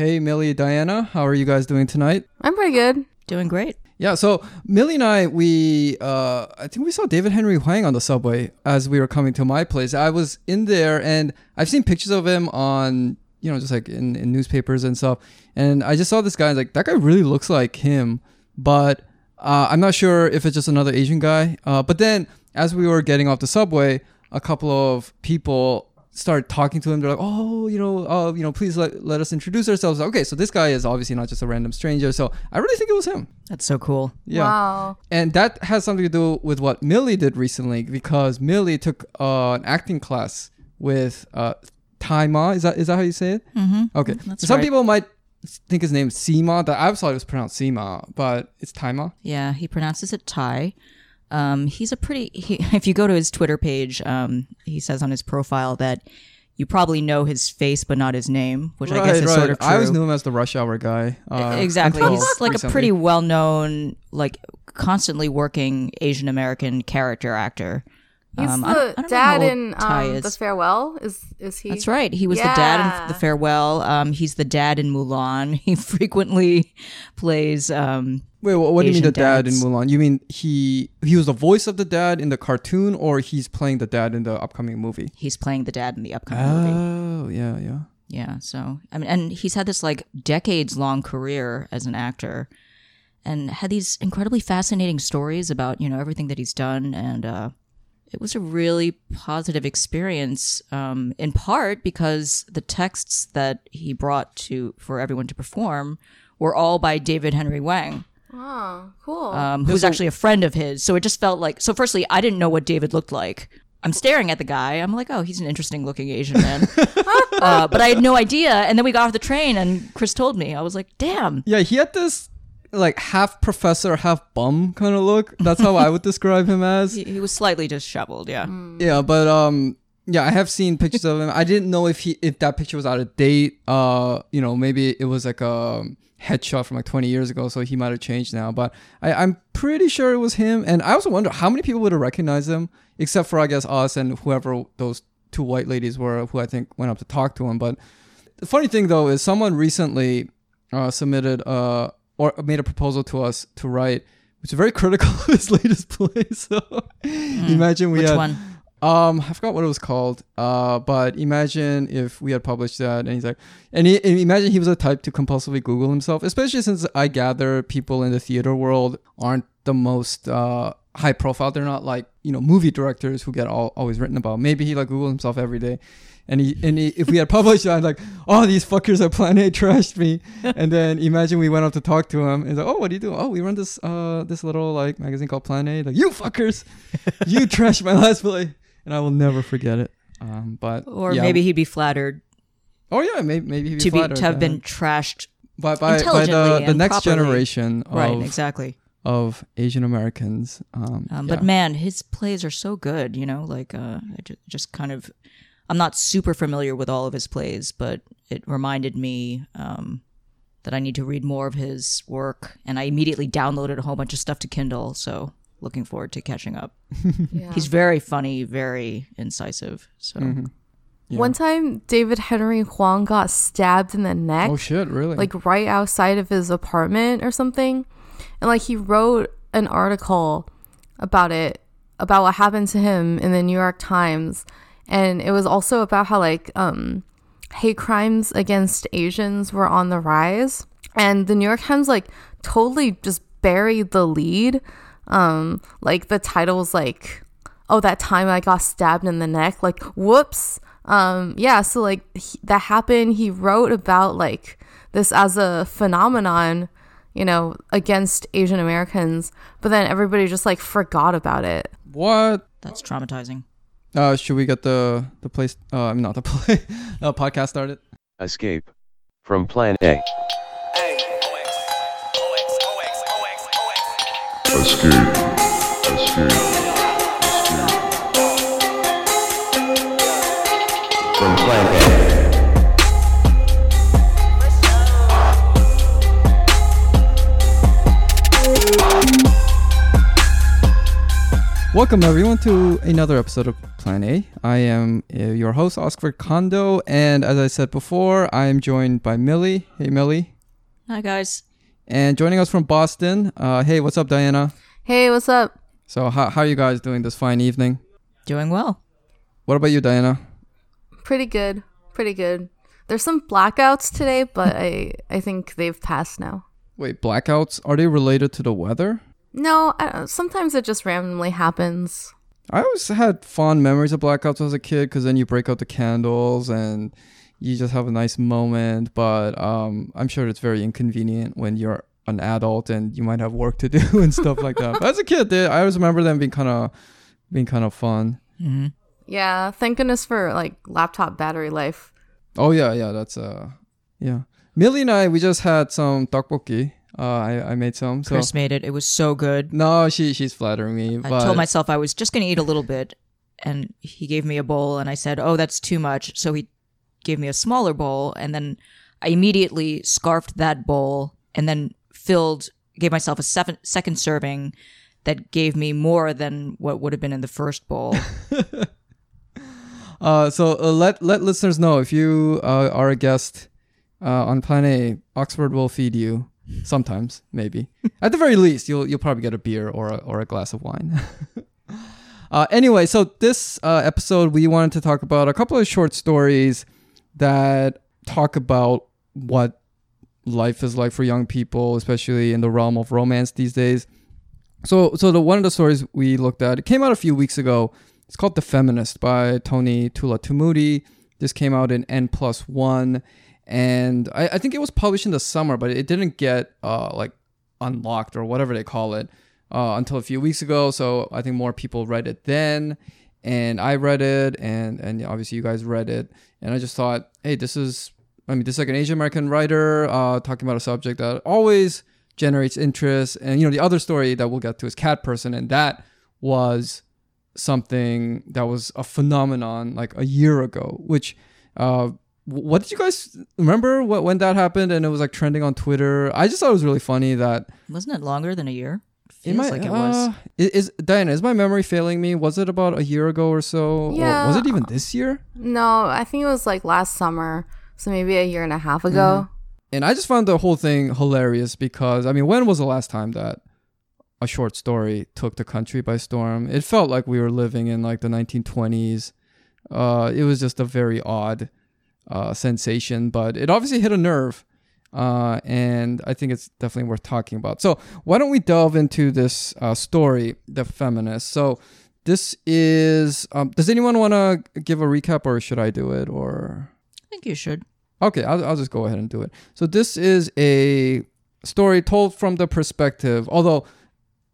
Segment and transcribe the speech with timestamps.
[0.00, 2.24] Hey, Millie, Diana, how are you guys doing tonight?
[2.40, 3.04] I'm pretty good.
[3.26, 3.76] Doing great.
[3.98, 7.92] Yeah, so Millie and I, we, uh, I think we saw David Henry Hwang on
[7.92, 9.92] the subway as we were coming to my place.
[9.92, 13.90] I was in there and I've seen pictures of him on, you know, just like
[13.90, 15.18] in, in newspapers and stuff.
[15.54, 18.20] And I just saw this guy, and like, that guy really looks like him,
[18.56, 19.02] but
[19.36, 21.58] uh, I'm not sure if it's just another Asian guy.
[21.64, 24.00] Uh, but then as we were getting off the subway,
[24.32, 27.00] a couple of people start talking to him.
[27.00, 30.24] They're like, "Oh, you know, uh, you know, please let, let us introduce ourselves." Okay,
[30.24, 32.12] so this guy is obviously not just a random stranger.
[32.12, 33.28] So I really think it was him.
[33.48, 34.12] That's so cool.
[34.26, 34.44] Yeah.
[34.44, 34.98] Wow.
[35.10, 39.52] And that has something to do with what Millie did recently because Millie took uh,
[39.52, 41.54] an acting class with uh,
[42.00, 42.50] Tzi Ma.
[42.50, 43.42] Is that is that how you say it?
[43.54, 43.98] Mm-hmm.
[43.98, 44.14] Okay.
[44.14, 44.64] That's Some right.
[44.64, 45.04] people might
[45.68, 46.64] think his name's Sima.
[46.66, 49.10] That I always thought it was pronounced Sima, but it's Tzi Ma.
[49.22, 50.74] Yeah, he pronounces it Thai.
[51.30, 52.30] Um, he's a pretty.
[52.34, 56.02] He, if you go to his Twitter page, um, he says on his profile that
[56.56, 59.58] you probably know his face but not his name, which I guess is sort of
[59.58, 59.68] true.
[59.68, 61.16] I always knew him as the Rush Hour guy.
[61.30, 62.02] Uh, exactly.
[62.02, 67.84] until He's like a pretty well-known, like constantly working Asian American character actor.
[68.38, 70.22] He's Um, I don't- the I don't dad in um, is.
[70.22, 70.98] The Farewell.
[71.00, 71.70] Is is he?
[71.70, 72.12] That's right.
[72.12, 73.82] He was the dad in The Farewell.
[73.82, 75.54] Um, he's the dad in Mulan.
[75.64, 76.72] He frequently
[77.16, 77.70] plays.
[77.70, 79.54] Um, Wait, what, what do you mean the dad in.
[79.54, 79.90] Mulan?
[79.90, 83.48] You mean he he was the voice of the dad in the cartoon, or he's
[83.48, 85.10] playing the dad in the upcoming movie?
[85.16, 86.72] he's playing the dad in the upcoming movie.
[86.74, 87.78] Oh, yeah, yeah.
[88.08, 88.38] Yeah.
[88.38, 92.48] So I mean, and he's had this like decades long career as an actor,
[93.24, 97.50] and had these incredibly fascinating stories about you know everything that he's done, and uh,
[98.10, 100.62] it was a really positive experience.
[100.72, 105.98] Um, in part because the texts that he brought to for everyone to perform
[106.38, 108.04] were all by David Henry Hwang.
[108.32, 109.28] Oh, cool.
[109.32, 110.82] um, who's actually a friend of his.
[110.82, 111.60] So it just felt like.
[111.60, 113.48] So, firstly, I didn't know what David looked like.
[113.82, 114.74] I'm staring at the guy.
[114.74, 116.68] I'm like, oh, he's an interesting looking Asian man.
[116.76, 118.50] uh, but I had no idea.
[118.50, 120.54] And then we got off the train, and Chris told me.
[120.54, 121.42] I was like, damn.
[121.46, 122.28] Yeah, he had this
[122.72, 125.34] like half professor, half bum kind of look.
[125.38, 126.94] That's how I would describe him as.
[126.94, 128.28] He, he was slightly disheveled.
[128.28, 128.46] Yeah.
[128.78, 129.76] Yeah, but um,
[130.12, 131.30] yeah, I have seen pictures of him.
[131.32, 133.60] I didn't know if he if that picture was out of date.
[133.68, 135.84] Uh, you know, maybe it was like a
[136.20, 138.50] headshot from like 20 years ago, so he might have changed now.
[138.50, 140.64] But I, I'm pretty sure it was him.
[140.66, 142.68] And I also wonder how many people would have recognized him,
[142.98, 146.76] except for I guess us and whoever those two white ladies were, who I think
[146.76, 147.58] went up to talk to him.
[147.58, 147.78] But
[148.38, 150.28] the funny thing though is someone recently
[150.72, 154.04] uh, submitted uh or made a proposal to us to write,
[154.42, 156.24] which is very critical of his latest play.
[156.32, 156.60] So
[157.04, 158.00] imagine we.
[158.00, 158.49] Which had one?
[158.82, 160.22] Um, I forgot what it was called.
[160.38, 163.36] Uh, but imagine if we had published that, and he's like,
[163.72, 167.08] and, he, and imagine he was a type to compulsively Google himself, especially since I
[167.08, 171.50] gather people in the theater world aren't the most uh high profile.
[171.50, 174.40] They're not like you know movie directors who get all always written about.
[174.40, 175.78] Maybe he like Google himself every day.
[176.28, 177.98] And he and he, if we had published that, like,
[178.28, 180.20] oh, these fuckers at Plan A trashed me.
[180.42, 182.88] and then imagine we went up to talk to him and he's like, oh, what
[182.88, 183.14] do you do?
[183.14, 185.82] Oh, we run this uh this little like magazine called Plan A.
[185.82, 186.64] Like, you fuckers,
[187.26, 188.54] you trashed my last play
[188.90, 189.92] and I will never forget it.
[190.20, 191.22] Um, but Or yeah.
[191.22, 192.22] maybe he'd be flattered
[192.90, 195.28] oh yeah, maybe maybe he'd be to be flattered to have been trashed.
[195.58, 197.16] by by, by the, the next properly.
[197.16, 198.20] generation of Right.
[198.20, 198.76] Exactly.
[199.04, 200.60] of Asian Americans.
[200.74, 201.36] Um, Um, yeah.
[201.36, 203.16] But man, his plays are so good.
[203.16, 204.00] You know, like uh,
[204.48, 205.10] just kind of.
[205.68, 210.00] I'm not super familiar with all of his plays, but it reminded me um,
[210.64, 213.94] that I need to read more of his work, and I immediately downloaded a whole
[213.94, 214.94] bunch of stuff to Kindle.
[214.94, 216.74] So looking forward to catching up.
[217.32, 217.52] yeah.
[217.52, 219.88] He's very funny, very incisive.
[219.98, 220.44] So Mm-hmm.
[221.08, 221.18] Yeah.
[221.18, 225.16] One time, David Henry Hwang got stabbed in the neck, oh shit, really?
[225.16, 227.84] like right outside of his apartment or something,
[228.40, 230.48] and like he wrote an article
[231.00, 231.60] about it,
[231.98, 234.46] about what happened to him in the New York Times,
[234.86, 237.02] and it was also about how like um
[237.54, 242.06] hate crimes against Asians were on the rise, and the New York Times like
[242.42, 244.60] totally just buried the lead.
[245.10, 247.22] Um, like the title was like,
[247.68, 250.58] "Oh, that time I got stabbed in the neck." Like, whoops.
[250.86, 251.60] Um, yeah.
[251.62, 253.14] So like he, that happened.
[253.14, 254.58] He wrote about like
[254.92, 256.68] this as a phenomenon,
[257.14, 259.30] you know, against Asian Americans,
[259.60, 261.70] but then everybody just like forgot about it.
[261.92, 262.46] what?
[262.62, 263.44] that's traumatizing.
[263.94, 265.56] Uh, should we get the the place?
[265.72, 266.62] Uh, I'm not the play.
[267.02, 267.78] uh, podcast started.
[268.20, 268.70] Escape
[269.24, 270.00] from Plan A.
[274.60, 274.92] Escape.
[275.86, 276.30] Escape.
[277.24, 277.70] Escape.
[281.16, 281.64] From Plan
[291.74, 294.26] Welcome everyone to another episode of Plan A.
[294.44, 299.02] I am uh, your host Oscar Kondo, and as I said before, I am joined
[299.02, 299.66] by Millie.
[299.78, 300.34] Hey Millie,
[300.86, 301.44] Hi guys.
[301.86, 303.32] And joining us from Boston.
[303.36, 304.52] Uh, hey, what's up, Diana?
[304.84, 305.58] Hey, what's up?
[305.86, 307.78] So how how are you guys doing this fine evening?
[308.26, 308.82] Doing well.
[309.44, 310.20] What about you, Diana?
[311.04, 311.62] Pretty good.
[311.92, 312.48] Pretty good.
[312.86, 316.46] There's some blackouts today, but I I think they've passed now.
[316.76, 319.00] Wait, blackouts are they related to the weather?
[319.32, 322.14] No, I sometimes it just randomly happens.
[322.50, 325.58] I always had fond memories of blackouts as a kid because then you break out
[325.58, 326.92] the candles and
[327.40, 328.94] you just have a nice moment.
[328.94, 333.32] But um, I'm sure it's very inconvenient when you're an adult and you might have
[333.32, 334.74] work to do and stuff like that.
[334.80, 336.70] But as a kid, they, I always remember them being kind of
[337.32, 338.18] being kind of fun.
[338.38, 338.68] hmm
[339.06, 341.92] Yeah, thank goodness for like laptop battery life.
[342.38, 343.50] Oh yeah, yeah, that's uh,
[343.98, 344.20] yeah.
[344.56, 346.72] Millie and I, we just had some tteokbokki.
[346.98, 348.02] Uh, I I made some.
[348.02, 348.64] So Chris made it.
[348.64, 349.52] It was so good.
[349.52, 350.96] no, she she's flattering me.
[350.98, 352.94] I but told myself I was just going to eat a little bit,
[353.40, 356.48] and he gave me a bowl, and I said, "Oh, that's too much." So he
[357.04, 358.56] gave me a smaller bowl, and then
[359.02, 362.48] I immediately scarfed that bowl, and then filled,
[362.78, 364.54] gave myself a seven, second serving
[365.04, 367.96] that gave me more than what would have been in the first bowl.
[370.00, 373.48] Uh, so uh, let let listeners know if you uh, are a guest
[374.02, 376.30] uh, on Plan A, Oxford will feed you
[376.64, 377.68] sometimes, maybe.
[378.02, 380.52] At the very least, you'll you'll probably get a beer or a, or a glass
[380.54, 381.00] of wine.
[382.30, 385.92] uh, anyway, so this uh, episode we wanted to talk about a couple of short
[385.92, 386.64] stories
[387.20, 389.60] that talk about what
[390.24, 393.86] life is like for young people, especially in the realm of romance these days.
[394.64, 397.14] So, so the one of the stories we looked at it came out a few
[397.14, 397.72] weeks ago.
[398.06, 400.82] It's called The Feminist by Tony Tulathimutte.
[401.20, 403.02] This came out in N plus one,
[403.46, 406.90] and I, I think it was published in the summer, but it didn't get uh,
[406.94, 407.12] like
[407.60, 409.08] unlocked or whatever they call it
[409.52, 410.70] uh, until a few weeks ago.
[410.70, 412.76] So I think more people read it then,
[413.22, 417.10] and I read it, and and obviously you guys read it, and I just thought,
[417.22, 417.92] hey, this is
[418.30, 421.20] I mean, this is like an Asian American writer uh, talking about a subject that
[421.24, 421.82] always
[422.16, 423.16] generates interest.
[423.20, 425.84] And you know, the other story that we'll get to is Cat Person, and that
[426.20, 426.82] was
[427.34, 430.80] something that was a phenomenon like a year ago.
[430.86, 431.16] Which,
[431.56, 431.90] uh,
[432.26, 434.70] what did you guys remember when that happened?
[434.70, 436.14] And it was like trending on Twitter.
[436.14, 438.80] I just thought it was really funny that Wasn't it longer than a year?
[439.22, 439.96] It Feels might- like it was.
[440.08, 441.12] uh, is, Diana?
[441.12, 442.14] Is my memory failing me?
[442.14, 443.90] Was it about a year ago or so?
[443.90, 444.26] Or Yeah.
[444.26, 445.20] was it even this year?
[445.34, 447.46] No, I think it was like last summer,
[447.76, 449.28] so maybe a year and a half ago.
[449.72, 452.90] and I just found the whole thing hilarious because I mean, when was the last
[452.90, 453.40] time that
[454.22, 456.48] a short story took the country by storm?
[456.50, 459.12] It felt like we were living in like the 1920s.
[459.70, 461.48] Uh, it was just a very odd
[462.10, 464.44] uh, sensation, but it obviously hit a nerve,
[464.92, 467.62] uh, and I think it's definitely worth talking about.
[467.62, 471.30] So why don't we delve into this uh, story, the feminist?
[471.30, 471.58] So
[472.04, 473.26] this is.
[473.32, 476.70] Um, does anyone want to give a recap, or should I do it, or?
[477.00, 477.62] I think you should.
[478.02, 479.30] Okay, I'll, I'll just go ahead and do it.
[479.54, 481.02] So this is a
[481.44, 483.66] story told from the perspective, although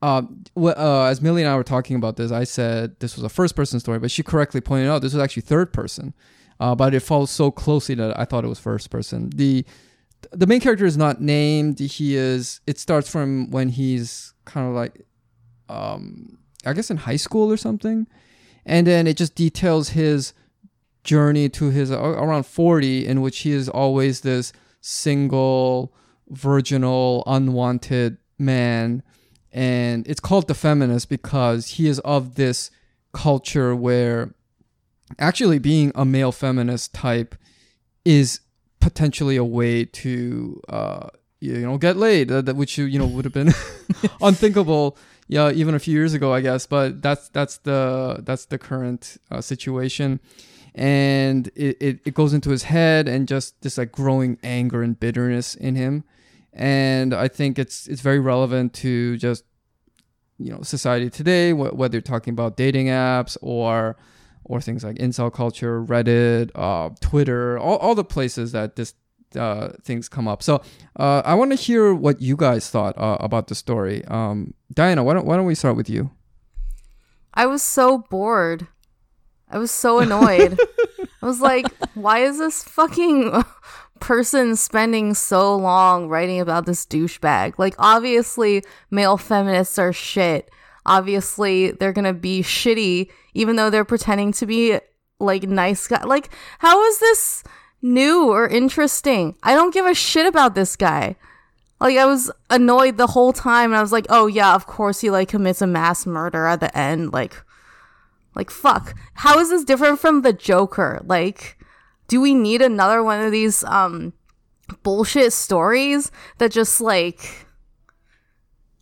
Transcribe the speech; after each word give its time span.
uh, 0.02 0.22
uh, 0.56 1.04
as 1.04 1.20
Millie 1.20 1.42
and 1.42 1.50
I 1.50 1.56
were 1.56 1.64
talking 1.64 1.96
about 1.96 2.16
this, 2.16 2.30
I 2.30 2.44
said 2.44 2.98
this 3.00 3.16
was 3.16 3.24
a 3.24 3.28
first 3.28 3.56
person 3.56 3.80
story, 3.80 3.98
but 3.98 4.10
she 4.10 4.22
correctly 4.22 4.60
pointed 4.60 4.88
out 4.88 5.02
this 5.02 5.14
was 5.14 5.22
actually 5.22 5.42
third 5.42 5.72
person. 5.72 6.14
Uh, 6.58 6.74
but 6.74 6.94
it 6.94 7.00
follows 7.00 7.30
so 7.30 7.50
closely 7.50 7.94
that 7.96 8.18
I 8.18 8.24
thought 8.24 8.44
it 8.44 8.48
was 8.48 8.58
first 8.58 8.90
person. 8.90 9.30
The 9.34 9.64
the 10.32 10.46
main 10.46 10.60
character 10.60 10.86
is 10.86 10.96
not 10.96 11.20
named. 11.20 11.78
He 11.78 12.16
is. 12.16 12.60
It 12.66 12.78
starts 12.78 13.10
from 13.10 13.50
when 13.50 13.68
he's 13.68 14.34
kind 14.44 14.68
of 14.68 14.74
like, 14.74 15.06
um, 15.68 16.38
I 16.64 16.72
guess 16.72 16.90
in 16.90 16.96
high 16.96 17.16
school 17.16 17.50
or 17.50 17.56
something, 17.56 18.06
and 18.64 18.86
then 18.86 19.06
it 19.06 19.16
just 19.16 19.34
details 19.34 19.90
his 19.90 20.32
journey 21.04 21.48
to 21.48 21.70
his 21.70 21.90
uh, 21.90 22.00
around 22.00 22.44
40 22.44 23.06
in 23.06 23.20
which 23.20 23.38
he 23.38 23.52
is 23.52 23.68
always 23.68 24.22
this 24.22 24.52
single 24.80 25.94
virginal 26.28 27.22
unwanted 27.26 28.18
man 28.38 29.02
and 29.52 30.06
it's 30.08 30.20
called 30.20 30.48
the 30.48 30.54
feminist 30.54 31.08
because 31.08 31.68
he 31.68 31.86
is 31.86 32.00
of 32.00 32.34
this 32.34 32.70
culture 33.12 33.74
where 33.74 34.34
actually 35.18 35.60
being 35.60 35.92
a 35.94 36.04
male 36.04 36.32
feminist 36.32 36.92
type 36.92 37.36
is 38.04 38.40
potentially 38.86 39.36
a 39.36 39.48
way 39.60 39.84
to 39.84 40.62
uh 40.68 41.08
you 41.40 41.58
know 41.66 41.76
get 41.76 41.96
laid 41.96 42.30
uh, 42.30 42.40
that 42.40 42.54
which 42.54 42.78
you 42.78 42.84
you 42.84 43.00
know 43.00 43.06
would 43.14 43.24
have 43.24 43.34
been 43.34 43.52
unthinkable 44.28 44.96
yeah 45.26 45.50
even 45.50 45.74
a 45.74 45.80
few 45.80 45.92
years 45.92 46.14
ago 46.14 46.32
i 46.32 46.40
guess. 46.40 46.66
But 46.66 47.02
that's 47.02 47.28
that's 47.30 47.56
the 47.68 47.80
that's 48.28 48.44
the 48.46 48.58
current 48.58 49.02
uh, 49.32 49.40
situation. 49.40 50.20
And 50.72 51.48
it, 51.56 51.76
it, 51.80 51.94
it 52.04 52.14
goes 52.14 52.32
into 52.34 52.50
his 52.50 52.64
head 52.64 53.08
and 53.08 53.26
just 53.26 53.60
this 53.62 53.76
like 53.78 53.90
growing 53.90 54.38
anger 54.42 54.82
and 54.82 55.00
bitterness 55.00 55.56
in 55.56 55.74
him. 55.74 56.04
And 56.52 57.12
i 57.12 57.26
think 57.26 57.58
it's 57.58 57.88
it's 57.88 58.02
very 58.10 58.20
relevant 58.20 58.72
to 58.84 59.16
just 59.16 59.42
you 60.38 60.50
know 60.52 60.62
society 60.62 61.10
today 61.10 61.50
wh- 61.50 61.74
whether 61.78 61.96
you're 61.96 62.12
talking 62.14 62.34
about 62.38 62.56
dating 62.56 62.86
apps 62.86 63.36
or 63.42 63.96
or 64.46 64.60
things 64.60 64.82
like 64.84 64.96
incel 64.96 65.32
culture 65.32 65.82
reddit 65.84 66.50
uh, 66.54 66.90
twitter 67.00 67.58
all, 67.58 67.76
all 67.78 67.94
the 67.94 68.04
places 68.04 68.52
that 68.52 68.76
this 68.76 68.94
uh, 69.34 69.70
things 69.82 70.08
come 70.08 70.26
up 70.26 70.42
so 70.42 70.62
uh, 70.96 71.20
i 71.24 71.34
want 71.34 71.50
to 71.50 71.56
hear 71.56 71.92
what 71.92 72.22
you 72.22 72.36
guys 72.36 72.70
thought 72.70 72.96
uh, 72.96 73.16
about 73.20 73.48
the 73.48 73.54
story 73.54 74.04
um, 74.06 74.54
diana 74.72 75.02
why 75.04 75.12
don't, 75.12 75.26
why 75.26 75.36
don't 75.36 75.46
we 75.46 75.54
start 75.54 75.76
with 75.76 75.90
you 75.90 76.10
I 77.36 77.44
was 77.44 77.62
so 77.62 77.98
bored. 77.98 78.66
I 79.50 79.58
was 79.58 79.70
so 79.70 79.98
annoyed. 79.98 80.58
I 81.22 81.26
was 81.26 81.40
like, 81.40 81.66
why 81.94 82.20
is 82.20 82.38
this 82.38 82.64
fucking 82.64 83.44
person 84.00 84.56
spending 84.56 85.12
so 85.12 85.54
long 85.54 86.08
writing 86.08 86.40
about 86.40 86.64
this 86.64 86.86
douchebag? 86.86 87.54
Like, 87.58 87.74
obviously, 87.78 88.64
male 88.90 89.18
feminists 89.18 89.78
are 89.78 89.92
shit. 89.92 90.50
Obviously, 90.86 91.72
they're 91.72 91.92
gonna 91.92 92.14
be 92.14 92.42
shitty, 92.42 93.10
even 93.36 93.56
though 93.56 93.70
they're 93.70 93.84
pretending 93.84 94.32
to 94.32 94.46
be 94.46 94.78
like 95.20 95.44
nice 95.44 95.86
guy. 95.86 96.02
Like, 96.04 96.30
how 96.58 96.82
is 96.84 96.98
this 96.98 97.44
new 97.82 98.30
or 98.30 98.48
interesting? 98.48 99.36
I 99.42 99.54
don't 99.54 99.74
give 99.74 99.86
a 99.86 99.94
shit 99.94 100.26
about 100.26 100.54
this 100.54 100.76
guy. 100.76 101.16
Like 101.80 101.96
I 101.96 102.06
was 102.06 102.30
annoyed 102.48 102.96
the 102.96 103.08
whole 103.08 103.32
time 103.32 103.70
and 103.70 103.76
I 103.76 103.82
was 103.82 103.92
like, 103.92 104.06
"Oh 104.08 104.26
yeah, 104.26 104.54
of 104.54 104.66
course 104.66 105.00
he 105.00 105.10
like 105.10 105.28
commits 105.28 105.60
a 105.60 105.66
mass 105.66 106.06
murder 106.06 106.46
at 106.46 106.60
the 106.60 106.76
end." 106.76 107.12
Like 107.12 107.36
like 108.34 108.50
fuck. 108.50 108.94
How 109.14 109.38
is 109.38 109.50
this 109.50 109.64
different 109.64 109.98
from 109.98 110.22
the 110.22 110.32
Joker? 110.32 111.02
Like 111.04 111.56
do 112.08 112.20
we 112.20 112.34
need 112.34 112.62
another 112.62 113.02
one 113.02 113.20
of 113.24 113.32
these 113.32 113.64
um 113.64 114.12
bullshit 114.82 115.32
stories 115.32 116.10
that 116.38 116.50
just 116.52 116.80
like 116.80 117.46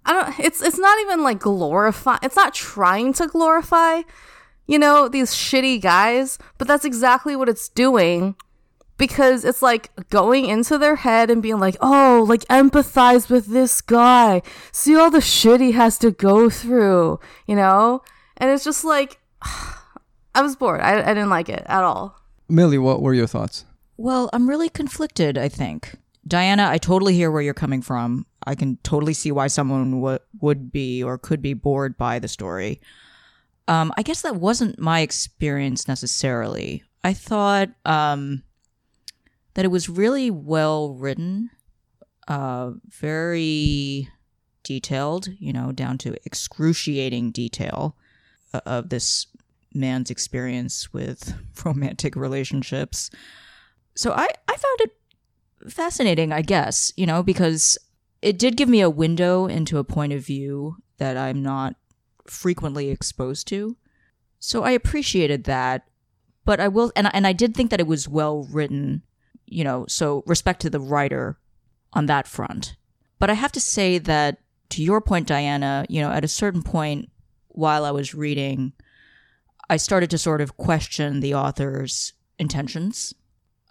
I 0.04 0.12
don't 0.12 0.38
it's 0.38 0.62
it's 0.62 0.78
not 0.78 1.00
even 1.00 1.22
like 1.22 1.40
glorify 1.40 2.18
it's 2.22 2.36
not 2.36 2.54
trying 2.54 3.12
to 3.14 3.26
glorify 3.26 4.02
you 4.66 4.78
know 4.78 5.08
these 5.08 5.34
shitty 5.34 5.80
guys 5.80 6.38
but 6.58 6.68
that's 6.68 6.84
exactly 6.84 7.36
what 7.36 7.48
it's 7.48 7.68
doing 7.68 8.34
because 8.96 9.44
it's 9.44 9.60
like 9.62 9.90
going 10.08 10.46
into 10.46 10.78
their 10.78 10.96
head 10.96 11.30
and 11.30 11.42
being 11.42 11.58
like 11.58 11.76
oh 11.80 12.24
like 12.28 12.44
empathize 12.46 13.28
with 13.28 13.46
this 13.46 13.80
guy 13.80 14.40
see 14.72 14.94
all 14.96 15.10
the 15.10 15.20
shit 15.20 15.60
he 15.60 15.72
has 15.72 15.98
to 15.98 16.10
go 16.10 16.48
through 16.48 17.18
you 17.46 17.56
know 17.56 18.02
and 18.36 18.50
it's 18.50 18.64
just 18.64 18.84
like 18.84 19.20
I 20.36 20.42
was 20.42 20.56
bored 20.56 20.80
I, 20.80 21.00
I 21.02 21.14
didn't 21.14 21.30
like 21.30 21.48
it 21.48 21.62
at 21.66 21.82
all 21.84 22.20
Millie, 22.48 22.78
what 22.78 23.00
were 23.00 23.14
your 23.14 23.26
thoughts? 23.26 23.64
Well, 23.96 24.28
I'm 24.32 24.48
really 24.48 24.68
conflicted, 24.68 25.38
I 25.38 25.48
think. 25.48 25.96
Diana, 26.26 26.68
I 26.68 26.78
totally 26.78 27.14
hear 27.14 27.30
where 27.30 27.42
you're 27.42 27.54
coming 27.54 27.82
from. 27.82 28.26
I 28.46 28.54
can 28.54 28.76
totally 28.82 29.14
see 29.14 29.32
why 29.32 29.46
someone 29.46 30.00
w- 30.00 30.18
would 30.40 30.72
be 30.72 31.02
or 31.02 31.18
could 31.18 31.40
be 31.40 31.54
bored 31.54 31.96
by 31.96 32.18
the 32.18 32.28
story. 32.28 32.80
Um, 33.66 33.92
I 33.96 34.02
guess 34.02 34.22
that 34.22 34.36
wasn't 34.36 34.78
my 34.78 35.00
experience 35.00 35.88
necessarily. 35.88 36.82
I 37.02 37.14
thought 37.14 37.70
um, 37.84 38.42
that 39.54 39.64
it 39.64 39.70
was 39.70 39.88
really 39.88 40.30
well 40.30 40.94
written, 40.94 41.50
uh, 42.28 42.72
very 42.88 44.08
detailed, 44.62 45.28
you 45.38 45.52
know, 45.52 45.72
down 45.72 45.98
to 45.98 46.16
excruciating 46.24 47.30
detail 47.30 47.96
uh, 48.52 48.60
of 48.66 48.88
this 48.88 49.26
man's 49.72 50.10
experience 50.10 50.92
with 50.92 51.34
romantic 51.64 52.16
relationships. 52.16 53.10
So 53.94 54.12
I, 54.12 54.26
I 54.48 54.56
found 54.56 54.80
it 54.80 54.96
fascinating, 55.70 56.32
I 56.32 56.42
guess, 56.42 56.92
you 56.96 57.06
know, 57.06 57.22
because 57.22 57.78
it 58.22 58.38
did 58.38 58.56
give 58.56 58.68
me 58.68 58.80
a 58.80 58.90
window 58.90 59.46
into 59.46 59.78
a 59.78 59.84
point 59.84 60.12
of 60.12 60.24
view 60.24 60.76
that 60.98 61.16
I'm 61.16 61.42
not 61.42 61.76
frequently 62.26 62.90
exposed 62.90 63.48
to. 63.48 63.76
So 64.38 64.62
I 64.62 64.70
appreciated 64.72 65.44
that. 65.44 65.88
But 66.44 66.60
I 66.60 66.68
will, 66.68 66.92
and, 66.94 67.08
and 67.14 67.26
I 67.26 67.32
did 67.32 67.54
think 67.54 67.70
that 67.70 67.80
it 67.80 67.86
was 67.86 68.06
well 68.06 68.46
written, 68.50 69.02
you 69.46 69.64
know, 69.64 69.86
so 69.88 70.22
respect 70.26 70.60
to 70.60 70.70
the 70.70 70.78
writer 70.78 71.38
on 71.94 72.04
that 72.06 72.28
front. 72.28 72.76
But 73.18 73.30
I 73.30 73.34
have 73.34 73.52
to 73.52 73.60
say 73.60 73.96
that, 73.98 74.40
to 74.70 74.82
your 74.82 75.00
point, 75.00 75.26
Diana, 75.26 75.86
you 75.88 76.02
know, 76.02 76.10
at 76.10 76.24
a 76.24 76.28
certain 76.28 76.62
point 76.62 77.10
while 77.48 77.84
I 77.84 77.92
was 77.92 78.14
reading, 78.14 78.72
I 79.70 79.78
started 79.78 80.10
to 80.10 80.18
sort 80.18 80.42
of 80.42 80.56
question 80.56 81.20
the 81.20 81.34
author's 81.34 82.12
intentions. 82.38 83.14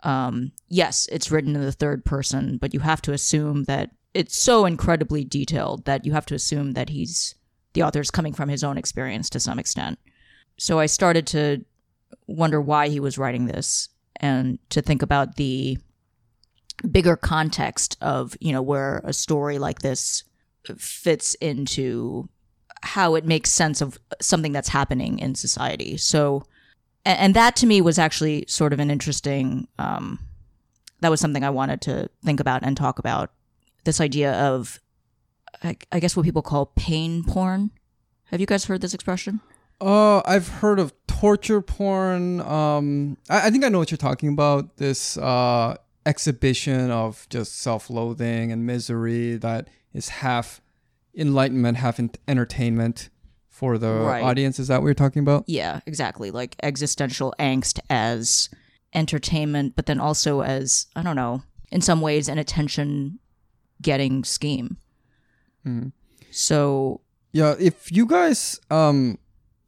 Um, 0.03 0.51
yes, 0.67 1.07
it's 1.11 1.29
written 1.29 1.55
in 1.55 1.61
the 1.61 1.71
third 1.71 2.05
person, 2.05 2.57
but 2.57 2.73
you 2.73 2.79
have 2.79 3.01
to 3.03 3.13
assume 3.13 3.65
that 3.65 3.91
it's 4.13 4.35
so 4.35 4.65
incredibly 4.65 5.23
detailed 5.23 5.85
that 5.85 6.05
you 6.05 6.13
have 6.13 6.25
to 6.27 6.35
assume 6.35 6.71
that 6.71 6.89
he's 6.89 7.35
the 7.73 7.83
author's 7.83 8.11
coming 8.11 8.33
from 8.33 8.49
his 8.49 8.63
own 8.63 8.77
experience 8.77 9.29
to 9.31 9.39
some 9.39 9.59
extent. 9.59 9.99
So 10.57 10.79
I 10.79 10.85
started 10.85 11.27
to 11.27 11.65
wonder 12.27 12.61
why 12.61 12.89
he 12.89 12.99
was 12.99 13.17
writing 13.17 13.47
this 13.47 13.89
and 14.17 14.59
to 14.69 14.81
think 14.81 15.01
about 15.01 15.35
the 15.35 15.77
bigger 16.89 17.15
context 17.15 17.97
of, 18.01 18.35
you 18.39 18.51
know, 18.51 18.61
where 18.61 19.01
a 19.03 19.13
story 19.13 19.57
like 19.59 19.79
this 19.79 20.23
fits 20.77 21.33
into 21.35 22.29
how 22.81 23.15
it 23.15 23.25
makes 23.25 23.49
sense 23.51 23.81
of 23.81 23.97
something 24.21 24.51
that's 24.51 24.69
happening 24.69 25.19
in 25.19 25.35
society. 25.35 25.97
So, 25.97 26.43
and, 27.05 27.33
that 27.35 27.55
to 27.57 27.65
me 27.65 27.81
was 27.81 27.97
actually 27.97 28.45
sort 28.47 28.73
of 28.73 28.79
an 28.79 28.91
interesting. 28.91 29.67
Um, 29.79 30.19
that 31.01 31.11
was 31.11 31.19
something 31.19 31.43
I 31.43 31.49
wanted 31.49 31.81
to 31.81 32.09
think 32.23 32.39
about 32.39 32.63
and 32.63 32.77
talk 32.77 32.99
about. 32.99 33.31
This 33.83 33.99
idea 33.99 34.33
of, 34.33 34.79
I, 35.63 35.77
I 35.91 35.99
guess, 35.99 36.15
what 36.15 36.23
people 36.25 36.41
call 36.41 36.67
pain 36.75 37.23
porn. 37.23 37.71
Have 38.25 38.39
you 38.39 38.45
guys 38.45 38.65
heard 38.65 38.81
this 38.81 38.93
expression? 38.93 39.39
Uh, 39.81 40.21
I've 40.25 40.47
heard 40.47 40.79
of 40.79 40.93
torture 41.07 41.61
porn. 41.61 42.41
Um, 42.41 43.17
I, 43.29 43.47
I 43.47 43.49
think 43.49 43.63
I 43.63 43.69
know 43.69 43.79
what 43.79 43.91
you're 43.91 43.97
talking 43.97 44.29
about. 44.29 44.77
This 44.77 45.17
uh 45.17 45.75
exhibition 46.05 46.91
of 46.91 47.25
just 47.29 47.59
self-loathing 47.59 48.51
and 48.51 48.65
misery 48.65 49.37
that 49.37 49.69
is 49.93 50.09
half 50.09 50.59
enlightenment, 51.15 51.77
half 51.77 51.97
en- 51.97 52.11
entertainment 52.27 53.09
for 53.47 53.77
the 53.77 53.89
Right. 53.93 54.21
audience. 54.21 54.59
Is 54.59 54.67
that 54.67 54.81
what 54.81 54.87
you're 54.87 54.95
talking 54.95 55.21
about? 55.21 55.45
Yeah, 55.47 55.79
exactly. 55.85 56.29
Like 56.29 56.57
existential 56.61 57.33
angst 57.39 57.79
as 57.89 58.49
entertainment, 58.93 59.75
but 59.77 59.85
then 59.85 59.99
also 59.99 60.41
as, 60.41 60.87
I 60.95 61.03
don't 61.03 61.15
know, 61.15 61.43
in 61.71 61.79
some 61.81 62.01
ways, 62.01 62.27
an 62.27 62.37
attention 62.37 63.19
getting 63.81 64.23
scheme. 65.63 65.93
So, 66.31 67.01
Yeah. 67.31 67.55
If 67.59 67.91
you 67.91 68.05
guys, 68.05 68.59
um, 68.69 69.17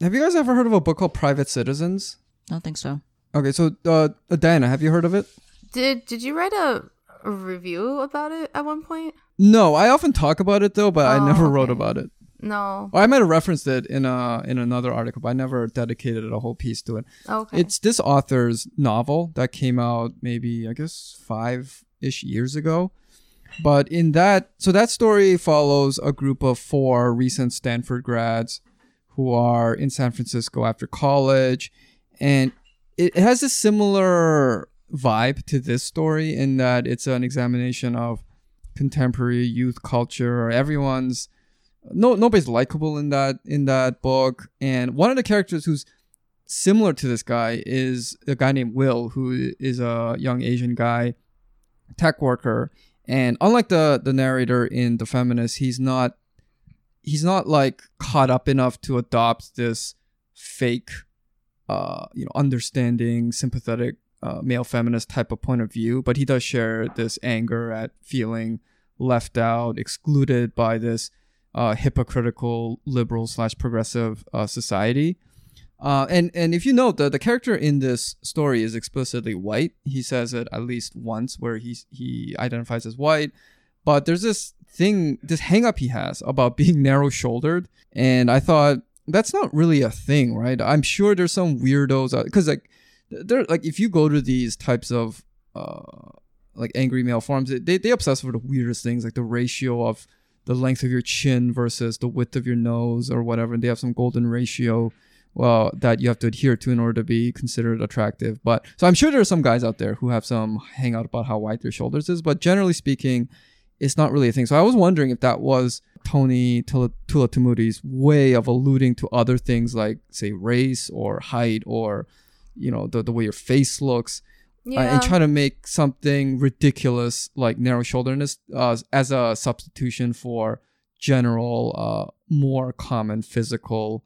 have 0.01 0.13
you 0.13 0.21
guys 0.21 0.35
ever 0.35 0.53
heard 0.55 0.67
of 0.67 0.73
a 0.73 0.81
book 0.81 0.97
called 0.97 1.13
Private 1.13 1.49
Citizens? 1.49 2.17
I 2.49 2.53
don't 2.55 2.63
think 2.63 2.77
so. 2.77 3.01
Okay, 3.33 3.51
so 3.51 3.71
uh, 3.85 4.09
Diana, 4.29 4.67
have 4.67 4.81
you 4.81 4.91
heard 4.91 5.05
of 5.05 5.13
it? 5.13 5.25
did 5.73 6.05
did 6.05 6.23
you 6.23 6.37
write 6.37 6.53
a, 6.53 6.85
a 7.25 7.29
review 7.31 7.99
about 7.99 8.31
it 8.31 8.49
at 8.55 8.63
one 8.63 8.81
point 8.81 9.13
No, 9.37 9.75
I 9.75 9.89
often 9.89 10.13
talk 10.13 10.39
about 10.39 10.63
it 10.63 10.73
though, 10.75 10.89
but 10.91 11.05
I 11.05 11.17
Oh, 11.17 11.25
never 11.25 11.49
wrote 11.49 11.69
about 11.69 11.97
it. 11.97 12.09
no 12.39 12.89
Or 12.93 13.01
I 13.01 13.07
might 13.07 13.19
have 13.19 13.27
referenced 13.27 13.67
it 13.67 13.85
in 13.87 14.05
a 14.05 14.41
in 14.47 14.57
another 14.57 14.93
article, 14.93 15.21
but 15.21 15.29
I 15.29 15.33
never 15.33 15.67
dedicated 15.67 16.31
a 16.31 16.39
whole 16.39 16.55
piece 16.55 16.81
to 16.83 16.95
it. 16.97 17.05
okay 17.27 17.59
It's 17.59 17.79
this 17.79 17.99
author's 17.99 18.67
novel 18.77 19.31
that 19.35 19.51
came 19.51 19.77
out 19.79 20.11
maybe 20.21 20.65
I 20.69 20.73
guess 20.73 21.17
five 21.27 21.83
ish 21.99 22.23
years 22.23 22.55
ago. 22.55 22.91
But 23.63 23.87
in 23.89 24.11
that, 24.11 24.51
so 24.57 24.71
that 24.71 24.89
story 24.89 25.37
follows 25.37 25.99
a 25.99 26.11
group 26.11 26.43
of 26.43 26.59
four 26.59 27.13
recent 27.13 27.53
Stanford 27.53 28.03
grads 28.03 28.61
who 29.09 29.31
are 29.31 29.73
in 29.73 29.89
San 29.89 30.11
Francisco 30.11 30.65
after 30.65 30.87
college, 30.87 31.71
and 32.19 32.51
it 32.97 33.15
has 33.15 33.43
a 33.43 33.49
similar 33.49 34.67
vibe 34.93 35.43
to 35.45 35.59
this 35.59 35.83
story 35.83 36.35
in 36.35 36.57
that 36.57 36.85
it's 36.85 37.07
an 37.07 37.23
examination 37.23 37.95
of 37.95 38.23
contemporary 38.75 39.45
youth 39.45 39.81
culture. 39.81 40.51
Everyone's 40.51 41.29
no 41.91 42.15
nobody's 42.15 42.47
likable 42.47 42.97
in 42.97 43.09
that 43.09 43.37
in 43.45 43.65
that 43.65 44.01
book, 44.01 44.49
and 44.59 44.95
one 44.95 45.09
of 45.09 45.15
the 45.15 45.23
characters 45.23 45.65
who's 45.65 45.85
similar 46.45 46.93
to 46.93 47.07
this 47.07 47.23
guy 47.23 47.63
is 47.65 48.17
a 48.27 48.35
guy 48.35 48.51
named 48.51 48.75
Will, 48.75 49.09
who 49.09 49.53
is 49.59 49.79
a 49.79 50.15
young 50.19 50.41
Asian 50.41 50.75
guy, 50.75 51.15
tech 51.97 52.21
worker. 52.21 52.71
And 53.07 53.37
unlike 53.41 53.69
the 53.69 54.01
the 54.03 54.13
narrator 54.13 54.65
in 54.65 54.97
The 54.97 55.05
Feminist, 55.05 55.57
he's 55.57 55.79
not 55.79 56.17
he's 57.01 57.23
not 57.23 57.47
like 57.47 57.83
caught 57.99 58.29
up 58.29 58.49
enough 58.49 58.81
to 58.81 58.97
adopt 58.97 59.55
this 59.55 59.95
fake, 60.33 60.89
uh, 61.69 62.05
you 62.13 62.25
know, 62.25 62.31
understanding, 62.35 63.31
sympathetic 63.31 63.95
uh, 64.23 64.41
male 64.41 64.63
feminist 64.63 65.09
type 65.09 65.31
of 65.31 65.41
point 65.41 65.61
of 65.61 65.71
view. 65.71 66.01
But 66.01 66.17
he 66.17 66.25
does 66.25 66.43
share 66.43 66.87
this 66.87 67.19
anger 67.21 67.71
at 67.71 67.91
feeling 68.01 68.59
left 68.97 69.37
out, 69.37 69.77
excluded 69.77 70.55
by 70.55 70.77
this 70.77 71.11
uh, 71.53 71.75
hypocritical 71.75 72.79
liberal 72.85 73.27
slash 73.27 73.55
progressive 73.57 74.25
uh, 74.33 74.47
society. 74.47 75.17
Uh, 75.79 76.07
and 76.09 76.31
and 76.33 76.55
if 76.55 76.65
you 76.65 76.73
note 76.73 76.97
the 76.97 77.09
the 77.09 77.19
character 77.19 77.55
in 77.55 77.79
this 77.79 78.15
story 78.21 78.63
is 78.63 78.75
explicitly 78.75 79.35
white. 79.35 79.73
He 79.83 80.01
says 80.01 80.33
it 80.33 80.47
at 80.51 80.63
least 80.63 80.95
once 80.95 81.37
where 81.37 81.57
he 81.57 81.77
he 81.91 82.35
identifies 82.39 82.85
as 82.85 82.97
white. 82.97 83.31
But 83.83 84.05
there's 84.05 84.23
this 84.23 84.53
thing, 84.67 85.19
this 85.21 85.41
hang 85.41 85.65
up 85.65 85.79
he 85.79 85.89
has 85.89 86.23
about 86.25 86.57
being 86.57 86.81
narrow 86.81 87.09
shouldered, 87.09 87.67
and 87.93 88.31
I 88.31 88.39
thought 88.39 88.79
that's 89.07 89.33
not 89.33 89.53
really 89.53 89.81
a 89.81 89.91
thing, 89.91 90.35
right? 90.35 90.59
I'm 90.59 90.81
sure 90.81 91.13
there's 91.13 91.31
some 91.31 91.59
weirdos 91.59 92.23
because 92.23 92.47
like 92.47 92.69
they're 93.11 93.45
like 93.45 93.65
if 93.65 93.79
you 93.79 93.89
go 93.89 94.09
to 94.09 94.21
these 94.21 94.55
types 94.55 94.91
of 94.91 95.23
uh 95.53 96.11
like 96.55 96.71
angry 96.73 97.03
male 97.03 97.21
forums, 97.21 97.49
they 97.49 97.77
they 97.77 97.91
obsess 97.91 98.23
over 98.23 98.31
the 98.31 98.39
weirdest 98.39 98.81
things 98.81 99.03
like 99.03 99.13
the 99.13 99.23
ratio 99.23 99.85
of 99.87 100.07
the 100.45 100.53
length 100.53 100.83
of 100.83 100.91
your 100.91 101.01
chin 101.01 101.51
versus 101.51 101.97
the 101.97 102.07
width 102.07 102.35
of 102.35 102.47
your 102.47 102.55
nose 102.55 103.09
or 103.09 103.23
whatever. 103.23 103.53
And 103.53 103.63
they 103.63 103.67
have 103.67 103.79
some 103.79 103.93
golden 103.93 104.27
ratio 104.27 104.91
well 105.35 105.69
that 105.73 105.99
you 105.99 106.07
have 106.07 106.19
to 106.19 106.27
adhere 106.27 106.55
to 106.57 106.71
in 106.71 106.79
order 106.79 106.93
to 106.93 107.03
be 107.03 107.31
considered 107.31 107.81
attractive. 107.81 108.43
But 108.43 108.65
so 108.77 108.87
I'm 108.87 108.93
sure 108.93 109.11
there 109.11 109.21
are 109.21 109.25
some 109.25 109.41
guys 109.41 109.63
out 109.63 109.77
there 109.77 109.95
who 109.95 110.09
have 110.09 110.25
some 110.25 110.59
hangout 110.75 111.05
about 111.05 111.27
how 111.27 111.37
wide 111.37 111.61
their 111.61 111.71
shoulders 111.71 112.09
is, 112.09 112.21
but 112.21 112.41
generally 112.41 112.73
speaking, 112.73 113.29
it's 113.79 113.97
not 113.97 114.11
really 114.11 114.29
a 114.29 114.31
thing. 114.31 114.45
So 114.45 114.57
I 114.57 114.61
was 114.61 114.75
wondering 114.75 115.11
if 115.11 115.19
that 115.19 115.41
was 115.41 115.81
Tony 116.05 116.61
Tula 116.63 116.89
Tulathimutte's 117.07 117.81
way 117.83 118.33
of 118.33 118.47
alluding 118.47 118.95
to 118.95 119.09
other 119.09 119.37
things 119.37 119.75
like 119.75 119.99
say 120.09 120.31
race 120.31 120.89
or 120.89 121.19
height 121.19 121.63
or 121.65 122.07
you 122.55 122.71
know 122.71 122.87
the 122.87 123.03
the 123.03 123.11
way 123.11 123.23
your 123.23 123.33
face 123.33 123.81
looks 123.81 124.21
uh, 124.71 124.79
and 124.79 125.01
try 125.01 125.19
to 125.19 125.27
make 125.27 125.67
something 125.67 126.39
ridiculous 126.39 127.29
like 127.35 127.57
narrow 127.57 127.81
shoulderedness 127.81 128.37
uh, 128.55 128.77
as 128.91 129.11
a 129.11 129.35
substitution 129.35 130.13
for 130.13 130.61
general, 130.99 131.75
uh, 131.77 132.11
more 132.29 132.73
common 132.73 133.21
physical 133.21 134.03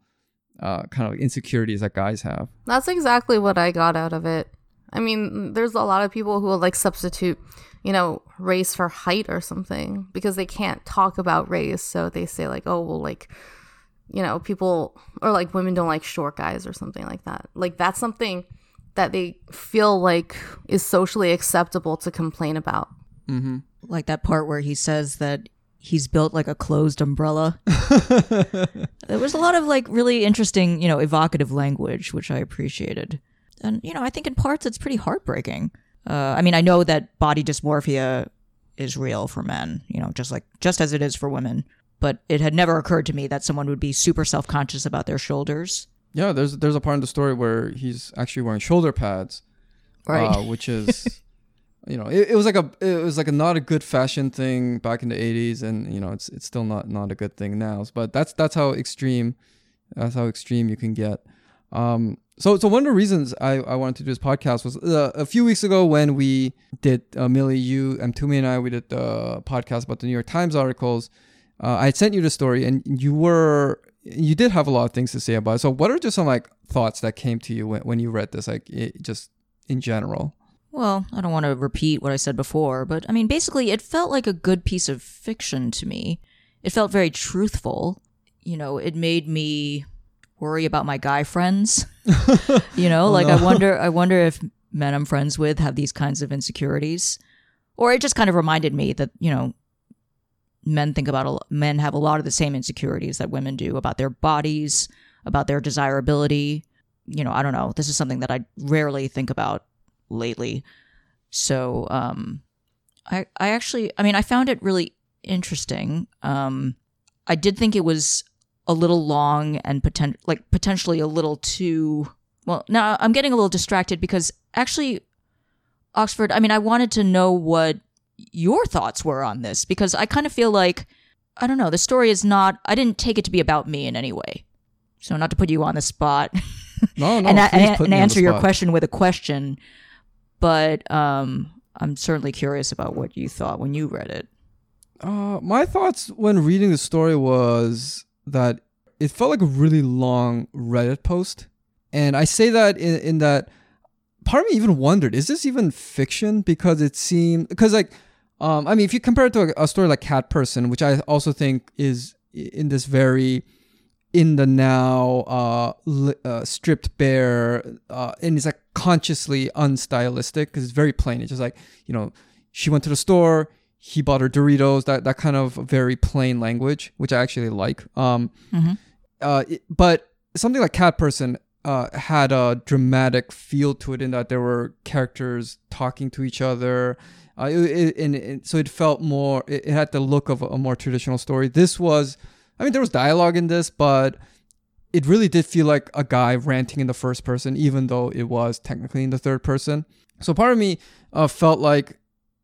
uh, 0.60 0.82
kind 0.84 1.12
of 1.12 1.18
insecurities 1.18 1.80
that 1.80 1.94
guys 1.94 2.22
have. 2.22 2.48
That's 2.66 2.88
exactly 2.88 3.38
what 3.38 3.58
I 3.58 3.72
got 3.72 3.96
out 3.96 4.12
of 4.12 4.26
it. 4.26 4.48
I 4.92 5.00
mean, 5.00 5.54
there's 5.54 5.74
a 5.74 5.82
lot 5.82 6.02
of 6.02 6.10
people 6.10 6.40
who 6.40 6.46
will 6.46 6.58
like 6.58 6.74
substitute, 6.74 7.38
you 7.82 7.92
know, 7.92 8.22
race 8.38 8.74
for 8.74 8.88
height 8.88 9.26
or 9.28 9.40
something 9.40 10.06
because 10.12 10.36
they 10.36 10.46
can't 10.46 10.84
talk 10.84 11.18
about 11.18 11.48
race. 11.48 11.82
So 11.82 12.10
they 12.10 12.26
say, 12.26 12.48
like, 12.48 12.64
oh, 12.66 12.80
well, 12.80 13.00
like, 13.00 13.28
you 14.12 14.22
know, 14.22 14.38
people 14.38 15.00
or 15.22 15.30
like 15.30 15.54
women 15.54 15.74
don't 15.74 15.86
like 15.86 16.04
short 16.04 16.36
guys 16.36 16.66
or 16.66 16.72
something 16.72 17.06
like 17.06 17.24
that. 17.24 17.48
Like, 17.54 17.76
that's 17.76 18.00
something 18.00 18.44
that 18.96 19.12
they 19.12 19.38
feel 19.52 20.00
like 20.00 20.36
is 20.68 20.84
socially 20.84 21.32
acceptable 21.32 21.96
to 21.98 22.10
complain 22.10 22.56
about. 22.56 22.88
Mm-hmm. 23.28 23.58
Like 23.82 24.06
that 24.06 24.24
part 24.24 24.48
where 24.48 24.60
he 24.60 24.74
says 24.74 25.16
that 25.16 25.48
he's 25.82 26.06
built 26.06 26.32
like 26.34 26.46
a 26.46 26.54
closed 26.54 27.00
umbrella. 27.00 27.58
there 29.08 29.18
was 29.18 29.34
a 29.34 29.38
lot 29.38 29.54
of 29.54 29.64
like 29.64 29.86
really 29.88 30.24
interesting, 30.24 30.80
you 30.80 30.88
know, 30.88 30.98
evocative 30.98 31.50
language, 31.50 32.12
which 32.12 32.30
I 32.30 32.38
appreciated. 32.38 33.20
And, 33.62 33.80
you 33.82 33.92
know, 33.94 34.02
I 34.02 34.10
think 34.10 34.26
in 34.26 34.34
parts 34.34 34.66
it's 34.66 34.78
pretty 34.78 34.96
heartbreaking. 34.96 35.70
Uh, 36.08 36.34
I 36.36 36.42
mean, 36.42 36.54
I 36.54 36.60
know 36.60 36.84
that 36.84 37.18
body 37.18 37.42
dysmorphia 37.42 38.28
is 38.76 38.96
real 38.96 39.26
for 39.28 39.42
men, 39.42 39.82
you 39.88 40.00
know, 40.00 40.10
just 40.14 40.30
like, 40.30 40.44
just 40.60 40.80
as 40.80 40.92
it 40.92 41.02
is 41.02 41.16
for 41.16 41.28
women. 41.28 41.64
But 41.98 42.18
it 42.28 42.40
had 42.40 42.54
never 42.54 42.78
occurred 42.78 43.04
to 43.06 43.12
me 43.14 43.26
that 43.26 43.44
someone 43.44 43.68
would 43.68 43.80
be 43.80 43.92
super 43.92 44.24
self 44.24 44.46
conscious 44.46 44.86
about 44.86 45.06
their 45.06 45.18
shoulders. 45.18 45.86
Yeah, 46.14 46.32
there's 46.32 46.56
there's 46.58 46.74
a 46.74 46.80
part 46.80 46.94
in 46.94 47.00
the 47.00 47.06
story 47.06 47.34
where 47.34 47.70
he's 47.70 48.12
actually 48.16 48.42
wearing 48.42 48.60
shoulder 48.60 48.90
pads, 48.92 49.42
Right. 50.08 50.24
uh, 50.26 50.42
which 50.42 50.66
is 50.68 51.20
you 51.90 51.96
know 51.96 52.06
it, 52.06 52.30
it 52.30 52.36
was 52.36 52.46
like 52.46 52.56
a 52.56 52.70
it 52.80 53.02
was 53.02 53.18
like 53.18 53.28
a 53.28 53.32
not 53.32 53.56
a 53.56 53.60
good 53.60 53.82
fashion 53.82 54.30
thing 54.30 54.78
back 54.78 55.02
in 55.02 55.08
the 55.08 55.16
80s 55.16 55.62
and 55.62 55.92
you 55.92 56.00
know 56.00 56.12
it's 56.12 56.28
it's 56.28 56.46
still 56.46 56.64
not 56.64 56.88
not 56.88 57.10
a 57.10 57.14
good 57.14 57.36
thing 57.36 57.58
now 57.58 57.84
but 57.94 58.12
that's 58.12 58.32
that's 58.32 58.54
how 58.54 58.72
extreme 58.72 59.34
that's 59.96 60.14
how 60.14 60.26
extreme 60.26 60.68
you 60.68 60.76
can 60.76 60.94
get. 60.94 61.20
Um 61.72 62.18
so 62.38 62.56
so 62.56 62.68
one 62.68 62.86
of 62.86 62.86
the 62.86 62.92
reasons 62.92 63.34
i 63.40 63.54
i 63.60 63.74
wanted 63.74 63.96
to 63.96 64.02
do 64.02 64.10
this 64.10 64.18
podcast 64.18 64.64
was 64.64 64.76
uh, 64.78 65.12
a 65.14 65.26
few 65.26 65.44
weeks 65.44 65.62
ago 65.62 65.84
when 65.84 66.14
we 66.14 66.54
did 66.80 67.02
uh, 67.16 67.28
millie 67.28 67.58
you 67.58 67.98
and 68.00 68.16
Toomey 68.16 68.38
and 68.38 68.46
i 68.46 68.58
we 68.58 68.70
did 68.70 68.88
the 68.88 69.42
podcast 69.42 69.84
about 69.84 69.98
the 70.00 70.06
new 70.06 70.12
york 70.12 70.26
times 70.26 70.56
articles. 70.56 71.10
Uh, 71.62 71.76
i 71.86 71.90
sent 71.90 72.14
you 72.14 72.22
the 72.22 72.30
story 72.30 72.64
and 72.64 72.82
you 72.86 73.12
were 73.14 73.80
you 74.02 74.34
did 74.34 74.52
have 74.52 74.66
a 74.66 74.70
lot 74.70 74.84
of 74.84 74.92
things 74.92 75.12
to 75.12 75.20
say 75.20 75.34
about 75.34 75.56
it. 75.56 75.58
So 75.58 75.70
what 75.70 75.90
are 75.90 75.98
just 75.98 76.14
some 76.14 76.26
like 76.26 76.48
thoughts 76.66 77.00
that 77.00 77.16
came 77.16 77.38
to 77.40 77.54
you 77.54 77.68
when, 77.68 77.82
when 77.82 77.98
you 77.98 78.10
read 78.10 78.32
this 78.32 78.48
like 78.48 78.68
it, 78.70 79.02
just 79.02 79.30
in 79.68 79.80
general 79.80 80.34
Well, 80.72 81.06
I 81.12 81.20
don't 81.20 81.32
want 81.32 81.46
to 81.46 81.54
repeat 81.56 82.00
what 82.00 82.12
I 82.12 82.16
said 82.16 82.36
before, 82.36 82.84
but 82.84 83.04
I 83.08 83.12
mean, 83.12 83.26
basically, 83.26 83.70
it 83.70 83.82
felt 83.82 84.10
like 84.10 84.26
a 84.26 84.32
good 84.32 84.64
piece 84.64 84.88
of 84.88 85.02
fiction 85.02 85.70
to 85.72 85.86
me. 85.86 86.20
It 86.62 86.70
felt 86.70 86.92
very 86.92 87.10
truthful. 87.10 88.00
You 88.44 88.56
know, 88.56 88.78
it 88.78 88.94
made 88.94 89.26
me 89.28 89.84
worry 90.38 90.64
about 90.64 90.86
my 90.86 90.96
guy 90.96 91.24
friends. 91.24 91.86
you 92.76 92.88
know, 92.88 93.06
oh, 93.06 93.10
like 93.10 93.26
I 93.26 93.42
wonder, 93.42 93.78
I 93.78 93.88
wonder 93.88 94.18
if 94.20 94.40
men 94.72 94.94
I'm 94.94 95.04
friends 95.04 95.38
with 95.38 95.58
have 95.58 95.74
these 95.74 95.92
kinds 95.92 96.22
of 96.22 96.32
insecurities, 96.32 97.18
or 97.76 97.92
it 97.92 98.00
just 98.00 98.14
kind 98.14 98.30
of 98.30 98.36
reminded 98.36 98.72
me 98.72 98.92
that 98.94 99.10
you 99.18 99.30
know, 99.30 99.54
men 100.64 100.94
think 100.94 101.08
about 101.08 101.26
a, 101.26 101.38
men 101.52 101.78
have 101.80 101.94
a 101.94 101.98
lot 101.98 102.20
of 102.20 102.24
the 102.24 102.30
same 102.30 102.54
insecurities 102.54 103.18
that 103.18 103.30
women 103.30 103.56
do 103.56 103.76
about 103.76 103.98
their 103.98 104.10
bodies, 104.10 104.88
about 105.26 105.48
their 105.48 105.60
desirability. 105.60 106.64
You 107.06 107.24
know, 107.24 107.32
I 107.32 107.42
don't 107.42 107.52
know. 107.52 107.72
This 107.74 107.88
is 107.88 107.96
something 107.96 108.20
that 108.20 108.30
I 108.30 108.44
rarely 108.56 109.08
think 109.08 109.30
about 109.30 109.64
lately. 110.10 110.64
So 111.30 111.86
um 111.90 112.42
I 113.06 113.26
I 113.38 113.48
actually 113.48 113.92
I 113.96 114.02
mean 114.02 114.14
I 114.14 114.22
found 114.22 114.48
it 114.48 114.62
really 114.62 114.94
interesting. 115.22 116.06
Um 116.22 116.76
I 117.26 117.34
did 117.34 117.56
think 117.56 117.76
it 117.76 117.84
was 117.84 118.24
a 118.66 118.74
little 118.74 119.06
long 119.06 119.56
and 119.58 119.82
potent 119.82 120.16
like 120.26 120.50
potentially 120.50 121.00
a 121.00 121.06
little 121.06 121.36
too 121.36 122.08
well 122.46 122.64
now 122.68 122.96
I'm 123.00 123.12
getting 123.12 123.32
a 123.32 123.36
little 123.36 123.48
distracted 123.48 124.00
because 124.00 124.32
actually 124.54 125.00
Oxford 125.94 126.30
I 126.32 126.40
mean 126.40 126.50
I 126.50 126.58
wanted 126.58 126.90
to 126.92 127.04
know 127.04 127.32
what 127.32 127.78
your 128.32 128.66
thoughts 128.66 129.04
were 129.04 129.24
on 129.24 129.42
this 129.42 129.64
because 129.64 129.94
I 129.94 130.06
kind 130.06 130.26
of 130.26 130.32
feel 130.32 130.50
like 130.50 130.86
I 131.36 131.46
don't 131.46 131.58
know 131.58 131.70
the 131.70 131.78
story 131.78 132.10
is 132.10 132.24
not 132.24 132.58
I 132.66 132.74
didn't 132.74 132.98
take 132.98 133.18
it 133.18 133.24
to 133.24 133.30
be 133.30 133.40
about 133.40 133.68
me 133.68 133.86
in 133.86 133.96
any 133.96 134.12
way. 134.12 134.44
So 135.02 135.16
not 135.16 135.30
to 135.30 135.36
put 135.36 135.50
you 135.50 135.64
on 135.64 135.74
the 135.74 135.80
spot 135.80 136.34
no 136.96 137.20
no 137.20 137.28
and, 137.28 137.38
please 137.38 137.48
and, 137.52 137.62
and 137.62 137.80
me 137.80 137.84
on 137.84 137.90
the 137.90 137.96
answer 137.96 138.20
your 138.20 138.38
question 138.40 138.72
with 138.72 138.84
a 138.84 138.88
question. 138.88 139.58
But 140.40 140.90
um, 140.90 141.50
I'm 141.76 141.96
certainly 141.96 142.32
curious 142.32 142.72
about 142.72 142.96
what 142.96 143.16
you 143.16 143.28
thought 143.28 143.60
when 143.60 143.74
you 143.74 143.86
read 143.86 144.08
it. 144.08 144.28
Uh, 145.00 145.38
my 145.42 145.64
thoughts 145.64 146.08
when 146.08 146.44
reading 146.44 146.70
the 146.70 146.78
story 146.78 147.16
was 147.16 148.04
that 148.26 148.60
it 148.98 149.10
felt 149.10 149.30
like 149.30 149.40
a 149.40 149.46
really 149.46 149.80
long 149.80 150.46
Reddit 150.54 151.02
post, 151.02 151.46
and 151.92 152.16
I 152.16 152.24
say 152.24 152.50
that 152.50 152.76
in, 152.76 153.00
in 153.00 153.18
that 153.18 153.48
part 154.24 154.44
of 154.44 154.50
me 154.50 154.56
even 154.56 154.76
wondered, 154.76 155.14
is 155.14 155.26
this 155.26 155.46
even 155.46 155.70
fiction? 155.70 156.42
Because 156.42 156.82
it 156.82 156.96
seemed 156.96 157.48
because 157.48 157.72
like, 157.72 157.92
um, 158.40 158.66
I 158.66 158.74
mean, 158.74 158.84
if 158.84 158.92
you 158.92 159.00
compare 159.00 159.26
it 159.26 159.32
to 159.34 159.54
a, 159.56 159.64
a 159.64 159.68
story 159.68 159.88
like 159.88 160.02
Cat 160.02 160.28
Person, 160.28 160.68
which 160.68 160.82
I 160.82 160.98
also 161.00 161.32
think 161.32 161.70
is 161.78 162.14
in 162.34 162.68
this 162.68 162.84
very 162.84 163.44
in 164.12 164.36
the 164.36 164.46
now 164.46 165.24
uh, 165.26 165.72
uh 166.24 166.44
stripped 166.44 166.96
bare 166.98 167.64
uh 167.88 168.12
and 168.22 168.36
it's 168.36 168.46
like 168.46 168.59
consciously 168.84 169.42
unstylistic 169.54 170.48
because 170.48 170.64
it's 170.64 170.72
very 170.82 170.92
plain. 171.02 171.20
It's 171.20 171.30
just 171.34 171.40
like 171.46 171.56
you 171.86 171.94
know 171.96 172.12
she 172.52 172.70
went 172.70 172.82
to 172.84 172.90
the 172.90 172.96
store 173.06 173.48
he 173.82 174.02
bought 174.02 174.20
her 174.20 174.28
doritos 174.28 174.84
that 174.84 175.04
that 175.04 175.16
kind 175.16 175.36
of 175.36 175.54
very 175.54 175.96
plain 175.96 176.38
language 176.46 176.82
which 176.98 177.12
i 177.12 177.18
actually 177.24 177.48
like. 177.64 177.80
Um 177.96 178.30
Mhm. 178.52 178.78
uh 179.28 179.42
it- 179.48 179.62
but 179.82 179.98
something 180.42 180.62
like 180.62 180.72
cat 180.84 180.94
person 180.98 181.28
uh 181.64 181.86
had 182.10 182.30
a 182.32 182.44
dramatic 182.70 183.32
feel 183.32 183.72
to 183.82 183.92
it 183.94 184.00
in 184.02 184.10
that 184.16 184.28
there 184.28 184.40
were 184.40 184.74
characters 184.84 185.58
talking 185.70 186.08
to 186.10 186.20
each 186.28 186.40
other. 186.40 186.96
Uh, 187.40 187.48
it, 187.56 187.70
it, 187.82 187.96
and, 188.04 188.14
and 188.14 188.46
so 188.46 188.58
it 188.58 188.68
felt 188.68 189.00
more 189.00 189.38
it, 189.54 189.60
it 189.68 189.72
had 189.80 189.88
the 189.92 190.00
look 190.14 190.28
of 190.28 190.42
a, 190.42 190.46
a 190.56 190.58
more 190.66 190.76
traditional 190.84 191.18
story. 191.26 191.48
This 191.48 191.72
was 191.88 192.16
I 192.58 192.64
mean, 192.64 192.72
there 192.74 192.82
was 192.86 192.90
dialogue 192.90 193.36
in 193.42 193.46
this, 193.54 193.70
but 193.70 194.10
it 194.92 195.06
really 195.06 195.28
did 195.28 195.46
feel 195.46 195.66
like 195.66 195.88
a 195.94 196.04
guy 196.04 196.34
ranting 196.34 196.80
in 196.80 196.86
the 196.86 196.94
first 196.94 197.24
person, 197.24 197.56
even 197.56 197.86
though 197.86 198.10
it 198.10 198.24
was 198.24 198.58
technically 198.58 199.04
in 199.04 199.10
the 199.10 199.18
third 199.18 199.42
person. 199.42 199.84
So 200.20 200.34
part 200.34 200.52
of 200.52 200.58
me 200.58 200.78
uh, 201.12 201.28
felt 201.28 201.60
like 201.60 201.98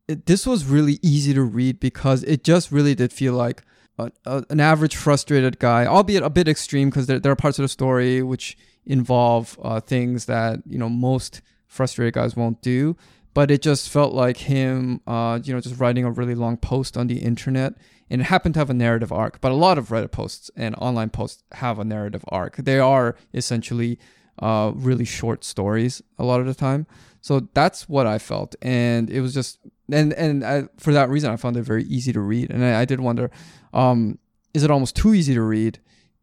it, 0.09 0.27
this 0.27 0.47
was 0.47 0.65
really 0.65 0.99
easy 1.03 1.35
to 1.35 1.43
read 1.43 1.81
because 1.81 2.23
it 2.25 2.45
just 2.45 2.71
really 2.71 2.95
did 2.95 3.13
feel 3.13 3.35
like 3.35 3.63
a, 3.99 4.11
a, 4.25 4.45
an 4.51 4.61
average 4.61 4.97
frustrated 4.97 5.59
guy, 5.59 5.87
albeit 5.87 6.23
a 6.23 6.31
bit 6.31 6.49
extreme 6.49 6.91
because 6.91 7.07
there, 7.07 7.19
there 7.19 7.33
are 7.33 7.37
parts 7.37 7.59
of 7.59 7.65
the 7.65 7.69
story 7.69 8.23
which 8.23 8.57
involve 8.85 9.59
uh, 9.63 9.81
things 9.81 10.27
that 10.27 10.61
you 10.67 10.79
know 10.79 10.89
most 10.89 11.43
frustrated 11.67 12.15
guys 12.15 12.37
won't 12.37 12.63
do. 12.63 12.97
But 13.35 13.51
it 13.51 13.61
just 13.61 13.91
felt 13.91 14.15
like 14.15 14.39
him, 14.39 15.03
uh, 15.07 15.41
you 15.45 15.53
know, 15.53 15.61
just 15.61 15.79
writing 15.79 16.05
a 16.05 16.11
really 16.11 16.35
long 16.35 16.57
post 16.57 16.97
on 16.97 17.07
the 17.07 17.19
internet 17.19 17.75
and 18.11 18.21
it 18.21 18.25
happened 18.25 18.55
to 18.55 18.61
have 18.61 18.71
a 18.71 18.75
narrative 18.75 19.13
arc. 19.13 19.41
But 19.41 19.53
a 19.53 19.55
lot 19.55 19.79
of 19.79 19.89
Reddit 19.89 20.13
posts 20.13 20.51
and 20.57 20.75
online 20.77 21.11
posts 21.11 21.43
have 21.53 21.79
a 21.79 21.85
narrative 21.85 22.25
arc. 22.29 22.57
They 22.57 22.79
are 22.79 23.17
essentially 23.35 23.99
uh, 24.39 24.73
really 24.75 25.05
short 25.05 25.45
stories 25.45 26.03
a 26.19 26.25
lot 26.25 26.41
of 26.41 26.47
the 26.47 26.55
time. 26.55 26.87
So 27.21 27.49
that's 27.55 27.89
what 27.89 28.07
I 28.07 28.19
felt, 28.19 28.55
and 28.63 29.11
it 29.11 29.21
was 29.21 29.35
just 29.35 29.59
and 29.91 30.13
and 30.13 30.45
I, 30.45 30.69
for 30.77 30.93
that 30.93 31.09
reason, 31.09 31.31
I 31.31 31.37
found 31.37 31.57
it 31.57 31.63
very 31.63 31.85
easy 31.85 32.13
to 32.13 32.21
read. 32.21 32.51
And 32.51 32.65
I, 32.65 32.83
I 32.83 32.85
did 32.85 33.01
wonder, 33.01 33.31
um, 33.73 34.19
is 34.55 34.63
it 34.63 34.71
almost 34.71 34.95
too 34.95 35.13
easy 35.13 35.35
to 35.35 35.43
read, 35.43 35.81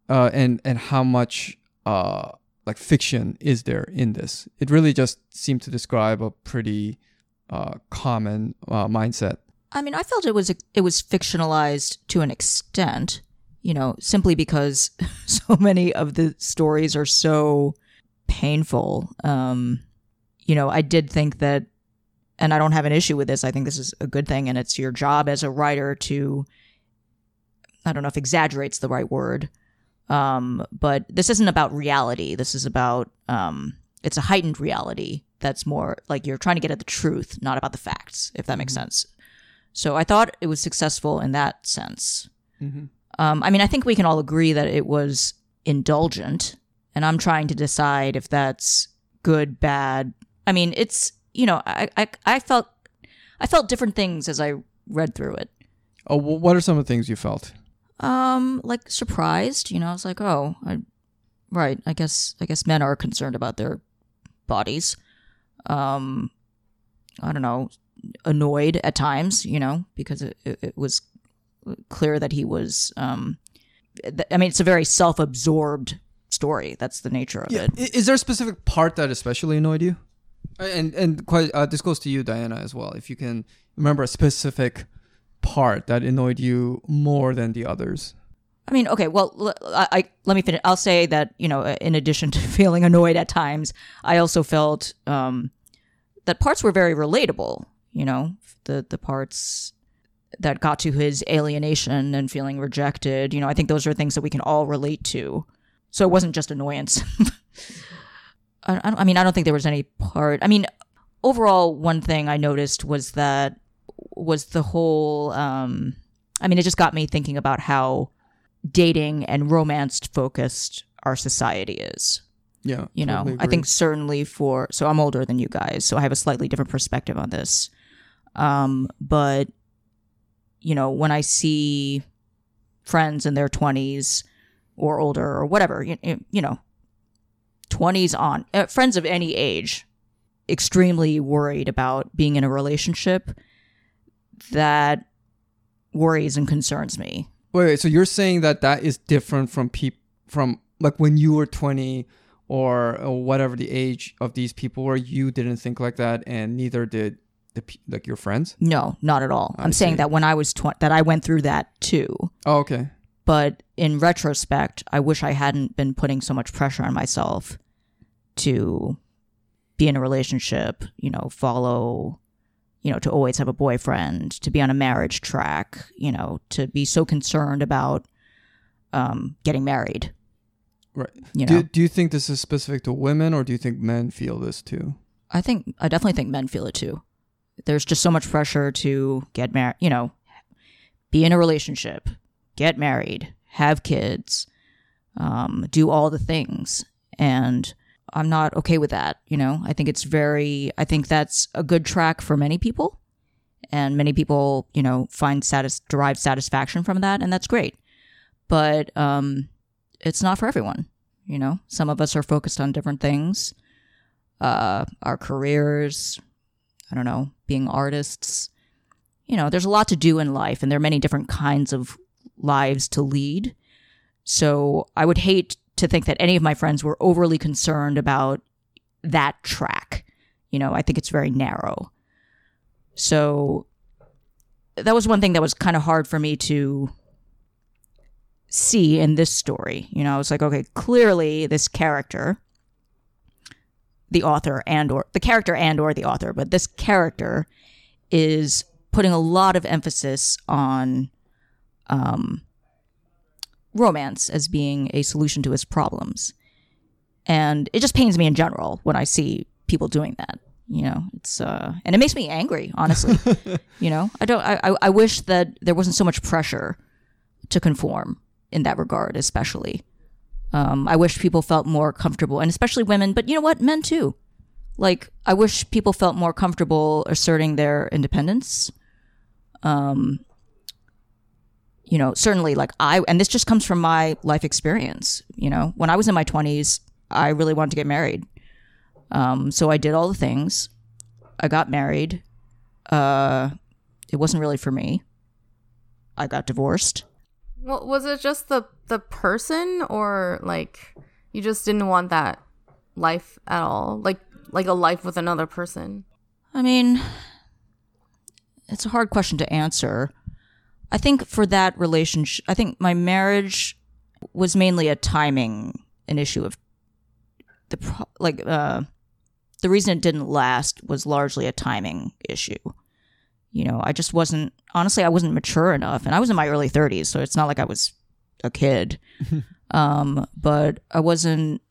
uh, 0.08 0.30
and 0.32 0.62
and 0.64 0.78
how 0.78 1.04
much 1.04 1.58
uh, 1.84 2.30
like 2.66 2.78
fiction 2.78 3.36
is 3.40 3.64
there 3.64 3.84
in 3.92 4.14
this? 4.14 4.48
It 4.58 4.70
really 4.70 4.94
just 4.94 5.18
seemed 5.34 5.62
to 5.62 5.70
describe 5.70 6.22
a 6.22 6.30
pretty 6.30 6.98
uh, 7.50 7.74
common 7.90 8.54
uh, 8.68 8.88
mindset. 8.88 9.38
I 9.74 9.82
mean, 9.82 9.94
I 9.94 10.04
felt 10.04 10.24
it 10.24 10.34
was 10.34 10.50
it 10.50 10.80
was 10.80 11.02
fictionalized 11.02 11.98
to 12.08 12.20
an 12.20 12.30
extent, 12.30 13.20
you 13.60 13.74
know, 13.74 13.96
simply 13.98 14.36
because 14.36 14.92
so 15.26 15.56
many 15.58 15.92
of 15.92 16.14
the 16.14 16.34
stories 16.38 16.94
are 16.94 17.04
so 17.04 17.74
painful. 18.28 19.10
Um, 19.24 19.82
you 20.46 20.54
know, 20.54 20.68
I 20.68 20.80
did 20.80 21.10
think 21.10 21.38
that, 21.38 21.66
and 22.38 22.54
I 22.54 22.58
don't 22.58 22.72
have 22.72 22.84
an 22.84 22.92
issue 22.92 23.16
with 23.16 23.28
this. 23.28 23.44
I 23.44 23.50
think 23.50 23.64
this 23.64 23.78
is 23.78 23.94
a 24.00 24.06
good 24.06 24.28
thing, 24.28 24.48
and 24.48 24.56
it's 24.56 24.78
your 24.78 24.92
job 24.92 25.28
as 25.28 25.42
a 25.42 25.50
writer 25.50 25.94
to, 25.94 26.44
I 27.84 27.92
don't 27.92 28.02
know 28.02 28.08
if 28.08 28.16
exaggerates 28.16 28.78
the 28.78 28.88
right 28.88 29.10
word, 29.10 29.48
um, 30.08 30.64
but 30.70 31.04
this 31.08 31.30
isn't 31.30 31.48
about 31.48 31.74
reality. 31.74 32.34
This 32.34 32.54
is 32.54 32.66
about, 32.66 33.10
um, 33.28 33.74
it's 34.02 34.18
a 34.18 34.22
heightened 34.22 34.60
reality 34.60 35.22
that's 35.40 35.66
more 35.66 35.96
like 36.08 36.26
you're 36.26 36.38
trying 36.38 36.56
to 36.56 36.60
get 36.60 36.70
at 36.70 36.78
the 36.78 36.84
truth, 36.84 37.38
not 37.40 37.56
about 37.56 37.72
the 37.72 37.78
facts, 37.78 38.30
if 38.34 38.46
that 38.46 38.58
makes 38.58 38.74
sense. 38.74 39.06
So 39.74 39.96
I 39.96 40.04
thought 40.04 40.36
it 40.40 40.46
was 40.46 40.60
successful 40.60 41.20
in 41.20 41.32
that 41.32 41.66
sense. 41.66 42.30
Mm-hmm. 42.62 42.84
Um, 43.18 43.42
I 43.42 43.50
mean, 43.50 43.60
I 43.60 43.66
think 43.66 43.84
we 43.84 43.94
can 43.94 44.06
all 44.06 44.18
agree 44.18 44.52
that 44.52 44.68
it 44.68 44.86
was 44.86 45.34
indulgent, 45.64 46.56
and 46.94 47.04
I'm 47.04 47.18
trying 47.18 47.48
to 47.48 47.54
decide 47.54 48.16
if 48.16 48.28
that's 48.28 48.88
good, 49.22 49.60
bad. 49.60 50.14
I 50.46 50.52
mean, 50.52 50.72
it's 50.76 51.12
you 51.32 51.44
know, 51.44 51.60
I, 51.66 51.88
I 51.96 52.08
I 52.24 52.40
felt 52.40 52.68
I 53.40 53.46
felt 53.46 53.68
different 53.68 53.96
things 53.96 54.28
as 54.28 54.40
I 54.40 54.54
read 54.88 55.14
through 55.14 55.34
it. 55.34 55.50
Oh, 56.06 56.18
wh- 56.18 56.40
what 56.40 56.56
are 56.56 56.60
some 56.60 56.78
of 56.78 56.84
the 56.84 56.88
things 56.88 57.08
you 57.08 57.16
felt? 57.16 57.52
Um, 58.00 58.60
like 58.64 58.90
surprised, 58.90 59.70
you 59.70 59.80
know, 59.80 59.88
I 59.88 59.92
was 59.92 60.04
like, 60.04 60.20
oh, 60.20 60.56
I, 60.64 60.78
right. 61.50 61.80
I 61.86 61.92
guess 61.92 62.36
I 62.40 62.46
guess 62.46 62.66
men 62.66 62.82
are 62.82 62.96
concerned 62.96 63.34
about 63.34 63.56
their 63.56 63.80
bodies. 64.46 64.96
Um, 65.66 66.30
I 67.20 67.32
don't 67.32 67.42
know, 67.42 67.70
annoyed 68.24 68.80
at 68.84 68.94
times, 68.94 69.44
you 69.46 69.58
know, 69.60 69.84
because 69.94 70.22
it, 70.22 70.36
it, 70.44 70.58
it 70.62 70.76
was 70.76 71.02
clear 71.88 72.18
that 72.18 72.32
he 72.32 72.44
was. 72.44 72.92
Um, 72.96 73.38
th- 74.02 74.26
I 74.30 74.36
mean, 74.36 74.48
it's 74.48 74.60
a 74.60 74.64
very 74.64 74.84
self-absorbed 74.84 75.98
story. 76.28 76.76
That's 76.78 77.00
the 77.00 77.10
nature 77.10 77.40
of 77.42 77.52
it. 77.52 77.70
I- 77.78 77.90
Is 77.98 78.06
there 78.06 78.14
a 78.14 78.18
specific 78.18 78.64
part 78.64 78.96
that 78.96 79.10
especially 79.10 79.56
annoyed 79.56 79.82
you? 79.82 79.96
And 80.58 80.94
and 80.94 81.24
quite 81.26 81.50
uh, 81.52 81.66
this 81.66 81.80
goes 81.82 81.98
to 82.00 82.10
you, 82.10 82.22
Diana, 82.22 82.56
as 82.56 82.74
well. 82.74 82.90
If 82.92 83.08
you 83.10 83.16
can 83.16 83.44
remember 83.76 84.02
a 84.02 84.06
specific 84.08 84.84
part 85.42 85.86
that 85.88 86.02
annoyed 86.02 86.38
you 86.40 86.80
more 86.86 87.34
than 87.34 87.52
the 87.52 87.66
others. 87.66 88.14
I 88.68 88.72
mean, 88.72 88.88
okay, 88.88 89.08
well, 89.08 89.34
l- 89.38 89.54
I, 89.74 89.88
I- 89.92 90.10
let 90.26 90.34
me 90.34 90.42
finish. 90.42 90.60
I'll 90.64 90.76
say 90.76 91.06
that 91.06 91.34
you 91.38 91.48
know, 91.48 91.64
in 91.80 91.94
addition 91.94 92.30
to 92.36 92.38
feeling 92.38 92.84
annoyed 92.84 93.16
at 93.16 93.28
times, 93.28 93.72
I 94.04 94.18
also 94.18 94.42
felt 94.42 94.92
um, 95.06 95.50
that 96.26 96.40
parts 96.40 96.62
were 96.62 96.72
very 96.72 96.94
relatable. 96.94 97.64
You 97.94 98.04
know, 98.04 98.36
the 98.64 98.84
the 98.88 98.98
parts 98.98 99.72
that 100.40 100.60
got 100.60 100.80
to 100.80 100.92
his 100.92 101.24
alienation 101.28 102.14
and 102.14 102.30
feeling 102.30 102.58
rejected. 102.58 103.32
You 103.32 103.40
know, 103.40 103.48
I 103.48 103.54
think 103.54 103.68
those 103.68 103.86
are 103.86 103.94
things 103.94 104.14
that 104.14 104.20
we 104.20 104.30
can 104.30 104.40
all 104.40 104.66
relate 104.66 105.02
to. 105.04 105.46
So 105.90 106.04
it 106.04 106.10
wasn't 106.10 106.34
just 106.34 106.50
annoyance. 106.50 107.00
I, 108.64 108.74
I, 108.76 108.80
I 108.98 109.04
mean, 109.04 109.16
I 109.16 109.22
don't 109.22 109.32
think 109.32 109.44
there 109.44 109.54
was 109.54 109.66
any 109.66 109.84
part. 109.84 110.40
I 110.42 110.48
mean, 110.48 110.66
overall, 111.22 111.74
one 111.74 112.00
thing 112.00 112.28
I 112.28 112.36
noticed 112.36 112.84
was 112.84 113.12
that 113.12 113.60
was 114.16 114.46
the 114.46 114.62
whole. 114.62 115.32
Um, 115.32 115.94
I 116.40 116.48
mean, 116.48 116.58
it 116.58 116.62
just 116.62 116.76
got 116.76 116.94
me 116.94 117.06
thinking 117.06 117.36
about 117.36 117.60
how 117.60 118.10
dating 118.68 119.24
and 119.26 119.50
romance 119.50 120.00
focused 120.00 120.84
our 121.04 121.16
society 121.16 121.74
is. 121.74 122.22
Yeah, 122.66 122.86
You 122.94 123.04
know, 123.04 123.36
I 123.38 123.46
think 123.46 123.66
certainly 123.66 124.24
for 124.24 124.68
so 124.70 124.86
I'm 124.86 124.98
older 124.98 125.26
than 125.26 125.38
you 125.38 125.48
guys, 125.48 125.84
so 125.84 125.98
I 125.98 126.00
have 126.00 126.12
a 126.12 126.16
slightly 126.16 126.48
different 126.48 126.70
perspective 126.70 127.18
on 127.18 127.28
this. 127.28 127.68
Um, 128.36 128.88
but 129.00 129.48
you 130.60 130.74
know, 130.74 130.90
when 130.90 131.10
I 131.10 131.20
see 131.20 132.02
friends 132.82 133.26
in 133.26 133.34
their 133.34 133.48
20s 133.48 134.24
or 134.76 134.98
older 134.98 135.24
or 135.24 135.46
whatever, 135.46 135.82
you, 135.82 135.98
you 136.30 136.42
know, 136.42 136.58
20s 137.70 138.18
on, 138.18 138.46
uh, 138.54 138.66
friends 138.66 138.96
of 138.96 139.04
any 139.04 139.34
age, 139.34 139.86
extremely 140.48 141.20
worried 141.20 141.68
about 141.68 142.16
being 142.16 142.36
in 142.36 142.44
a 142.44 142.48
relationship, 142.48 143.30
that 144.52 145.06
worries 145.92 146.36
and 146.36 146.48
concerns 146.48 146.98
me. 146.98 147.28
Wait, 147.52 147.66
wait, 147.66 147.80
so 147.80 147.88
you're 147.88 148.04
saying 148.04 148.40
that 148.40 148.60
that 148.62 148.82
is 148.82 148.98
different 148.98 149.50
from 149.50 149.68
people 149.68 150.00
from 150.26 150.60
like 150.80 150.98
when 150.98 151.16
you 151.16 151.34
were 151.34 151.46
20 151.46 152.08
or, 152.48 153.00
or 153.00 153.22
whatever 153.22 153.54
the 153.54 153.70
age 153.70 154.16
of 154.20 154.34
these 154.34 154.52
people 154.52 154.84
were, 154.84 154.96
you 154.96 155.30
didn't 155.30 155.56
think 155.56 155.78
like 155.78 155.96
that, 155.96 156.22
and 156.26 156.56
neither 156.56 156.86
did 156.86 157.18
the 157.54 157.62
like 157.88 158.06
your 158.06 158.16
friends. 158.16 158.56
No, 158.60 158.96
not 159.00 159.22
at 159.22 159.30
all. 159.30 159.54
I 159.58 159.64
I'm 159.64 159.72
saying 159.72 159.96
that 159.96 160.10
when 160.10 160.24
I 160.24 160.34
was 160.34 160.52
20, 160.52 160.76
that 160.80 160.92
I 160.92 161.02
went 161.02 161.24
through 161.24 161.42
that 161.42 161.68
too. 161.80 162.14
Oh, 162.46 162.58
okay. 162.58 162.88
But 163.24 163.62
in 163.76 163.98
retrospect, 163.98 164.84
I 164.92 165.00
wish 165.00 165.22
I 165.22 165.30
hadn't 165.32 165.76
been 165.76 165.94
putting 165.94 166.20
so 166.20 166.34
much 166.34 166.52
pressure 166.52 166.82
on 166.82 166.92
myself 166.92 167.56
to 168.36 168.98
be 169.76 169.88
in 169.88 169.96
a 169.96 170.00
relationship, 170.00 170.84
you 170.96 171.10
know, 171.10 171.28
follow, 171.30 172.20
you 172.82 172.92
know, 172.92 172.98
to 172.98 173.10
always 173.10 173.38
have 173.38 173.48
a 173.48 173.52
boyfriend, 173.52 174.32
to 174.42 174.50
be 174.50 174.60
on 174.60 174.70
a 174.70 174.74
marriage 174.74 175.20
track, 175.20 175.86
you 175.96 176.12
know, 176.12 176.38
to 176.50 176.66
be 176.66 176.84
so 176.84 177.04
concerned 177.04 177.62
about 177.62 178.06
um, 178.92 179.36
getting 179.42 179.64
married. 179.64 180.12
Right. 180.94 181.10
You 181.32 181.46
know, 181.46 181.62
Do, 181.62 181.62
do 181.62 181.80
you 181.80 181.88
think 181.88 182.12
this 182.12 182.28
is 182.28 182.40
specific 182.40 182.84
to 182.84 182.92
women, 182.92 183.34
or 183.34 183.42
do 183.42 183.52
you 183.52 183.58
think 183.58 183.78
men 183.78 184.10
feel 184.10 184.38
this 184.38 184.62
too? 184.62 184.94
I 185.30 185.40
think 185.40 185.74
I 185.80 185.88
definitely 185.88 186.12
think 186.12 186.28
men 186.28 186.46
feel 186.46 186.66
it 186.66 186.74
too. 186.74 187.02
There's 187.64 187.84
just 187.84 188.02
so 188.02 188.10
much 188.10 188.30
pressure 188.30 188.72
to 188.72 189.26
get 189.32 189.54
married, 189.54 189.76
you 189.80 189.90
know, 189.90 190.12
be 191.10 191.24
in 191.24 191.32
a 191.32 191.38
relationship, 191.38 192.08
get 192.56 192.76
married, 192.76 193.34
have 193.50 193.82
kids, 193.82 194.46
um, 195.16 195.66
do 195.70 195.90
all 195.90 196.10
the 196.10 196.18
things, 196.18 196.84
and 197.18 197.72
I'm 198.12 198.28
not 198.28 198.56
okay 198.56 198.78
with 198.78 198.90
that. 198.90 199.18
You 199.28 199.36
know, 199.36 199.60
I 199.64 199.72
think 199.72 199.88
it's 199.88 200.02
very. 200.02 200.72
I 200.76 200.84
think 200.84 201.08
that's 201.08 201.48
a 201.54 201.62
good 201.62 201.84
track 201.84 202.20
for 202.20 202.36
many 202.36 202.58
people, 202.58 202.98
and 203.70 203.96
many 203.96 204.12
people, 204.12 204.68
you 204.74 204.82
know, 204.82 205.06
find 205.10 205.44
satis- 205.44 205.80
derive 205.88 206.18
satisfaction 206.18 206.82
from 206.82 207.00
that, 207.00 207.22
and 207.22 207.32
that's 207.32 207.46
great. 207.46 207.76
But 208.48 208.94
um, 208.96 209.48
it's 210.00 210.22
not 210.22 210.38
for 210.38 210.48
everyone. 210.48 210.86
You 211.26 211.38
know, 211.38 211.60
some 211.68 211.88
of 211.88 212.00
us 212.00 212.16
are 212.16 212.22
focused 212.22 212.60
on 212.60 212.72
different 212.72 213.00
things 213.00 213.54
uh, 214.40 214.84
our 215.02 215.16
careers, 215.16 216.20
I 216.90 216.94
don't 216.94 217.04
know, 217.04 217.30
being 217.46 217.68
artists. 217.68 218.50
You 219.26 219.36
know, 219.36 219.50
there's 219.50 219.64
a 219.64 219.70
lot 219.70 219.88
to 219.88 219.96
do 219.96 220.18
in 220.18 220.34
life, 220.34 220.62
and 220.62 220.70
there 220.70 220.76
are 220.76 220.80
many 220.80 220.98
different 220.98 221.28
kinds 221.28 221.72
of 221.72 221.96
lives 222.36 222.88
to 222.88 223.02
lead. 223.02 223.54
So 224.24 224.86
I 224.96 225.06
would 225.06 225.18
hate 225.18 225.56
to 225.76 225.88
think 225.88 226.06
that 226.06 226.16
any 226.20 226.36
of 226.36 226.42
my 226.42 226.54
friends 226.54 226.84
were 226.84 226.96
overly 227.00 227.38
concerned 227.38 227.98
about 227.98 228.40
that 229.02 229.42
track. 229.42 230.04
You 230.50 230.58
know, 230.58 230.72
I 230.72 230.82
think 230.82 230.98
it's 230.98 231.08
very 231.10 231.30
narrow. 231.30 231.90
So 232.94 233.66
that 234.76 234.94
was 234.94 235.08
one 235.08 235.20
thing 235.20 235.32
that 235.34 235.42
was 235.42 235.54
kind 235.54 235.76
of 235.76 235.82
hard 235.82 236.06
for 236.06 236.18
me 236.18 236.36
to 236.36 236.90
see 238.48 239.00
in 239.00 239.16
this 239.16 239.30
story. 239.30 239.88
You 239.90 240.04
know, 240.04 240.14
I 240.14 240.18
was 240.18 240.30
like, 240.30 240.42
okay, 240.42 240.64
clearly 240.74 241.46
this 241.46 241.68
character 241.68 242.40
the 244.14 244.22
author 244.22 244.62
and 244.66 244.90
or 244.90 245.06
the 245.12 245.20
character 245.20 245.54
and 245.54 245.78
or 245.78 245.92
the 245.92 246.04
author 246.04 246.32
but 246.32 246.50
this 246.50 246.66
character 246.66 247.46
is 248.10 248.64
putting 248.92 249.12
a 249.12 249.18
lot 249.18 249.56
of 249.56 249.66
emphasis 249.66 250.38
on 250.48 251.10
um, 251.88 252.40
romance 253.74 254.30
as 254.30 254.48
being 254.48 254.90
a 254.94 255.02
solution 255.02 255.42
to 255.42 255.50
his 255.50 255.64
problems. 255.64 256.32
And 257.26 257.68
it 257.72 257.80
just 257.80 257.94
pains 257.94 258.16
me 258.16 258.26
in 258.26 258.34
general 258.34 258.80
when 258.84 258.96
i 258.96 259.04
see 259.04 259.46
people 259.66 259.88
doing 259.88 260.14
that 260.18 260.38
you 260.68 260.82
know? 260.82 261.04
It's 261.14 261.40
uh 261.40 261.74
and 261.84 261.94
it 261.94 261.98
makes 261.98 262.14
me 262.14 262.28
angry 262.28 262.72
honestly 262.74 263.18
you 263.80 263.90
know? 263.90 264.10
I 264.20 264.24
don't 264.26 264.42
I, 264.42 264.60
I 264.62 264.76
i 264.82 264.90
wish 264.90 265.22
that 265.22 265.58
there 265.60 265.74
wasn't 265.74 265.96
so 265.96 266.04
much 266.04 266.22
pressure 266.22 266.76
to 267.48 267.60
conform 267.60 268.20
in 268.52 268.62
that 268.64 268.78
regard 268.78 269.16
especially 269.16 269.82
um, 270.54 270.86
I 270.86 270.94
wish 270.94 271.18
people 271.18 271.42
felt 271.42 271.66
more 271.66 271.92
comfortable, 271.92 272.38
and 272.38 272.48
especially 272.48 272.84
women, 272.84 273.12
but 273.12 273.28
you 273.28 273.34
know 273.34 273.40
what? 273.40 273.60
Men 273.60 273.82
too. 273.82 274.14
Like, 274.78 275.10
I 275.26 275.34
wish 275.34 275.68
people 275.72 275.92
felt 275.92 276.14
more 276.14 276.32
comfortable 276.32 277.04
asserting 277.08 277.56
their 277.56 277.88
independence. 277.90 278.70
Um, 279.64 280.20
you 281.82 281.98
know, 281.98 282.14
certainly, 282.14 282.54
like, 282.54 282.70
I, 282.78 283.00
and 283.08 283.20
this 283.20 283.26
just 283.26 283.48
comes 283.48 283.66
from 283.66 283.80
my 283.80 284.16
life 284.22 284.44
experience. 284.44 285.24
You 285.34 285.50
know, 285.50 285.72
when 285.74 285.90
I 285.90 285.96
was 285.96 286.06
in 286.06 286.14
my 286.14 286.22
20s, 286.22 286.78
I 287.10 287.30
really 287.30 287.52
wanted 287.52 287.70
to 287.70 287.76
get 287.76 287.88
married. 287.88 288.24
Um, 289.10 289.50
so 289.50 289.70
I 289.70 289.76
did 289.76 289.92
all 289.92 290.06
the 290.06 290.14
things. 290.14 290.68
I 291.40 291.48
got 291.48 291.68
married. 291.68 292.22
Uh, 292.88 293.50
it 294.08 294.16
wasn't 294.16 294.40
really 294.40 294.56
for 294.56 294.70
me. 294.70 295.02
I 296.16 296.28
got 296.28 296.46
divorced. 296.46 297.02
Well, 297.64 297.86
was 297.86 298.04
it 298.04 298.20
just 298.20 298.48
the 298.48 298.66
the 298.88 298.98
person 298.98 299.82
or 299.88 300.38
like 300.42 300.94
you 301.32 301.40
just 301.40 301.64
didn't 301.64 301.88
want 301.88 302.10
that 302.10 302.42
life 302.94 303.38
at 303.46 303.62
all? 303.62 304.00
Like 304.02 304.20
like 304.50 304.66
a 304.66 304.74
life 304.74 305.04
with 305.04 305.16
another 305.16 305.46
person? 305.46 306.04
I 306.52 306.60
mean, 306.60 307.00
it's 308.68 308.84
a 308.84 308.90
hard 308.90 309.10
question 309.10 309.38
to 309.38 309.52
answer. 309.52 310.10
I 310.92 310.98
think 310.98 311.26
for 311.26 311.46
that 311.46 311.76
relationship, 311.78 312.44
I 312.46 312.54
think 312.54 312.80
my 312.80 312.92
marriage 312.92 313.78
was 314.34 314.54
mainly 314.54 314.88
a 314.88 314.96
timing, 314.96 315.82
an 316.06 316.18
issue 316.18 316.44
of 316.44 316.56
the 317.70 317.78
pro- 317.78 318.08
like 318.20 318.42
uh, 318.46 318.82
the 319.62 319.70
reason 319.70 319.96
it 319.96 320.02
didn't 320.02 320.28
last 320.28 320.86
was 320.86 321.06
largely 321.06 321.46
a 321.46 321.52
timing 321.52 322.12
issue. 322.28 322.54
You 323.54 323.64
know, 323.64 323.80
I 323.82 323.92
just 323.92 324.12
wasn't 324.12 324.52
honestly 324.74 325.04
I 325.04 325.08
wasn't 325.08 325.32
mature 325.32 325.72
enough, 325.72 326.04
and 326.06 326.14
I 326.14 326.18
was 326.20 326.28
in 326.28 326.34
my 326.36 326.48
early 326.48 326.68
thirties, 326.68 327.08
so 327.08 327.20
it's 327.20 327.36
not 327.36 327.46
like 327.46 327.60
I 327.60 327.64
was 327.64 327.92
a 328.42 328.50
kid. 328.50 328.98
um, 329.70 330.26
but 330.36 330.80
I 330.90 331.00
wasn't. 331.00 331.62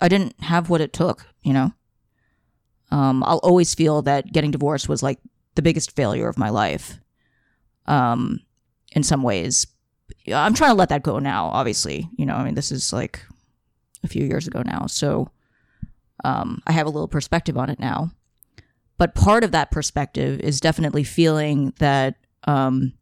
I 0.00 0.08
didn't 0.08 0.34
have 0.42 0.68
what 0.68 0.80
it 0.80 0.92
took. 0.92 1.26
You 1.42 1.52
know. 1.54 1.72
Um, 2.90 3.22
I'll 3.24 3.38
always 3.38 3.72
feel 3.74 4.02
that 4.02 4.32
getting 4.32 4.50
divorced 4.50 4.88
was 4.88 5.02
like 5.02 5.18
the 5.54 5.62
biggest 5.62 5.94
failure 5.96 6.28
of 6.28 6.38
my 6.38 6.50
life. 6.50 6.98
Um, 7.86 8.40
in 8.92 9.02
some 9.04 9.22
ways, 9.22 9.66
I'm 10.32 10.54
trying 10.54 10.70
to 10.70 10.76
let 10.76 10.88
that 10.90 11.02
go 11.02 11.18
now. 11.20 11.46
Obviously, 11.46 12.08
you 12.16 12.26
know, 12.26 12.34
I 12.34 12.44
mean, 12.44 12.54
this 12.54 12.72
is 12.72 12.92
like 12.92 13.22
a 14.02 14.08
few 14.08 14.24
years 14.24 14.46
ago 14.48 14.62
now. 14.64 14.86
So, 14.86 15.30
Um, 16.24 16.62
I 16.66 16.72
have 16.72 16.86
a 16.86 16.90
little 16.90 17.08
perspective 17.08 17.56
on 17.56 17.70
it 17.70 17.78
now. 17.78 18.10
But 18.98 19.14
part 19.14 19.44
of 19.44 19.52
that 19.52 19.70
perspective 19.70 20.40
is 20.40 20.60
definitely 20.60 21.04
feeling 21.04 21.74
that 21.78 22.16
um, 22.44 22.94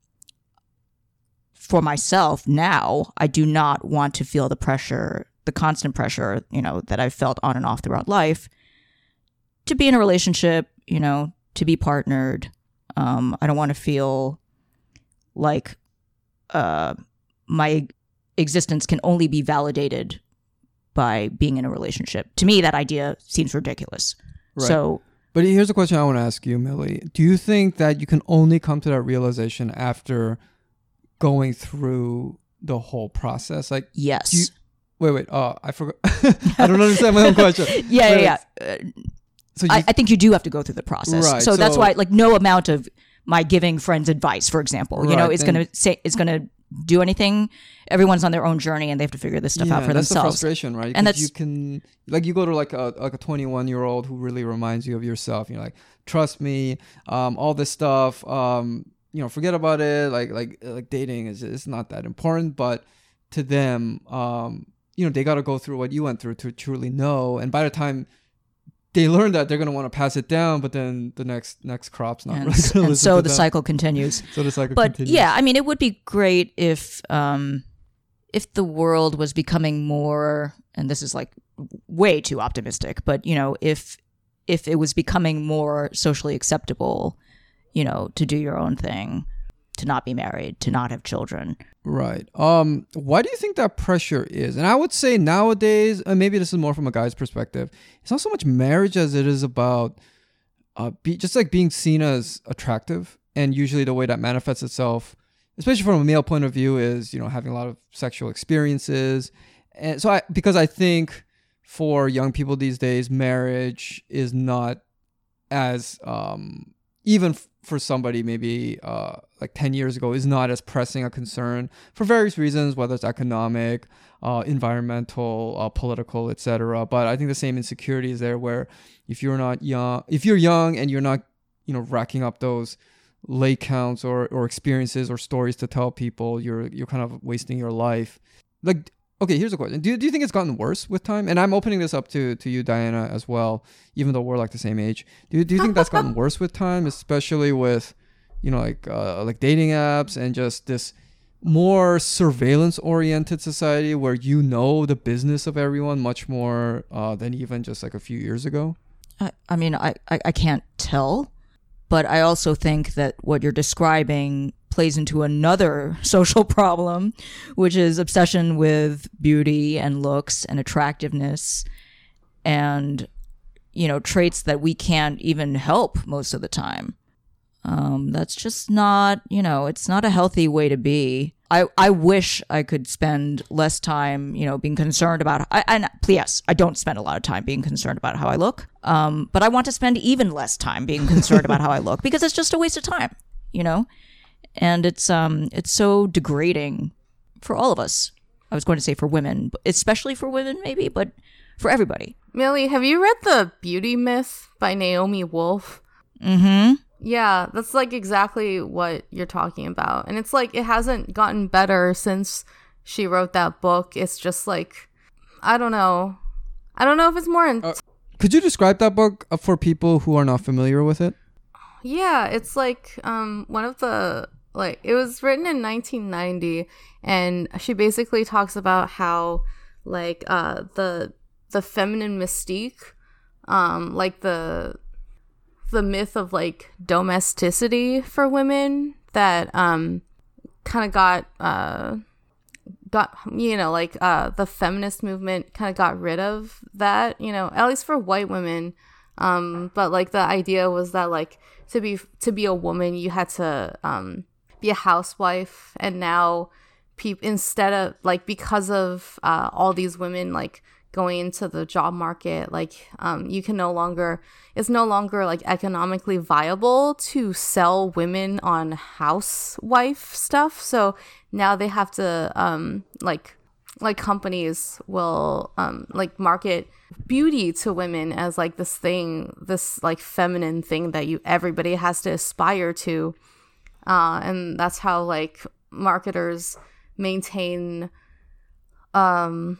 for 1.52 1.80
myself 1.80 2.46
now, 2.46 3.12
I 3.16 3.26
do 3.26 3.46
not 3.46 3.84
want 3.84 4.14
to 4.14 4.24
feel 4.24 4.48
the 4.48 4.56
pressure, 4.56 5.26
the 5.44 5.52
constant 5.52 5.94
pressure, 5.94 6.44
you 6.50 6.62
know, 6.62 6.80
that 6.88 6.98
I've 6.98 7.14
felt 7.14 7.38
on 7.42 7.56
and 7.56 7.64
off 7.64 7.80
throughout 7.80 8.08
life 8.08 8.48
to 9.66 9.74
be 9.74 9.88
in 9.88 9.94
a 9.94 9.98
relationship, 9.98 10.68
you 10.86 11.00
know, 11.00 11.32
to 11.54 11.64
be 11.64 11.76
partnered. 11.76 12.50
Um, 12.96 13.36
I 13.40 13.46
don't 13.46 13.56
want 13.56 13.70
to 13.70 13.74
feel 13.74 14.40
like 15.34 15.76
uh, 16.50 16.94
my 17.46 17.86
existence 18.36 18.86
can 18.86 19.00
only 19.02 19.28
be 19.28 19.42
validated 19.42 20.20
by 20.92 21.28
being 21.28 21.56
in 21.56 21.64
a 21.64 21.70
relationship. 21.70 22.28
To 22.36 22.46
me, 22.46 22.60
that 22.60 22.74
idea 22.74 23.16
seems 23.20 23.54
ridiculous. 23.54 24.14
Right. 24.54 24.68
So, 24.68 25.02
But 25.34 25.44
here's 25.44 25.68
a 25.68 25.74
question 25.74 25.98
I 25.98 26.04
want 26.04 26.16
to 26.16 26.22
ask 26.22 26.46
you, 26.46 26.58
Millie. 26.58 27.02
Do 27.12 27.22
you 27.22 27.36
think 27.36 27.76
that 27.76 28.00
you 28.00 28.06
can 28.06 28.22
only 28.28 28.58
come 28.60 28.80
to 28.80 28.88
that 28.90 29.02
realization 29.02 29.70
after 29.72 30.38
going 31.18 31.52
through 31.52 32.38
the 32.62 32.78
whole 32.78 33.08
process? 33.08 33.70
Like, 33.70 33.88
yes. 33.92 34.32
You- 34.32 34.46
wait, 35.00 35.10
wait. 35.10 35.26
Oh, 35.30 35.56
I 35.62 35.72
forgot. 35.72 35.96
I 36.56 36.66
don't 36.68 36.80
understand 36.80 37.16
my 37.16 37.26
own 37.26 37.34
question. 37.34 37.66
yeah, 37.88 38.10
Wait, 38.12 38.22
yeah, 38.22 38.36
yeah. 38.60 38.66
Uh, 38.66 38.76
So 39.56 39.66
you, 39.66 39.72
I, 39.72 39.84
I 39.88 39.92
think 39.92 40.08
you 40.08 40.16
do 40.16 40.30
have 40.32 40.44
to 40.44 40.50
go 40.50 40.62
through 40.62 40.76
the 40.76 40.84
process. 40.84 41.24
Right, 41.32 41.42
so, 41.42 41.56
that's 41.56 41.76
why, 41.76 41.92
like, 41.96 42.10
no 42.12 42.36
amount 42.36 42.68
of 42.68 42.88
my 43.26 43.42
giving 43.42 43.78
friends 43.78 44.08
advice, 44.08 44.48
for 44.48 44.60
example, 44.60 45.08
you 45.08 45.16
know, 45.16 45.26
Right, 45.26 45.32
is 45.32 45.42
going 45.42 45.54
to 45.54 45.68
say 45.72 46.00
going 46.16 46.26
to 46.26 46.48
do 46.84 47.02
anything. 47.02 47.50
Everyone's 47.88 48.24
on 48.24 48.32
their 48.32 48.44
own 48.44 48.58
journey, 48.58 48.90
and 48.90 48.98
they 48.98 49.04
have 49.04 49.10
to 49.12 49.18
figure 49.18 49.40
this 49.40 49.54
stuff 49.54 49.70
out 49.70 49.84
for 49.84 49.92
that's 49.92 50.08
the 50.08 50.14
themselves. 50.14 50.40
frustration, 50.40 50.76
right? 50.76 50.92
And 50.94 51.06
that's- 51.06 51.22
you 51.22 51.28
can 51.28 51.82
like 52.08 52.24
you 52.24 52.34
go 52.34 52.44
to 52.44 52.54
like 52.54 52.72
a 52.72 52.94
like 52.98 53.14
a 53.14 53.18
21 53.18 53.68
year 53.68 53.82
old 53.82 54.06
who 54.06 54.16
really 54.16 54.44
reminds 54.44 54.86
you 54.86 54.96
of 54.96 55.04
yourself. 55.04 55.48
You're 55.50 55.60
like, 55.60 55.74
trust 56.06 56.40
me, 56.40 56.78
um, 57.08 57.36
all 57.38 57.54
this 57.54 57.70
stuff, 57.70 58.26
um, 58.26 58.86
you 59.12 59.20
know, 59.22 59.28
forget 59.28 59.54
about 59.54 59.80
it. 59.80 60.10
Like 60.10 60.30
like 60.30 60.58
like 60.62 60.90
dating 60.90 61.26
is 61.26 61.42
it's 61.42 61.66
not 61.66 61.90
that 61.90 62.04
important, 62.04 62.56
but 62.56 62.84
to 63.30 63.42
them, 63.42 64.00
um, 64.08 64.66
you 64.96 65.04
know, 65.04 65.10
they 65.10 65.24
got 65.24 65.34
to 65.34 65.42
go 65.42 65.58
through 65.58 65.78
what 65.78 65.92
you 65.92 66.02
went 66.02 66.20
through 66.20 66.34
to 66.36 66.52
truly 66.52 66.90
know. 66.90 67.38
And 67.38 67.50
by 67.52 67.62
the 67.64 67.70
time 67.70 68.06
they 68.94 69.08
learn 69.08 69.32
that, 69.32 69.48
they're 69.48 69.58
gonna 69.58 69.70
want 69.72 69.84
to 69.84 69.96
pass 69.96 70.16
it 70.16 70.28
down, 70.28 70.60
but 70.60 70.72
then 70.72 71.12
the 71.16 71.24
next 71.24 71.64
next 71.64 71.90
crop's 71.90 72.24
not 72.26 72.36
And, 72.36 72.46
really 72.46 72.56
and 72.74 72.88
listen 72.90 72.96
so 72.96 73.16
to 73.16 73.22
the 73.22 73.28
them. 73.28 73.36
cycle 73.36 73.62
continues. 73.62 74.22
So 74.32 74.42
the 74.42 74.50
cycle 74.50 74.74
but 74.74 74.94
continues. 74.94 75.10
yeah, 75.14 75.32
I 75.34 75.42
mean, 75.42 75.56
it 75.56 75.64
would 75.66 75.78
be 75.78 76.00
great 76.06 76.52
if 76.56 77.02
um, 77.10 77.64
if 78.32 78.52
the 78.54 78.64
world 78.64 79.16
was 79.18 79.32
becoming 79.32 79.84
more, 79.86 80.54
and 80.74 80.88
this 80.90 81.02
is 81.02 81.14
like 81.14 81.30
way 81.86 82.20
too 82.20 82.40
optimistic, 82.40 83.04
but 83.04 83.24
you 83.26 83.34
know, 83.34 83.56
if 83.60 83.96
if 84.46 84.66
it 84.68 84.76
was 84.76 84.92
becoming 84.94 85.46
more 85.46 85.90
socially 85.92 86.34
acceptable, 86.34 87.18
you 87.72 87.84
know, 87.84 88.10
to 88.14 88.26
do 88.26 88.36
your 88.36 88.58
own 88.58 88.76
thing, 88.76 89.24
to 89.76 89.86
not 89.86 90.04
be 90.04 90.14
married, 90.14 90.60
to 90.60 90.70
not 90.70 90.90
have 90.90 91.02
children. 91.02 91.56
Right. 91.84 92.28
Um. 92.34 92.86
Why 92.94 93.22
do 93.22 93.28
you 93.30 93.36
think 93.36 93.56
that 93.56 93.76
pressure 93.76 94.24
is? 94.30 94.56
And 94.56 94.66
I 94.66 94.74
would 94.74 94.92
say 94.92 95.18
nowadays, 95.18 96.00
and 96.02 96.18
maybe 96.18 96.38
this 96.38 96.52
is 96.52 96.58
more 96.58 96.74
from 96.74 96.86
a 96.86 96.90
guy's 96.90 97.14
perspective. 97.14 97.70
It's 98.02 98.10
not 98.10 98.20
so 98.20 98.30
much 98.30 98.44
marriage 98.44 98.96
as 98.96 99.14
it 99.14 99.26
is 99.26 99.42
about, 99.42 99.98
uh, 100.76 100.92
be 101.02 101.16
just 101.16 101.36
like 101.36 101.50
being 101.50 101.70
seen 101.70 102.02
as 102.02 102.40
attractive. 102.46 103.18
And 103.36 103.54
usually, 103.54 103.84
the 103.84 103.94
way 103.94 104.06
that 104.06 104.20
manifests 104.20 104.62
itself, 104.62 105.16
especially 105.58 105.82
from 105.82 106.00
a 106.00 106.04
male 106.04 106.22
point 106.22 106.44
of 106.44 106.52
view, 106.52 106.78
is 106.78 107.12
you 107.12 107.20
know 107.20 107.28
having 107.28 107.50
a 107.50 107.54
lot 107.54 107.66
of 107.66 107.76
sexual 107.90 108.30
experiences. 108.30 109.30
And 109.76 110.00
so 110.00 110.08
I, 110.08 110.22
because 110.32 110.54
I 110.54 110.66
think 110.66 111.24
for 111.62 112.08
young 112.08 112.30
people 112.30 112.56
these 112.56 112.78
days, 112.78 113.10
marriage 113.10 114.02
is 114.08 114.32
not 114.32 114.78
as 115.50 115.98
um 116.04 116.74
even 117.04 117.36
for 117.64 117.78
somebody 117.78 118.22
maybe 118.22 118.78
uh 118.82 119.16
like 119.40 119.52
10 119.54 119.74
years 119.74 119.96
ago 119.96 120.12
is 120.12 120.26
not 120.26 120.50
as 120.50 120.60
pressing 120.60 121.04
a 121.04 121.10
concern 121.10 121.70
for 121.94 122.04
various 122.04 122.38
reasons 122.38 122.76
whether 122.76 122.94
it's 122.94 123.04
economic 123.04 123.86
uh 124.22 124.42
environmental 124.46 125.56
uh, 125.58 125.68
political 125.68 126.30
etc 126.30 126.84
but 126.86 127.06
i 127.06 127.16
think 127.16 127.28
the 127.28 127.34
same 127.34 127.56
insecurity 127.56 128.10
is 128.10 128.20
there 128.20 128.38
where 128.38 128.68
if 129.08 129.22
you're 129.22 129.38
not 129.38 129.62
young 129.62 130.02
if 130.08 130.24
you're 130.24 130.36
young 130.36 130.76
and 130.76 130.90
you're 130.90 131.00
not 131.00 131.22
you 131.66 131.74
know 131.74 131.80
racking 131.80 132.22
up 132.22 132.38
those 132.40 132.76
lay 133.26 133.56
counts 133.56 134.04
or 134.04 134.26
or 134.28 134.44
experiences 134.44 135.10
or 135.10 135.18
stories 135.18 135.56
to 135.56 135.66
tell 135.66 135.90
people 135.90 136.40
you're 136.40 136.66
you're 136.68 136.86
kind 136.86 137.02
of 137.02 137.22
wasting 137.22 137.58
your 137.58 137.70
life. 137.70 138.18
Like 138.62 138.90
okay 139.24 139.36
here's 139.38 139.52
a 139.52 139.56
question. 139.56 139.80
Do, 139.80 139.96
do 139.96 140.06
you 140.06 140.12
think 140.12 140.22
it's 140.24 140.32
gotten 140.32 140.56
worse 140.56 140.88
with 140.88 141.02
time? 141.02 141.28
And 141.28 141.38
i'm 141.42 141.52
opening 141.52 141.80
this 141.80 141.92
up 141.98 142.06
to 142.14 142.36
to 142.36 142.48
you 142.54 142.62
diana 142.62 143.02
as 143.16 143.26
well 143.28 143.64
even 143.94 144.12
though 144.12 144.22
we're 144.28 144.38
like 144.44 144.50
the 144.50 144.58
same 144.68 144.78
age. 144.78 145.04
Do, 145.30 145.38
you- 145.38 145.44
do 145.44 145.54
you 145.54 145.60
think 145.62 145.74
that's 145.74 145.90
gotten 145.90 146.14
worse 146.22 146.38
with 146.40 146.52
time 146.52 146.86
especially 146.86 147.52
with 147.52 147.94
you 148.42 148.50
know 148.52 148.60
like 148.68 148.86
uh, 148.88 149.24
like 149.24 149.38
dating 149.40 149.70
apps 149.70 150.16
and 150.16 150.34
just 150.34 150.66
this 150.66 150.92
more 151.46 151.98
surveillance 151.98 152.78
oriented 152.78 153.40
society 153.40 153.94
where 153.94 154.14
you 154.14 154.42
know 154.42 154.86
the 154.86 154.96
business 154.96 155.46
of 155.46 155.56
everyone 155.58 156.00
much 156.00 156.26
more 156.28 156.84
uh, 156.90 157.14
than 157.14 157.34
even 157.34 157.62
just 157.62 157.82
like 157.82 157.92
a 157.94 158.00
few 158.00 158.18
years 158.18 158.46
ago? 158.46 158.76
I, 159.20 159.30
I 159.50 159.56
mean, 159.56 159.74
I, 159.74 159.94
I, 160.10 160.18
I 160.24 160.32
can't 160.32 160.62
tell, 160.78 161.30
but 161.90 162.06
I 162.06 162.22
also 162.22 162.54
think 162.54 162.94
that 162.94 163.14
what 163.20 163.42
you're 163.42 163.52
describing 163.52 164.54
plays 164.74 164.98
into 164.98 165.22
another 165.22 165.96
social 166.02 166.44
problem, 166.44 167.14
which 167.54 167.76
is 167.76 167.98
obsession 167.98 168.56
with 168.56 169.08
beauty 169.20 169.78
and 169.78 170.02
looks 170.02 170.44
and 170.44 170.58
attractiveness 170.60 171.64
and, 172.44 173.08
you 173.72 173.88
know, 173.88 174.00
traits 174.00 174.42
that 174.42 174.60
we 174.60 174.74
can't 174.74 175.20
even 175.20 175.54
help 175.54 176.06
most 176.06 176.34
of 176.34 176.40
the 176.40 176.48
time. 176.48 176.96
Um, 177.66 178.10
that's 178.10 178.34
just 178.34 178.70
not, 178.70 179.22
you 179.30 179.42
know, 179.42 179.66
it's 179.66 179.88
not 179.88 180.04
a 180.04 180.10
healthy 180.10 180.46
way 180.48 180.68
to 180.68 180.76
be. 180.76 181.34
I, 181.50 181.64
I 181.78 181.90
wish 181.90 182.42
I 182.50 182.62
could 182.62 182.86
spend 182.86 183.42
less 183.48 183.80
time, 183.80 184.34
you 184.34 184.44
know, 184.44 184.58
being 184.58 184.76
concerned 184.76 185.22
about. 185.22 185.46
I, 185.50 185.64
and 185.68 185.88
yes, 186.06 186.42
I 186.48 186.54
don't 186.54 186.76
spend 186.76 186.98
a 186.98 187.02
lot 187.02 187.16
of 187.16 187.22
time 187.22 187.44
being 187.44 187.62
concerned 187.62 187.96
about 187.96 188.16
how 188.16 188.28
I 188.28 188.36
look. 188.36 188.66
Um, 188.82 189.30
but 189.32 189.42
I 189.42 189.48
want 189.48 189.64
to 189.66 189.72
spend 189.72 189.96
even 189.98 190.30
less 190.30 190.56
time 190.56 190.84
being 190.84 191.06
concerned 191.06 191.44
about 191.44 191.60
how 191.60 191.70
I 191.70 191.78
look 191.78 192.02
because 192.02 192.22
it's 192.22 192.34
just 192.34 192.52
a 192.52 192.58
waste 192.58 192.76
of 192.76 192.82
time, 192.82 193.14
you 193.52 193.62
know. 193.62 193.86
And 194.56 194.86
it's 194.86 195.10
um, 195.10 195.48
it's 195.52 195.70
so 195.70 196.06
degrading 196.06 196.92
for 197.40 197.56
all 197.56 197.72
of 197.72 197.78
us. 197.78 198.12
I 198.50 198.54
was 198.54 198.64
going 198.64 198.76
to 198.76 198.82
say 198.82 198.94
for 198.94 199.06
women, 199.06 199.50
especially 199.66 200.14
for 200.14 200.28
women, 200.28 200.60
maybe, 200.62 200.88
but 200.88 201.10
for 201.58 201.70
everybody. 201.70 202.16
Millie, 202.32 202.68
have 202.68 202.84
you 202.84 203.02
read 203.02 203.16
The 203.22 203.52
Beauty 203.60 203.96
Myth 203.96 204.48
by 204.58 204.74
Naomi 204.74 205.24
Wolf? 205.24 205.82
Mm-hmm. 206.22 206.74
Yeah, 207.00 207.48
that's 207.52 207.74
like 207.74 207.92
exactly 207.92 208.60
what 208.60 209.04
you're 209.10 209.26
talking 209.26 209.66
about. 209.66 210.08
And 210.08 210.16
it's 210.18 210.32
like 210.32 210.54
it 210.54 210.64
hasn't 210.64 211.12
gotten 211.12 211.48
better 211.48 211.94
since 211.94 212.44
she 212.84 213.06
wrote 213.06 213.32
that 213.32 213.60
book. 213.60 213.96
It's 213.96 214.18
just 214.18 214.46
like 214.46 214.88
I 215.42 215.58
don't 215.58 215.72
know. 215.72 216.18
I 216.76 216.84
don't 216.84 216.96
know 216.96 217.08
if 217.08 217.16
it's 217.16 217.28
more 217.28 217.46
in 217.46 217.62
could 218.18 218.32
you 218.32 218.40
describe 218.40 218.78
that 218.78 218.94
book 218.94 219.26
uh, 219.30 219.36
for 219.36 219.56
people 219.56 220.00
who 220.00 220.16
are 220.16 220.24
not 220.24 220.40
familiar 220.40 220.82
with 220.82 221.00
it 221.00 221.14
Yeah, 221.82 222.26
it's 222.26 222.56
like 222.56 222.98
um 223.04 223.44
one 223.48 223.64
of 223.64 223.78
the 223.78 224.28
like 224.54 224.78
it 224.82 224.94
was 224.94 225.22
written 225.22 225.46
in 225.46 225.60
1990 225.60 226.68
and 227.02 227.48
she 227.58 227.72
basically 227.72 228.24
talks 228.24 228.56
about 228.56 228.90
how 228.90 229.42
like 229.84 230.24
uh 230.26 230.62
the 230.74 231.12
the 231.50 231.60
feminine 231.60 232.18
mystique 232.18 232.92
um 233.48 233.94
like 233.94 234.20
the 234.20 234.74
the 235.70 235.82
myth 235.82 236.16
of 236.16 236.32
like 236.32 236.72
domesticity 236.84 238.00
for 238.00 238.28
women 238.28 238.94
that 239.12 239.52
um 239.54 240.02
kind 240.62 240.86
of 240.86 240.92
got 240.92 241.26
uh 241.40 241.96
got 242.90 243.16
you 243.32 243.56
know 243.56 243.70
like 243.72 243.96
uh 244.00 244.30
the 244.30 244.46
feminist 244.46 245.02
movement 245.02 245.52
kind 245.52 245.68
of 245.68 245.76
got 245.76 246.00
rid 246.00 246.20
of 246.20 246.60
that 246.72 247.20
you 247.20 247.32
know 247.32 247.50
at 247.54 247.68
least 247.68 247.84
for 247.84 247.98
white 247.98 248.28
women. 248.28 248.72
Um 249.18 249.70
but 249.74 249.90
like 249.90 250.10
the 250.10 250.18
idea 250.18 250.70
was 250.70 250.92
that 250.92 251.10
like 251.10 251.38
to 251.70 251.80
be 251.80 251.98
to 252.20 252.32
be 252.32 252.44
a 252.44 252.54
woman 252.54 252.94
you 252.94 253.10
had 253.10 253.28
to 253.30 253.76
um 253.82 254.24
be 254.64 254.70
a 254.70 254.74
housewife 254.74 255.72
and 255.78 256.00
now 256.00 256.48
people 256.96 257.28
instead 257.28 257.72
of 257.72 257.94
like 258.02 258.24
because 258.24 258.70
of 258.70 259.18
uh 259.22 259.50
all 259.52 259.72
these 259.74 259.98
women 259.98 260.32
like 260.32 260.62
going 260.92 261.18
into 261.18 261.48
the 261.48 261.66
job 261.66 261.92
market 261.92 262.52
like 262.52 262.72
um 263.00 263.26
you 263.28 263.42
can 263.42 263.56
no 263.56 263.70
longer 263.72 264.22
it's 264.54 264.70
no 264.70 264.84
longer 264.84 265.26
like 265.26 265.42
economically 265.44 266.16
viable 266.16 266.94
to 266.94 267.32
sell 267.32 267.90
women 267.90 268.40
on 268.42 268.72
housewife 268.72 270.14
stuff. 270.14 270.60
So 270.60 270.94
now 271.32 271.56
they 271.56 271.68
have 271.68 271.90
to 271.92 272.32
um 272.34 272.84
like 273.02 273.36
like 273.80 273.96
companies 273.96 274.80
will 274.86 275.50
um 275.58 275.86
like 275.90 276.18
market 276.18 276.68
beauty 277.06 277.52
to 277.52 277.72
women 277.72 278.12
as 278.12 278.38
like 278.38 278.56
this 278.56 278.76
thing 278.76 279.34
this 279.40 279.82
like 279.82 279.98
feminine 279.98 280.62
thing 280.62 280.92
that 280.92 281.08
you 281.08 281.20
everybody 281.24 281.74
has 281.74 282.00
to 282.02 282.10
aspire 282.10 282.72
to 282.72 283.14
uh 283.86 284.20
and 284.22 284.58
that's 284.58 284.78
how 284.78 285.02
like 285.02 285.44
marketers 285.70 286.56
maintain 286.96 287.90
um 288.94 289.58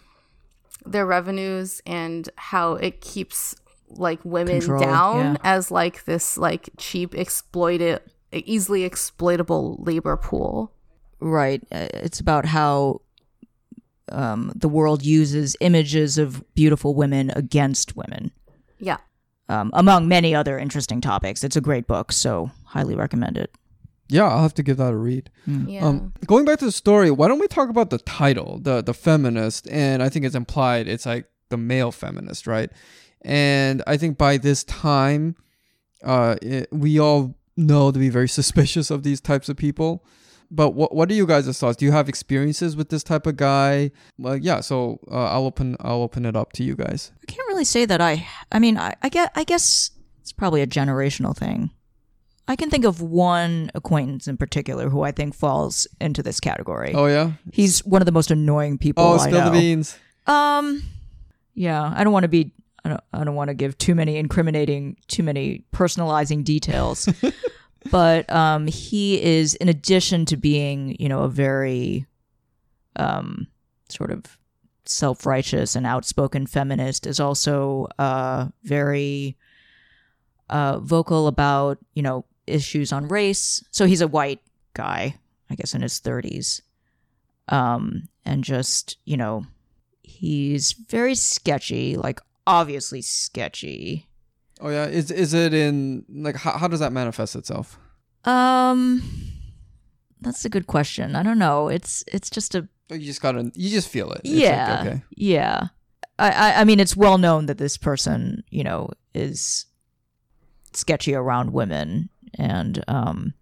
their 0.87 1.07
revenues 1.07 1.81
and 1.87 2.29
how 2.37 2.75
it 2.75 3.01
keeps 3.01 3.55
like 3.89 4.21
women 4.25 4.61
Control, 4.61 4.81
down 4.81 5.25
yeah. 5.35 5.37
as 5.45 5.71
like 5.71 6.05
this 6.05 6.37
like 6.37 6.69
cheap 6.77 7.15
exploited 7.15 8.01
easily 8.33 8.83
exploitable 8.83 9.77
labor 9.79 10.17
pool. 10.17 10.73
Right. 11.21 11.63
Uh, 11.71 11.87
It's 11.93 12.21
about 12.21 12.47
how 12.47 13.01
um, 14.11 14.53
the 14.55 14.69
world 14.69 15.05
uses 15.05 15.57
images 15.61 16.19
of 16.19 16.43
beautiful 16.55 16.95
women 16.95 17.31
against 17.35 17.97
women, 17.97 18.33
Yeah. 18.79 18.99
um, 19.49 19.71
among 19.73 20.09
many 20.09 20.35
other 20.35 20.59
interesting 20.59 21.01
topics. 21.01 21.43
It's 21.45 21.57
a 21.57 21.61
great 21.61 21.87
book, 21.87 22.13
so 22.13 22.51
highly 22.67 22.95
recommend 22.95 23.39
it. 23.39 23.51
Yeah, 24.15 24.29
I'll 24.29 24.43
have 24.43 24.55
to 24.55 24.63
give 24.63 24.77
that 24.77 24.93
a 24.93 24.97
read. 24.97 25.29
Yeah. 25.47 25.85
Um, 25.85 26.15
going 26.25 26.45
back 26.45 26.61
to 26.61 26.65
the 26.65 26.73
story, 26.73 27.11
why 27.11 27.27
don't 27.27 27.41
we 27.41 27.49
talk 27.49 27.69
about 27.69 27.91
the 27.91 27.99
title, 27.99 28.61
the 28.63 28.81
the 28.81 28.95
feminist? 28.95 29.69
And 29.69 30.05
I 30.05 30.09
think 30.09 30.25
it's 30.25 30.37
implied 30.37 30.87
it's 30.87 31.05
like 31.05 31.27
the 31.49 31.57
male 31.57 31.91
feminist, 31.91 32.47
right? 32.47 32.71
And 33.23 33.83
I 33.89 33.97
think 33.97 34.17
by 34.17 34.37
this 34.37 34.63
time, 34.65 35.35
uh, 36.05 36.37
it, 36.41 36.69
we 36.71 37.01
all 37.01 37.35
know 37.57 37.91
to 37.91 37.99
be 37.99 38.09
very 38.09 38.29
suspicious 38.41 38.89
of 38.91 39.03
these 39.03 39.21
types 39.21 39.49
of 39.49 39.57
people. 39.57 40.05
But 40.49 40.71
what 40.71 40.95
what 40.95 41.11
are 41.11 41.15
you 41.15 41.27
guys' 41.27 41.59
thoughts? 41.59 41.77
Do 41.77 41.85
you 41.85 41.91
have 41.91 42.09
experiences 42.09 42.77
with 42.77 42.91
this 42.91 43.03
type 43.03 43.27
of 43.27 43.37
guy? 43.37 43.91
Well, 44.17 44.37
yeah. 44.37 44.61
So 44.61 45.01
uh, 45.11 45.25
I'll 45.25 45.47
open 45.47 45.77
I'll 45.81 46.03
open 46.03 46.25
it 46.25 46.37
up 46.37 46.53
to 46.53 46.63
you 46.63 46.77
guys. 46.77 47.11
I 47.21 47.27
can't 47.27 47.49
really 47.49 47.65
say 47.65 47.85
that 47.87 48.01
I. 48.01 48.29
I 48.53 48.61
mean, 48.61 48.79
I, 48.79 48.95
I 49.03 49.09
get. 49.09 49.33
I 49.35 49.43
guess 49.43 49.91
it's 50.21 50.33
probably 50.33 50.63
a 50.63 50.69
generational 50.69 51.37
thing. 51.37 51.71
I 52.47 52.57
can 52.57 52.69
think 52.71 52.85
of 52.85 53.01
one 53.01 53.71
acquaintance 53.75 54.29
in 54.29 54.37
particular 54.37 54.91
who 54.91 55.03
I 55.03 55.13
think 55.13 55.35
falls 55.35 55.87
into 56.01 56.23
this 56.23 56.41
category. 56.41 56.93
Oh 56.95 57.07
yeah. 57.07 57.33
He's 57.53 57.85
one 57.87 58.03
of 58.03 58.07
the 58.07 58.13
most 58.13 58.31
annoying 58.31 58.77
people 58.79 59.03
Oh, 59.05 59.15
I 59.15 59.29
spill 59.29 59.41
know. 59.41 59.45
the 59.51 59.59
beans. 59.59 59.99
Um, 60.27 60.83
yeah, 61.55 61.93
I 61.97 62.05
don't 62.05 62.13
want 62.13 62.25
to 62.25 62.29
be. 62.29 62.53
I 62.85 62.91
don't. 62.91 63.01
I 63.15 63.25
don't 63.25 63.35
want 63.35 63.49
to 63.49 63.55
give 63.55 63.79
too 63.79 63.95
many 63.95 64.17
incriminating, 64.17 64.97
too 65.09 65.23
many 65.23 65.65
personalizing 65.73 66.45
details. 66.45 67.09
but 67.91 68.31
um, 68.31 68.67
he 68.67 69.23
is, 69.23 69.55
in 69.55 69.69
addition 69.71 70.27
to 70.27 70.37
being, 70.37 70.97
you 70.99 71.09
know, 71.09 71.21
a 71.23 71.29
very, 71.29 72.07
um, 72.97 73.47
sort 73.89 74.11
of 74.11 74.25
self-righteous 74.85 75.77
and 75.77 75.87
outspoken 75.87 76.47
feminist, 76.47 77.07
is 77.07 77.21
also 77.21 77.87
uh 77.99 78.49
very, 78.65 79.37
uh, 80.51 80.79
vocal 80.81 81.27
about 81.27 81.79
you 81.95 82.03
know 82.03 82.25
issues 82.47 82.93
on 82.93 83.09
race. 83.09 83.65
So 83.71 83.87
he's 83.87 84.01
a 84.01 84.09
white 84.09 84.41
guy, 84.75 85.17
I 85.51 85.55
guess, 85.55 85.75
in 85.75 85.83
his 85.83 85.99
thirties, 85.99 86.63
um, 87.49 88.09
and 88.25 88.45
just 88.45 88.97
you 89.05 89.17
know 89.17 89.47
he's 90.03 90.73
very 90.73 91.15
sketchy 91.15 91.97
like 91.97 92.21
obviously 92.47 93.03
sketchy 93.03 94.07
Oh 94.61 94.69
yeah. 94.69 94.87
Is 94.87 95.11
is 95.11 95.35
it 95.35 95.53
in 95.53 96.05
like 96.09 96.37
how, 96.37 96.57
how 96.59 96.69
does 96.69 96.81
that 96.81 96.93
manifest 96.93 97.35
itself? 97.37 97.79
um 98.27 99.03
that's 100.23 100.45
a 100.47 100.49
good 100.49 100.67
question 100.67 101.15
i 101.15 101.23
don't 101.23 101.39
know 101.39 101.69
it's 101.69 102.03
it's 102.07 102.31
just 102.31 102.55
a 102.55 102.67
Oh, 102.91 102.95
You 102.95 103.05
just 103.07 103.21
gotta 103.21 103.51
you 103.55 103.69
just 103.71 103.89
feel 103.89 104.11
it. 104.13 104.21
It's 104.25 104.33
yeah 104.35 104.79
Like, 104.83 104.87
okay. 104.87 105.03
yeah 105.17 105.69
I, 106.19 106.31
I 106.31 106.61
i 106.61 106.65
mean 106.65 106.81
it's 106.81 106.97
well 106.97 107.19
known 107.19 107.47
that 107.47 107.59
this 107.59 107.77
person 107.77 108.43
you 108.51 108.63
know 108.65 108.91
is 109.15 109.67
sketchy 110.73 111.15
around 111.15 111.53
women 111.53 112.09
and 112.39 112.83
um 112.89 113.35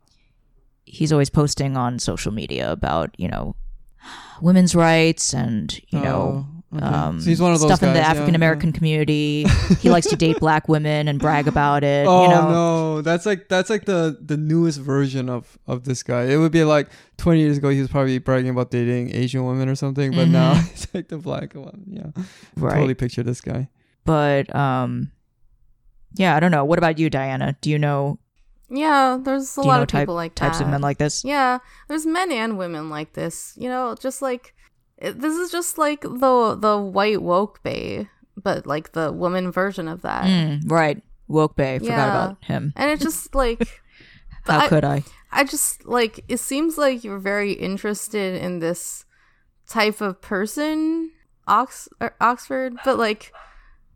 he's 0.84 1.12
always 1.12 1.30
posting 1.30 1.76
on 1.76 1.98
social 1.98 2.32
media 2.32 2.70
about 2.70 3.14
you 3.18 3.28
know 3.28 3.54
women's 4.40 4.74
rights 4.74 5.32
and 5.32 5.80
you 5.88 6.00
know 6.00 6.46
Oh, 6.74 6.76
okay. 6.78 6.84
um, 6.86 7.20
So 7.20 7.28
he's 7.28 7.40
one 7.40 7.52
of 7.52 7.60
those 7.60 7.68
stuff 7.68 7.82
in 7.82 7.90
the 7.92 8.00
guys, 8.00 8.04
yeah, 8.06 8.10
African 8.12 8.34
American 8.34 8.72
community. 8.72 9.44
he 9.80 9.90
likes 9.90 10.08
to 10.08 10.16
date 10.16 10.38
black 10.40 10.68
women 10.68 11.06
and 11.06 11.20
brag 11.20 11.46
about 11.46 11.84
it. 11.84 12.06
Oh 12.08 12.22
you 12.24 12.28
know, 12.30 12.50
no, 12.50 13.02
that's 13.02 13.26
like 13.26 13.48
that's 13.48 13.68
like 13.70 13.84
the 13.84 14.18
the 14.20 14.36
newest 14.38 14.80
version 14.80 15.28
of 15.28 15.58
of 15.66 15.84
this 15.84 16.02
guy. 16.02 16.24
It 16.24 16.38
would 16.38 16.50
be 16.50 16.64
like 16.64 16.88
20 17.18 17.40
years 17.40 17.58
ago 17.58 17.68
he 17.68 17.78
was 17.80 17.88
probably 17.90 18.18
bragging 18.18 18.50
about 18.50 18.70
dating 18.70 19.14
Asian 19.14 19.44
women 19.44 19.68
or 19.68 19.74
something, 19.76 20.12
but 20.12 20.28
now 20.28 20.54
Mhm. 20.56 20.70
it's 20.72 20.94
like 20.94 21.08
the 21.08 21.18
black 21.18 21.54
one. 21.54 21.84
Yeah, 21.86 22.10
right? 22.56 22.74
totally 22.74 22.94
picture 22.94 23.22
this 23.22 23.40
guy. 23.42 23.68
But 24.04 24.52
um, 24.56 25.12
yeah, 26.14 26.34
I 26.34 26.40
don't 26.40 26.50
know. 26.50 26.64
What 26.64 26.78
about 26.78 26.98
you, 26.98 27.08
Diana? 27.10 27.54
Do 27.60 27.70
you 27.70 27.78
know 27.78 28.18
Yeah, 28.74 29.18
there's 29.20 29.52
a 29.58 29.60
do 29.60 29.66
you 29.66 29.68
lot 29.68 29.76
know 29.76 29.82
of 29.82 29.88
type, 29.88 30.02
people 30.02 30.14
like 30.14 30.34
types 30.34 30.60
of 30.60 30.68
men 30.68 30.80
like 30.80 30.96
this? 30.98 31.24
Yeah, 31.24 31.58
there's 31.88 32.06
men 32.06 32.32
and 32.32 32.56
women 32.56 32.88
like 32.88 33.12
this. 33.12 33.52
You 33.58 33.68
know, 33.68 33.94
just 34.00 34.22
like 34.22 34.54
it, 34.96 35.20
this 35.20 35.36
is 35.36 35.50
just 35.50 35.76
like 35.76 36.00
the 36.00 36.56
the 36.58 36.78
white 36.78 37.20
woke 37.20 37.62
bae, 37.62 38.08
but 38.36 38.66
like 38.66 38.92
the 38.92 39.12
woman 39.12 39.52
version 39.52 39.88
of 39.88 40.00
that. 40.02 40.24
Mm, 40.24 40.70
right, 40.70 41.02
woke 41.28 41.54
bae. 41.56 41.78
Forgot 41.80 41.90
Yeah. 41.92 42.08
about 42.24 42.44
him. 42.44 42.72
And 42.76 42.90
it's 42.90 43.02
just 43.02 43.34
like 43.34 43.82
How 44.44 44.60
I- 44.60 44.68
could 44.68 44.84
I? 44.84 45.04
I 45.30 45.44
just 45.44 45.84
like 45.86 46.24
it 46.28 46.38
seems 46.40 46.76
like 46.78 47.04
you're 47.04 47.18
very 47.18 47.52
interested 47.52 48.40
in 48.42 48.58
this 48.60 49.04
type 49.68 50.00
of 50.00 50.20
person, 50.20 51.10
Ox 51.46 51.88
Oxford, 52.20 52.74
but 52.84 52.98
like 52.98 53.32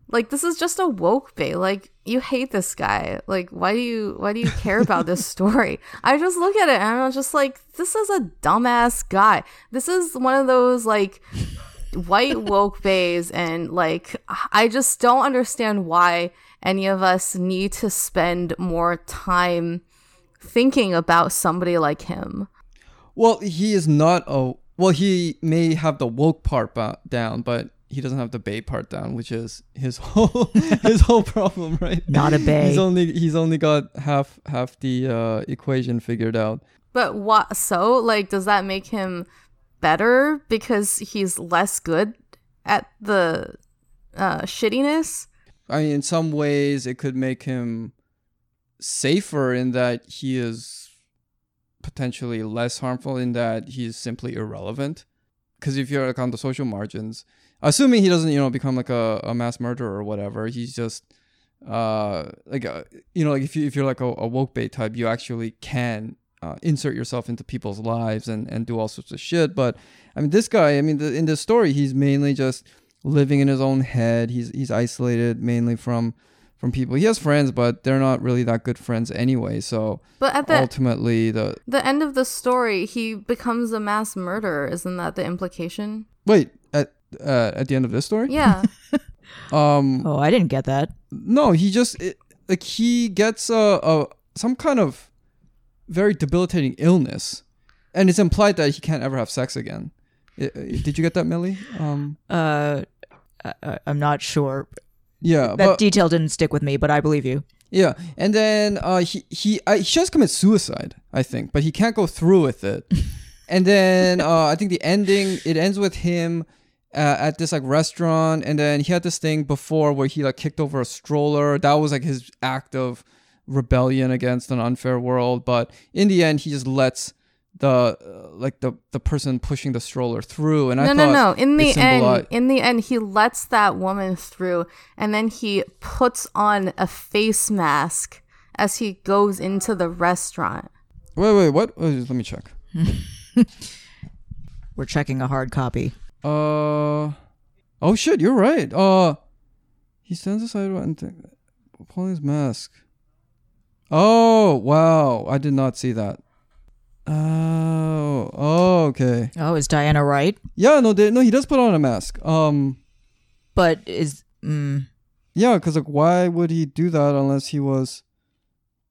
like 0.09 0.31
this 0.31 0.45
is 0.45 0.59
just 0.59 0.79
a 0.79 0.87
woke 0.87 1.35
bae. 1.35 1.55
Like 1.55 1.91
you 2.05 2.21
hate 2.21 2.53
this 2.53 2.75
guy. 2.75 3.21
Like 3.27 3.51
why 3.51 3.73
do 3.73 3.81
you 3.81 4.15
why 4.19 4.33
do 4.33 4.41
you 4.41 4.51
care 4.51 4.81
about 4.81 5.07
this 5.07 5.27
story? 5.35 5.81
I 6.05 6.19
just 6.19 6.37
look 6.37 6.57
at 6.57 6.69
it 6.69 6.81
and 6.81 7.01
I'm 7.01 7.13
just 7.13 7.35
like 7.35 7.61
this 7.73 7.95
is 7.95 8.11
a 8.11 8.21
dumbass 8.43 9.09
guy. 9.09 9.43
This 9.71 9.89
is 9.89 10.15
one 10.15 10.35
of 10.35 10.47
those 10.47 10.87
like 10.87 11.21
white 11.95 12.43
woke 12.43 12.83
baes 12.83 13.31
and 13.31 13.73
like 13.73 14.17
I 14.53 14.69
just 14.69 15.01
don't 15.01 15.25
understand 15.25 15.87
why 15.87 16.31
any 16.63 16.87
of 16.87 17.03
us 17.03 17.35
need 17.35 17.73
to 17.73 17.91
spend 17.91 18.55
more 18.59 18.97
time 19.07 19.83
thinking 20.41 20.95
about 20.95 21.33
somebody 21.33 21.79
like 21.79 22.03
him. 22.03 22.49
Well, 23.15 23.39
he 23.39 23.73
is 23.73 23.89
not 23.89 24.25
a 24.27 24.53
well. 24.77 24.91
He 24.91 25.39
may 25.41 25.75
have 25.75 25.99
the 25.99 26.07
woke 26.07 26.43
part 26.43 26.77
down, 27.09 27.43
but 27.43 27.71
he 27.97 28.03
doesn't 28.03 28.19
have 28.19 28.31
the 28.31 28.39
bay 28.39 28.61
part 28.61 28.91
down, 28.91 29.15
which 29.15 29.33
is 29.33 29.63
his 29.75 29.97
whole 30.09 30.51
his 30.83 31.01
whole 31.01 31.23
problem, 31.23 31.79
right? 31.81 32.07
Not 32.07 32.35
a 32.35 32.39
bay. 32.39 32.69
He's 32.69 32.79
only 32.79 33.11
he's 33.11 33.35
only 33.35 33.57
got 33.57 33.85
half 33.97 34.39
half 34.45 34.79
the 34.81 35.09
uh, 35.09 35.45
equation 35.49 35.99
figured 36.01 36.37
out. 36.37 36.63
But 36.93 37.15
what 37.15 37.57
so 37.57 37.97
like 37.97 38.29
does 38.29 38.45
that 38.45 38.67
make 38.67 38.89
him 38.89 39.25
better 39.81 40.43
because 40.51 40.99
he's 40.99 41.39
less 41.39 41.81
good 41.81 42.13
at 42.67 42.87
the 43.01 43.55
uh 44.15 44.43
shittiness? 44.43 45.29
I 45.71 45.79
mean, 45.79 45.93
in 45.93 46.03
some 46.03 46.33
ways, 46.33 46.87
it 46.87 46.99
could 46.99 47.17
make 47.17 47.45
him 47.45 47.93
safer 48.79 49.55
in 49.55 49.71
that 49.73 50.05
he 50.07 50.37
is 50.37 50.91
potentially 51.83 52.43
less 52.43 52.81
harmful 52.81 53.17
in 53.17 53.33
that 53.33 53.71
he's 53.71 53.97
simply 53.97 54.35
irrelevant. 54.35 55.07
Because 55.59 55.79
if 55.79 55.91
you're 55.91 56.07
like 56.07 56.19
on 56.19 56.31
the 56.31 56.37
social 56.37 56.67
margins, 56.67 57.25
assuming 57.69 58.03
he 58.03 58.09
doesn't, 58.09 58.31
you 58.31 58.39
know, 58.39 58.51
become 58.51 58.77
like 58.77 58.91
a, 58.91 59.21
a 59.25 59.35
mass 59.35 59.61
murderer 59.61 59.97
or 59.97 60.05
whatever, 60.05 60.47
he's 60.47 60.75
just 60.75 61.05
uh 61.67 62.31
like 62.45 62.67
uh, 62.67 62.85
you 63.15 63.25
know 63.25 63.31
like 63.31 63.43
if 63.43 63.57
you 63.57 63.67
if 63.67 63.75
you're 63.75 63.87
like 63.87 64.01
a, 64.01 64.15
a 64.19 64.27
woke 64.27 64.55
bait 64.55 64.73
type, 64.73 64.97
you 64.97 65.07
actually 65.07 65.53
can 65.63 66.17
uh, 66.43 66.57
insert 66.63 66.95
yourself 66.95 67.29
into 67.29 67.43
people's 67.43 67.79
lives 67.79 68.29
and 68.29 68.49
and 68.51 68.67
do 68.67 68.79
all 68.79 68.89
sorts 68.89 69.13
of 69.13 69.21
shit. 69.21 69.55
But 69.55 69.77
I 70.15 70.21
mean, 70.21 70.31
this 70.31 70.49
guy, 70.49 70.79
I 70.79 70.83
mean, 70.83 70.99
the, 70.99 71.15
in 71.15 71.27
this 71.27 71.41
story, 71.41 71.73
he's 71.73 71.95
mainly 71.95 72.35
just 72.35 72.67
living 73.05 73.41
in 73.41 73.49
his 73.49 73.61
own 73.61 73.81
head. 73.81 74.31
He's 74.31 74.51
he's 74.51 74.71
isolated 74.71 75.43
mainly 75.43 75.77
from 75.77 76.15
from 76.57 76.73
people. 76.73 76.95
He 76.95 77.05
has 77.05 77.19
friends, 77.19 77.53
but 77.53 77.85
they're 77.85 78.01
not 78.01 78.23
really 78.23 78.43
that 78.45 78.65
good 78.65 78.79
friends 78.79 79.11
anyway. 79.11 79.61
So 79.61 80.01
But 80.19 80.35
at 80.35 80.47
the 80.47 80.61
ultimately, 80.61 81.31
the 81.31 81.57
the 81.67 81.85
end 81.85 82.03
of 82.03 82.15
the 82.15 82.25
story, 82.25 82.87
he 82.87 83.15
becomes 83.15 83.73
a 83.73 83.81
mass 83.81 84.17
murderer. 84.17 84.67
Isn't 84.67 84.97
that 84.97 85.17
the 85.17 85.25
implication? 85.25 86.07
wait 86.27 86.51
at 86.73 86.93
uh, 87.21 87.53
at 87.55 87.69
the 87.69 87.75
end 87.77 87.85
of 87.85 87.91
this 87.91 88.05
story, 88.07 88.29
Yeah. 88.31 88.63
um, 89.53 90.07
Oh, 90.07 90.19
I 90.19 90.31
didn't 90.31 90.49
get 90.49 90.65
that. 90.65 90.91
no, 91.11 91.53
he 91.53 91.71
just 91.71 92.01
it, 92.03 92.19
like 92.49 92.63
he 92.63 93.09
gets 93.09 93.51
a, 93.51 93.81
a 93.83 94.07
some 94.35 94.57
kind 94.57 94.79
of 94.81 95.11
very 95.89 96.15
debilitating 96.15 96.75
illness, 96.79 97.43
and 97.95 98.09
it's 98.11 98.19
implied 98.19 98.57
that 98.57 98.75
he 98.75 98.81
can't 98.81 99.03
ever 99.03 99.17
have 99.17 99.31
sex 99.31 99.57
again. 99.57 99.91
I- 100.39 100.51
I- 100.55 100.81
did 100.83 100.99
you 100.99 101.03
get 101.03 101.15
that, 101.15 101.25
Millie? 101.27 101.59
Um, 101.79 102.17
Uh, 102.29 102.83
I, 103.45 103.55
I- 103.63 103.79
I'm 103.87 103.99
not 103.99 104.21
sure. 104.23 104.67
yeah, 105.21 105.49
That 105.57 105.59
but 105.59 105.79
detail 105.79 106.09
didn't 106.09 106.31
stick 106.31 106.53
with 106.53 106.63
me, 106.63 106.77
but 106.77 106.91
I 106.91 107.01
believe 107.01 107.25
you. 107.25 107.43
Yeah, 107.71 107.95
and 108.17 108.33
then 108.35 108.79
uh, 108.79 108.99
he 109.01 109.25
he 109.31 109.61
I, 109.67 109.79
he 109.79 109.83
just 109.85 110.13
commits 110.13 110.33
suicide, 110.33 110.95
I 111.13 111.23
think, 111.25 111.53
but 111.53 111.63
he 111.63 111.73
can't 111.73 111.97
go 111.97 112.07
through 112.07 112.43
with 112.43 112.63
it. 112.65 112.87
and 113.49 113.65
then 113.67 114.21
uh, 114.21 114.47
I 114.53 114.55
think 114.57 114.71
the 114.71 114.83
ending 114.83 115.39
it 115.45 115.57
ends 115.57 115.79
with 115.79 115.95
him 115.97 116.45
uh, 116.95 117.17
at 117.19 117.39
this 117.39 117.53
like 117.53 117.63
restaurant, 117.65 118.45
and 118.45 118.59
then 118.59 118.81
he 118.81 118.93
had 118.93 119.03
this 119.03 119.19
thing 119.19 119.45
before 119.45 119.93
where 119.93 120.07
he 120.07 120.23
like 120.23 120.37
kicked 120.37 120.61
over 120.61 120.81
a 120.81 120.85
stroller. 120.85 121.59
That 121.59 121.75
was 121.75 121.93
like 121.93 122.05
his 122.05 122.31
act 122.43 122.75
of 122.75 123.05
rebellion 123.47 124.11
against 124.11 124.51
an 124.51 124.61
unfair 124.61 124.99
world. 124.99 125.45
But 125.45 125.71
in 125.93 126.09
the 126.09 126.25
end, 126.25 126.41
he 126.41 126.51
just 126.51 126.67
lets 126.67 127.13
the 127.59 127.97
uh, 128.01 128.31
like 128.35 128.61
the 128.61 128.75
the 128.93 129.01
person 129.01 129.39
pushing 129.39 129.73
the 129.73 129.81
stroller 129.81 130.23
through, 130.23 130.71
and 130.71 130.81
I 130.81 130.87
no, 130.87 130.93
no, 130.93 131.05
thought 131.07 131.37
no. 131.37 131.43
In 131.43 131.57
the 131.57 131.75
end, 131.77 132.27
in 132.31 132.49
the 132.49 132.61
end, 132.61 132.81
he 132.81 132.99
lets 132.99 133.45
that 133.47 133.77
woman 133.77 134.17
through, 134.17 134.67
and 134.97 135.15
then 135.15 135.29
he 135.29 135.65
puts 135.81 136.27
on 136.35 136.73
a 136.77 136.87
face 136.87 137.51
mask 137.51 138.23
as 138.57 138.79
he 138.79 138.95
goes 139.05 139.41
into 139.41 139.75
the 139.75 139.89
restaurant. 139.89 140.71
Wait, 141.15 141.35
wait, 141.35 141.51
what? 141.51 141.77
Let 141.79 142.11
me 142.11 142.23
check. 142.23 142.53
We're 144.77 144.85
checking 144.85 145.23
a 145.23 145.29
hard 145.29 145.51
copy. 145.51 145.93
Uh, 146.27 147.13
oh 147.81 147.95
shit, 147.95 148.21
you're 148.21 148.35
right. 148.35 148.73
Uh, 148.73 149.15
he 150.03 150.15
stands 150.15 150.43
aside 150.43 150.71
and 150.71 150.99
th- 150.99 151.13
pulling 151.89 152.11
his 152.11 152.21
mask. 152.21 152.73
Oh 153.91 154.57
wow, 154.57 155.27
I 155.29 155.39
did 155.39 155.53
not 155.53 155.77
see 155.77 155.93
that. 155.93 156.19
Oh, 157.07 158.31
oh, 158.35 158.85
okay. 158.87 159.31
Oh, 159.39 159.55
is 159.55 159.69
Diana 159.69 160.05
right? 160.05 160.37
Yeah, 160.57 160.81
no, 160.81 160.93
they, 160.93 161.11
no, 161.13 161.21
he 161.21 161.31
does 161.31 161.47
put 161.47 161.61
on 161.61 161.73
a 161.75 161.79
mask. 161.79 162.19
Um, 162.27 162.79
But 163.55 163.79
is 163.87 164.25
mm, 164.45 164.89
yeah, 165.35 165.55
because 165.55 165.77
like, 165.77 165.87
why 165.87 166.27
would 166.27 166.51
he 166.51 166.67
do 166.67 166.91
that 166.91 167.15
unless 167.15 167.49
he 167.49 167.61
was, 167.61 168.03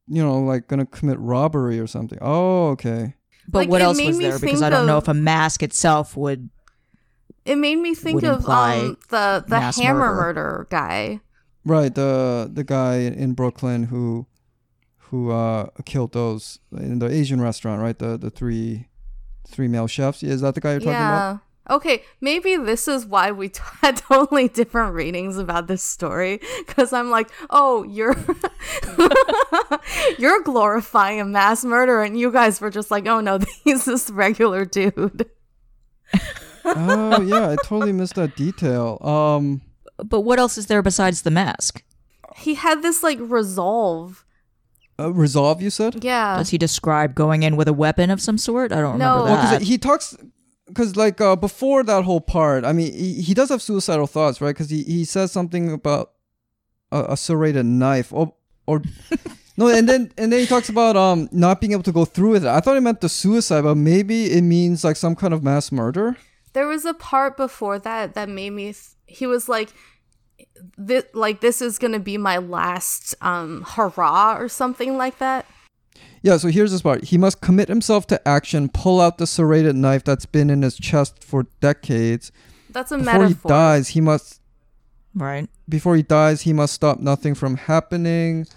you 0.07 0.23
know, 0.23 0.39
like 0.39 0.69
gonna 0.69 0.85
commit 0.85 1.19
robbery 1.19 1.79
or 1.79 1.87
something? 1.87 2.17
Oh, 2.21 2.67
okay. 2.69 3.15
but 3.49 3.59
Like, 3.59 3.69
what 3.69 3.81
else 3.81 4.01
was 4.01 4.19
there? 4.19 4.39
Because 4.39 4.61
I 4.61 4.69
don't 4.69 4.87
know 4.87 4.97
if 4.97 5.09
a 5.09 5.13
mask 5.13 5.61
itself 5.61 6.15
would. 6.15 6.49
It 7.45 7.57
made 7.57 7.77
me 7.77 7.93
think 7.93 8.23
of 8.23 8.47
um, 8.49 8.97
the 9.09 9.45
the 9.47 9.59
hammer 9.59 9.99
murder. 9.99 10.15
murder 10.15 10.67
guy. 10.69 11.21
Right, 11.63 11.93
the 11.93 12.49
the 12.51 12.63
guy 12.63 12.97
in 12.97 13.33
Brooklyn 13.33 13.83
who 13.83 14.27
who 14.97 15.31
uh 15.31 15.67
killed 15.85 16.13
those 16.13 16.59
in 16.71 16.99
the 16.99 17.07
Asian 17.07 17.39
restaurant, 17.39 17.81
right? 17.81 17.97
The 17.97 18.17
the 18.17 18.29
three 18.29 18.87
three 19.47 19.67
male 19.67 19.87
chefs. 19.87 20.23
Is 20.23 20.41
that 20.41 20.55
the 20.55 20.61
guy 20.61 20.71
you're 20.71 20.79
talking 20.79 20.93
about? 20.93 21.39
Okay, 21.67 22.03
maybe 22.21 22.57
this 22.57 22.87
is 22.87 23.07
why 23.07 23.31
we 23.31 23.49
t- 23.49 23.61
had 23.81 23.97
totally 23.97 24.47
different 24.47 24.93
readings 24.93 25.37
about 25.37 25.67
this 25.67 25.81
story. 25.81 26.39
Because 26.65 26.93
I'm 26.93 27.09
like, 27.09 27.29
oh, 27.49 27.83
you're 27.83 28.15
you're 30.19 30.43
glorifying 30.43 31.19
a 31.21 31.25
mass 31.25 31.65
murder, 31.65 32.01
and 32.01 32.19
you 32.19 32.31
guys 32.31 32.61
were 32.61 32.69
just 32.69 32.91
like, 32.91 33.07
oh 33.07 33.19
no, 33.19 33.39
he's 33.63 33.85
this 33.85 34.09
regular 34.11 34.65
dude. 34.65 35.29
Oh 36.65 37.21
yeah, 37.21 37.49
I 37.51 37.55
totally 37.63 37.93
missed 37.93 38.15
that 38.15 38.35
detail. 38.35 38.97
Um 39.01 39.61
But 40.03 40.21
what 40.21 40.39
else 40.39 40.57
is 40.57 40.65
there 40.67 40.81
besides 40.81 41.21
the 41.21 41.31
mask? 41.31 41.83
He 42.35 42.55
had 42.55 42.81
this 42.81 43.01
like 43.03 43.19
resolve. 43.21 44.25
uh, 44.99 45.11
resolve 45.13 45.61
you 45.61 45.69
said? 45.69 46.03
Yeah. 46.03 46.37
Does 46.37 46.49
he 46.49 46.57
describe 46.57 47.15
going 47.15 47.43
in 47.43 47.55
with 47.55 47.67
a 47.67 47.73
weapon 47.73 48.09
of 48.09 48.19
some 48.21 48.37
sort? 48.37 48.71
I 48.71 48.81
don't 48.81 48.97
No. 48.97 49.13
remember 49.15 49.23
Well, 49.25 49.35
that. 49.41 49.51
Because 49.59 49.67
he 49.67 49.77
talks 49.77 50.15
because 50.67 50.95
like 50.95 51.21
uh, 51.21 51.35
before 51.35 51.83
that 51.83 52.03
whole 52.05 52.21
part, 52.21 52.65
I 52.65 52.73
mean, 52.73 52.91
he, 52.91 53.21
he 53.21 53.33
does 53.33 53.49
have 53.49 53.61
suicidal 53.61 54.07
thoughts, 54.07 54.41
right? 54.41 54.49
Because 54.55 54.69
he, 54.69 54.83
he 54.83 55.05
says 55.05 55.31
something 55.31 55.71
about 55.71 56.11
a, 56.91 57.13
a 57.13 57.17
serrated 57.17 57.65
knife, 57.67 58.11
or 58.11 58.33
or 58.65 58.81
no, 59.57 59.67
and 59.67 59.87
then 59.87 60.11
and 60.17 60.31
then 60.33 60.39
he 60.39 60.45
talks 60.47 60.67
about 60.69 60.95
um 60.97 61.29
not 61.31 61.61
being 61.61 61.71
able 61.73 61.83
to 61.83 61.91
go 61.91 62.03
through 62.05 62.31
with 62.31 62.43
it. 62.45 62.49
I 62.49 62.59
thought 62.61 62.77
it 62.77 62.81
meant 62.81 63.01
the 63.01 63.09
suicide, 63.09 63.61
but 63.63 63.75
maybe 63.75 64.31
it 64.31 64.41
means 64.41 64.83
like 64.83 64.95
some 64.97 65.13
kind 65.15 65.33
of 65.33 65.43
mass 65.43 65.71
murder. 65.71 66.17
There 66.55 66.67
was 66.67 66.85
a 66.85 66.93
part 66.93 67.35
before 67.37 67.77
that 67.79 68.13
that 68.15 68.29
made 68.29 68.51
me. 68.51 68.73
Th- 68.73 68.85
he 69.05 69.27
was 69.27 69.49
like, 69.49 69.73
this, 70.77 71.03
like 71.13 71.41
this 71.41 71.61
is 71.61 71.77
gonna 71.77 71.99
be 71.99 72.17
my 72.17 72.37
last 72.37 73.13
um 73.21 73.63
hurrah 73.67 74.37
or 74.37 74.47
something 74.47 74.97
like 74.97 75.19
that. 75.19 75.45
Yeah, 76.21 76.37
so 76.37 76.47
here's 76.47 76.71
this 76.71 76.81
part. 76.81 77.03
He 77.03 77.17
must 77.17 77.41
commit 77.41 77.67
himself 77.67 78.07
to 78.07 78.27
action, 78.27 78.69
pull 78.69 78.99
out 78.99 79.19
the 79.19 79.27
serrated 79.27 79.75
knife 79.75 80.03
that's 80.03 80.25
been 80.25 80.49
in 80.49 80.63
his 80.63 80.75
chest 80.77 81.23
for 81.23 81.45
decades. 81.59 82.31
That's 82.69 82.91
a 82.91 82.97
Before 82.97 83.13
metaphor. 83.13 83.29
Before 83.29 83.51
he 83.51 83.53
dies, 83.53 83.87
he 83.89 84.01
must 84.01 84.41
right? 85.13 85.49
before 85.67 85.95
he 85.95 86.03
dies, 86.03 86.41
he 86.41 86.53
must 86.53 86.73
stop 86.73 86.99
nothing 86.99 87.35
from 87.35 87.57
happening. 87.57 88.47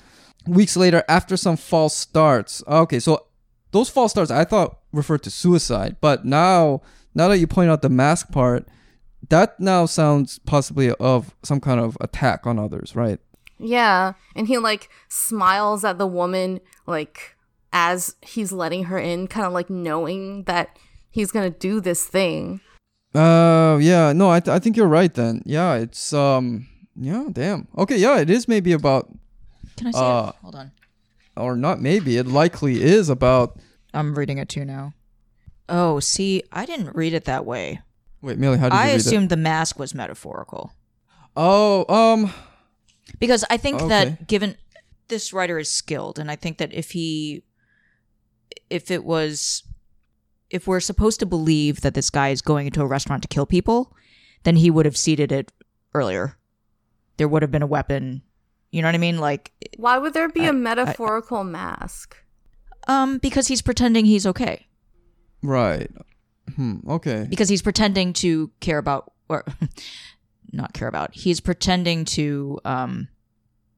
Weeks 0.47 0.77
later, 0.77 1.03
after 1.09 1.37
some 1.37 1.57
false 1.57 1.97
starts. 1.97 2.63
Okay, 2.67 3.01
so 3.01 3.27
those 3.73 3.91
false 3.91 4.13
starts 4.13 4.31
I 4.31 4.45
thought 4.45 4.79
referred 4.93 5.25
to 5.25 5.31
suicide, 5.31 5.97
but 6.01 6.25
now 6.25 6.81
now 7.19 7.29
that 7.29 7.39
you 7.39 7.47
point 7.47 7.69
out 7.71 7.83
the 7.83 7.89
mask 7.91 8.31
part, 8.33 8.67
that 9.29 9.59
now 9.61 9.85
sounds 9.85 10.39
possibly 10.39 10.93
of 10.93 11.35
some 11.43 11.61
kind 11.61 11.81
of 11.81 11.99
attack 12.01 12.47
on 12.47 12.59
others, 12.59 12.95
right? 12.97 13.19
Yeah, 13.59 14.13
and 14.37 14.47
he 14.47 14.57
like 14.57 14.89
smiles 15.09 15.85
at 15.85 15.99
the 15.99 16.07
woman 16.07 16.61
like 16.87 17.35
as 17.73 18.15
he's 18.23 18.53
letting 18.53 18.85
her 18.85 18.99
in, 18.99 19.27
kind 19.27 19.47
of 19.47 19.53
like 19.53 19.69
knowing 19.69 20.45
that 20.45 20.79
he's 21.11 21.31
gonna 21.33 21.51
do 21.51 21.81
this 21.81 22.07
thing. 22.07 22.61
Uh, 23.15 23.79
yeah, 23.81 24.13
no, 24.13 24.31
I, 24.31 24.39
th- 24.41 24.55
I 24.55 24.59
think 24.59 24.77
you're 24.77 24.87
right 24.87 25.13
then. 25.13 25.43
Yeah, 25.45 25.75
it's 25.75 26.13
um, 26.13 26.69
yeah, 26.95 27.25
damn. 27.33 27.67
Okay, 27.77 27.97
yeah, 27.99 28.19
it 28.21 28.31
is 28.31 28.47
maybe 28.47 28.73
about, 28.73 29.11
Can 29.77 29.89
I 29.89 29.91
see 29.91 29.99
Uh, 29.99 30.29
it? 30.29 30.35
Hold 30.43 30.55
on. 30.55 30.73
or 31.37 31.57
not 31.57 31.81
maybe, 31.81 32.17
it 32.17 32.27
likely 32.27 32.81
is 32.83 33.09
about. 33.09 33.59
I'm 33.93 34.15
reading 34.15 34.39
it 34.39 34.49
too 34.49 34.65
now. 34.65 34.93
Oh, 35.69 36.01
see, 36.01 36.43
I 36.53 36.65
didn't 36.67 36.95
read 36.97 37.13
it 37.13 37.25
that 37.27 37.45
way. 37.45 37.81
Wait, 38.23 38.39
Millie, 38.39 38.59
how 38.59 38.69
did 38.69 38.75
you 38.75 38.81
I 38.81 38.87
read 38.87 38.95
it? 38.95 38.97
assumed 39.07 39.29
the 39.31 39.37
mask 39.37 39.79
was 39.79 39.95
metaphorical 39.95 40.73
Oh, 41.37 41.85
um, 41.95 42.33
because 43.21 43.45
I 43.49 43.57
think 43.59 43.77
Okay. 43.83 43.89
that 43.89 44.27
given 44.27 44.57
this 45.09 45.33
writer 45.33 45.59
is 45.59 45.71
skilled, 45.71 46.19
and 46.19 46.31
I 46.31 46.37
think 46.37 46.59
that 46.59 46.73
if 46.75 46.91
he, 46.91 47.45
if 48.71 48.91
it 48.91 49.05
was, 49.05 49.63
if 50.51 50.67
we're 50.67 50.81
supposed 50.81 51.21
to 51.21 51.27
believe 51.27 51.83
that 51.83 51.95
this 51.95 52.11
guy 52.11 52.31
is 52.31 52.43
going 52.43 52.67
into 52.67 52.83
a 52.83 52.87
restaurant 52.87 53.23
to 53.23 53.29
kill 53.29 53.47
people, 53.47 53.95
then 54.43 54.57
he 54.57 54.71
would 54.71 54.85
have 54.87 54.97
seeded 54.97 55.31
it 55.31 55.53
earlier. 55.95 56.37
There 57.19 57.29
would 57.29 57.43
have 57.43 57.51
been 57.53 57.63
a 57.63 57.67
weapon. 57.67 58.23
You 58.71 58.83
know 58.83 58.89
what 58.89 58.95
I 58.95 58.99
mean? 58.99 59.19
Like, 59.19 59.53
Why 59.77 59.99
would 59.99 60.13
there 60.15 60.29
be 60.29 60.43
I- 60.43 60.49
a 60.49 60.53
metaphorical 60.53 61.45
mask? 61.45 62.17
um, 62.87 63.19
because 63.19 63.49
he's 63.49 63.61
pretending 63.63 64.07
he's 64.07 64.25
okay. 64.27 64.67
Right. 65.43 65.91
Hmm. 66.57 66.77
Okay. 66.89 67.27
because 67.29 67.49
he's 67.49 67.63
pretending 67.63 68.13
to 68.15 68.51
care 68.61 68.79
about 68.79 69.13
or 69.29 69.45
not 70.53 70.73
care 70.73 70.89
about 70.89 71.15
he's 71.15 71.41
pretending 71.41 72.07
to 72.07 72.59
um 72.65 73.09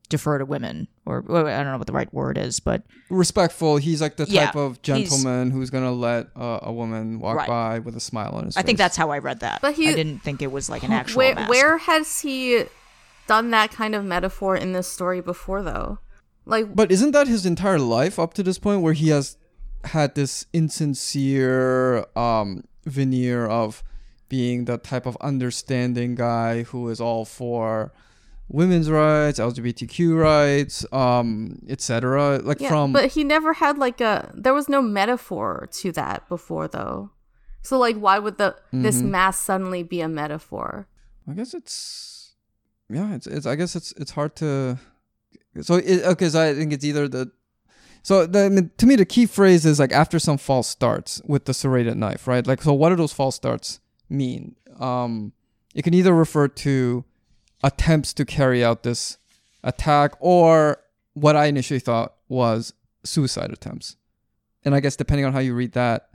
defer 0.08 0.38
to 0.38 0.44
women 0.44 0.86
or 1.04 1.24
well, 1.26 1.46
i 1.48 1.50
don't 1.62 1.72
know 1.72 1.78
what 1.78 1.86
the 1.88 1.92
right 1.92 2.12
word 2.14 2.38
is 2.38 2.60
but 2.60 2.82
respectful. 3.10 3.76
He's 3.76 4.00
like 4.00 4.16
the 4.16 4.26
Yeah, 4.28 4.46
type 4.46 4.56
of 4.56 4.80
gentleman 4.82 5.50
who's 5.50 5.70
gonna 5.70 5.90
let 5.92 6.28
uh, 6.36 6.60
a 6.62 6.72
woman 6.72 7.18
walk 7.18 7.36
Right. 7.38 7.48
by 7.48 7.78
with 7.80 7.96
a 7.96 8.00
smile 8.00 8.32
on 8.34 8.44
his 8.46 8.54
face. 8.54 8.62
i 8.62 8.64
think 8.64 8.78
that's 8.78 8.96
how 8.96 9.10
i 9.10 9.18
read 9.18 9.40
that 9.40 9.60
But 9.60 9.74
he- 9.74 9.88
i 9.88 9.94
didn't 9.94 10.20
think 10.20 10.40
it 10.42 10.52
was 10.52 10.70
like 10.70 10.84
an 10.84 10.92
actual 10.92 11.18
Where 11.18 11.34
mask. 11.34 11.50
where 11.50 11.78
has 11.78 12.20
he 12.20 12.64
done 13.26 13.50
that 13.50 13.72
kind 13.72 13.94
of 13.96 14.04
metaphor 14.04 14.56
in 14.56 14.72
this 14.72 14.88
story 14.88 15.20
before 15.20 15.62
though? 15.62 15.98
Like 16.46 16.74
But 16.74 16.90
isn't 16.90 17.12
that 17.12 17.28
his 17.28 17.46
entire 17.46 17.78
life 17.78 18.18
up 18.18 18.34
to 18.34 18.42
this 18.42 18.58
point, 18.58 18.82
where 18.82 18.92
he 18.94 19.10
has 19.10 19.36
had 19.84 20.14
this 20.14 20.46
insincere 20.52 22.04
um, 22.16 22.64
veneer 22.84 23.46
of 23.46 23.82
being 24.28 24.64
the 24.66 24.78
type 24.78 25.06
of 25.06 25.16
understanding 25.20 26.14
guy 26.14 26.62
who 26.64 26.88
is 26.88 27.00
all 27.00 27.24
for 27.24 27.92
women's 28.48 28.90
rights, 28.90 29.38
LGBTQ 29.38 30.20
rights, 30.20 30.84
um, 30.92 31.60
etc. 31.68 32.38
Like 32.42 32.60
yeah, 32.60 32.68
from 32.68 32.92
but 32.92 33.12
he 33.12 33.24
never 33.24 33.54
had 33.54 33.78
like 33.78 34.00
a 34.00 34.30
there 34.34 34.54
was 34.54 34.68
no 34.68 34.82
metaphor 34.82 35.68
to 35.72 35.92
that 35.92 36.28
before 36.28 36.68
though. 36.68 37.10
So 37.62 37.78
like 37.78 37.96
why 37.96 38.18
would 38.18 38.38
the 38.38 38.56
this 38.72 38.98
Mm-hmm. 38.98 39.10
mask 39.10 39.44
suddenly 39.44 39.82
be 39.82 40.00
a 40.00 40.08
metaphor? 40.08 40.86
I 41.28 41.32
guess 41.32 41.54
it's 41.54 42.34
yeah, 42.88 43.14
it's 43.14 43.26
it's 43.26 43.46
I 43.46 43.54
guess 43.56 43.74
it's 43.76 43.92
it's 43.92 44.12
hard 44.12 44.36
to 44.36 44.78
so 45.62 45.74
it, 45.76 46.02
okay, 46.04 46.28
so 46.28 46.40
I 46.40 46.54
think 46.54 46.72
it's 46.72 46.84
either 46.84 47.08
the 47.08 47.30
so 48.02 48.26
the, 48.26 48.44
I 48.44 48.48
mean, 48.48 48.70
to 48.78 48.86
me 48.86 48.96
the 48.96 49.04
key 49.04 49.26
phrase 49.26 49.64
is 49.66 49.78
like 49.78 49.92
after 49.92 50.18
some 50.18 50.38
false 50.38 50.68
starts 50.68 51.20
with 51.26 51.44
the 51.44 51.54
serrated 51.54 51.96
knife, 51.96 52.26
right? 52.26 52.46
Like 52.46 52.62
so 52.62 52.72
what 52.72 52.90
do 52.90 52.96
those 52.96 53.12
false 53.12 53.36
starts 53.36 53.80
mean? 54.08 54.56
Um 54.78 55.32
it 55.74 55.82
can 55.82 55.94
either 55.94 56.14
refer 56.14 56.48
to 56.48 57.04
attempts 57.62 58.12
to 58.14 58.24
carry 58.24 58.64
out 58.64 58.82
this 58.82 59.18
attack 59.62 60.14
or 60.18 60.82
what 61.14 61.36
I 61.36 61.46
initially 61.46 61.80
thought 61.80 62.14
was 62.28 62.72
suicide 63.04 63.52
attempts. 63.52 63.96
And 64.64 64.74
I 64.74 64.80
guess 64.80 64.96
depending 64.96 65.26
on 65.26 65.32
how 65.32 65.38
you 65.38 65.54
read 65.54 65.72
that, 65.72 66.08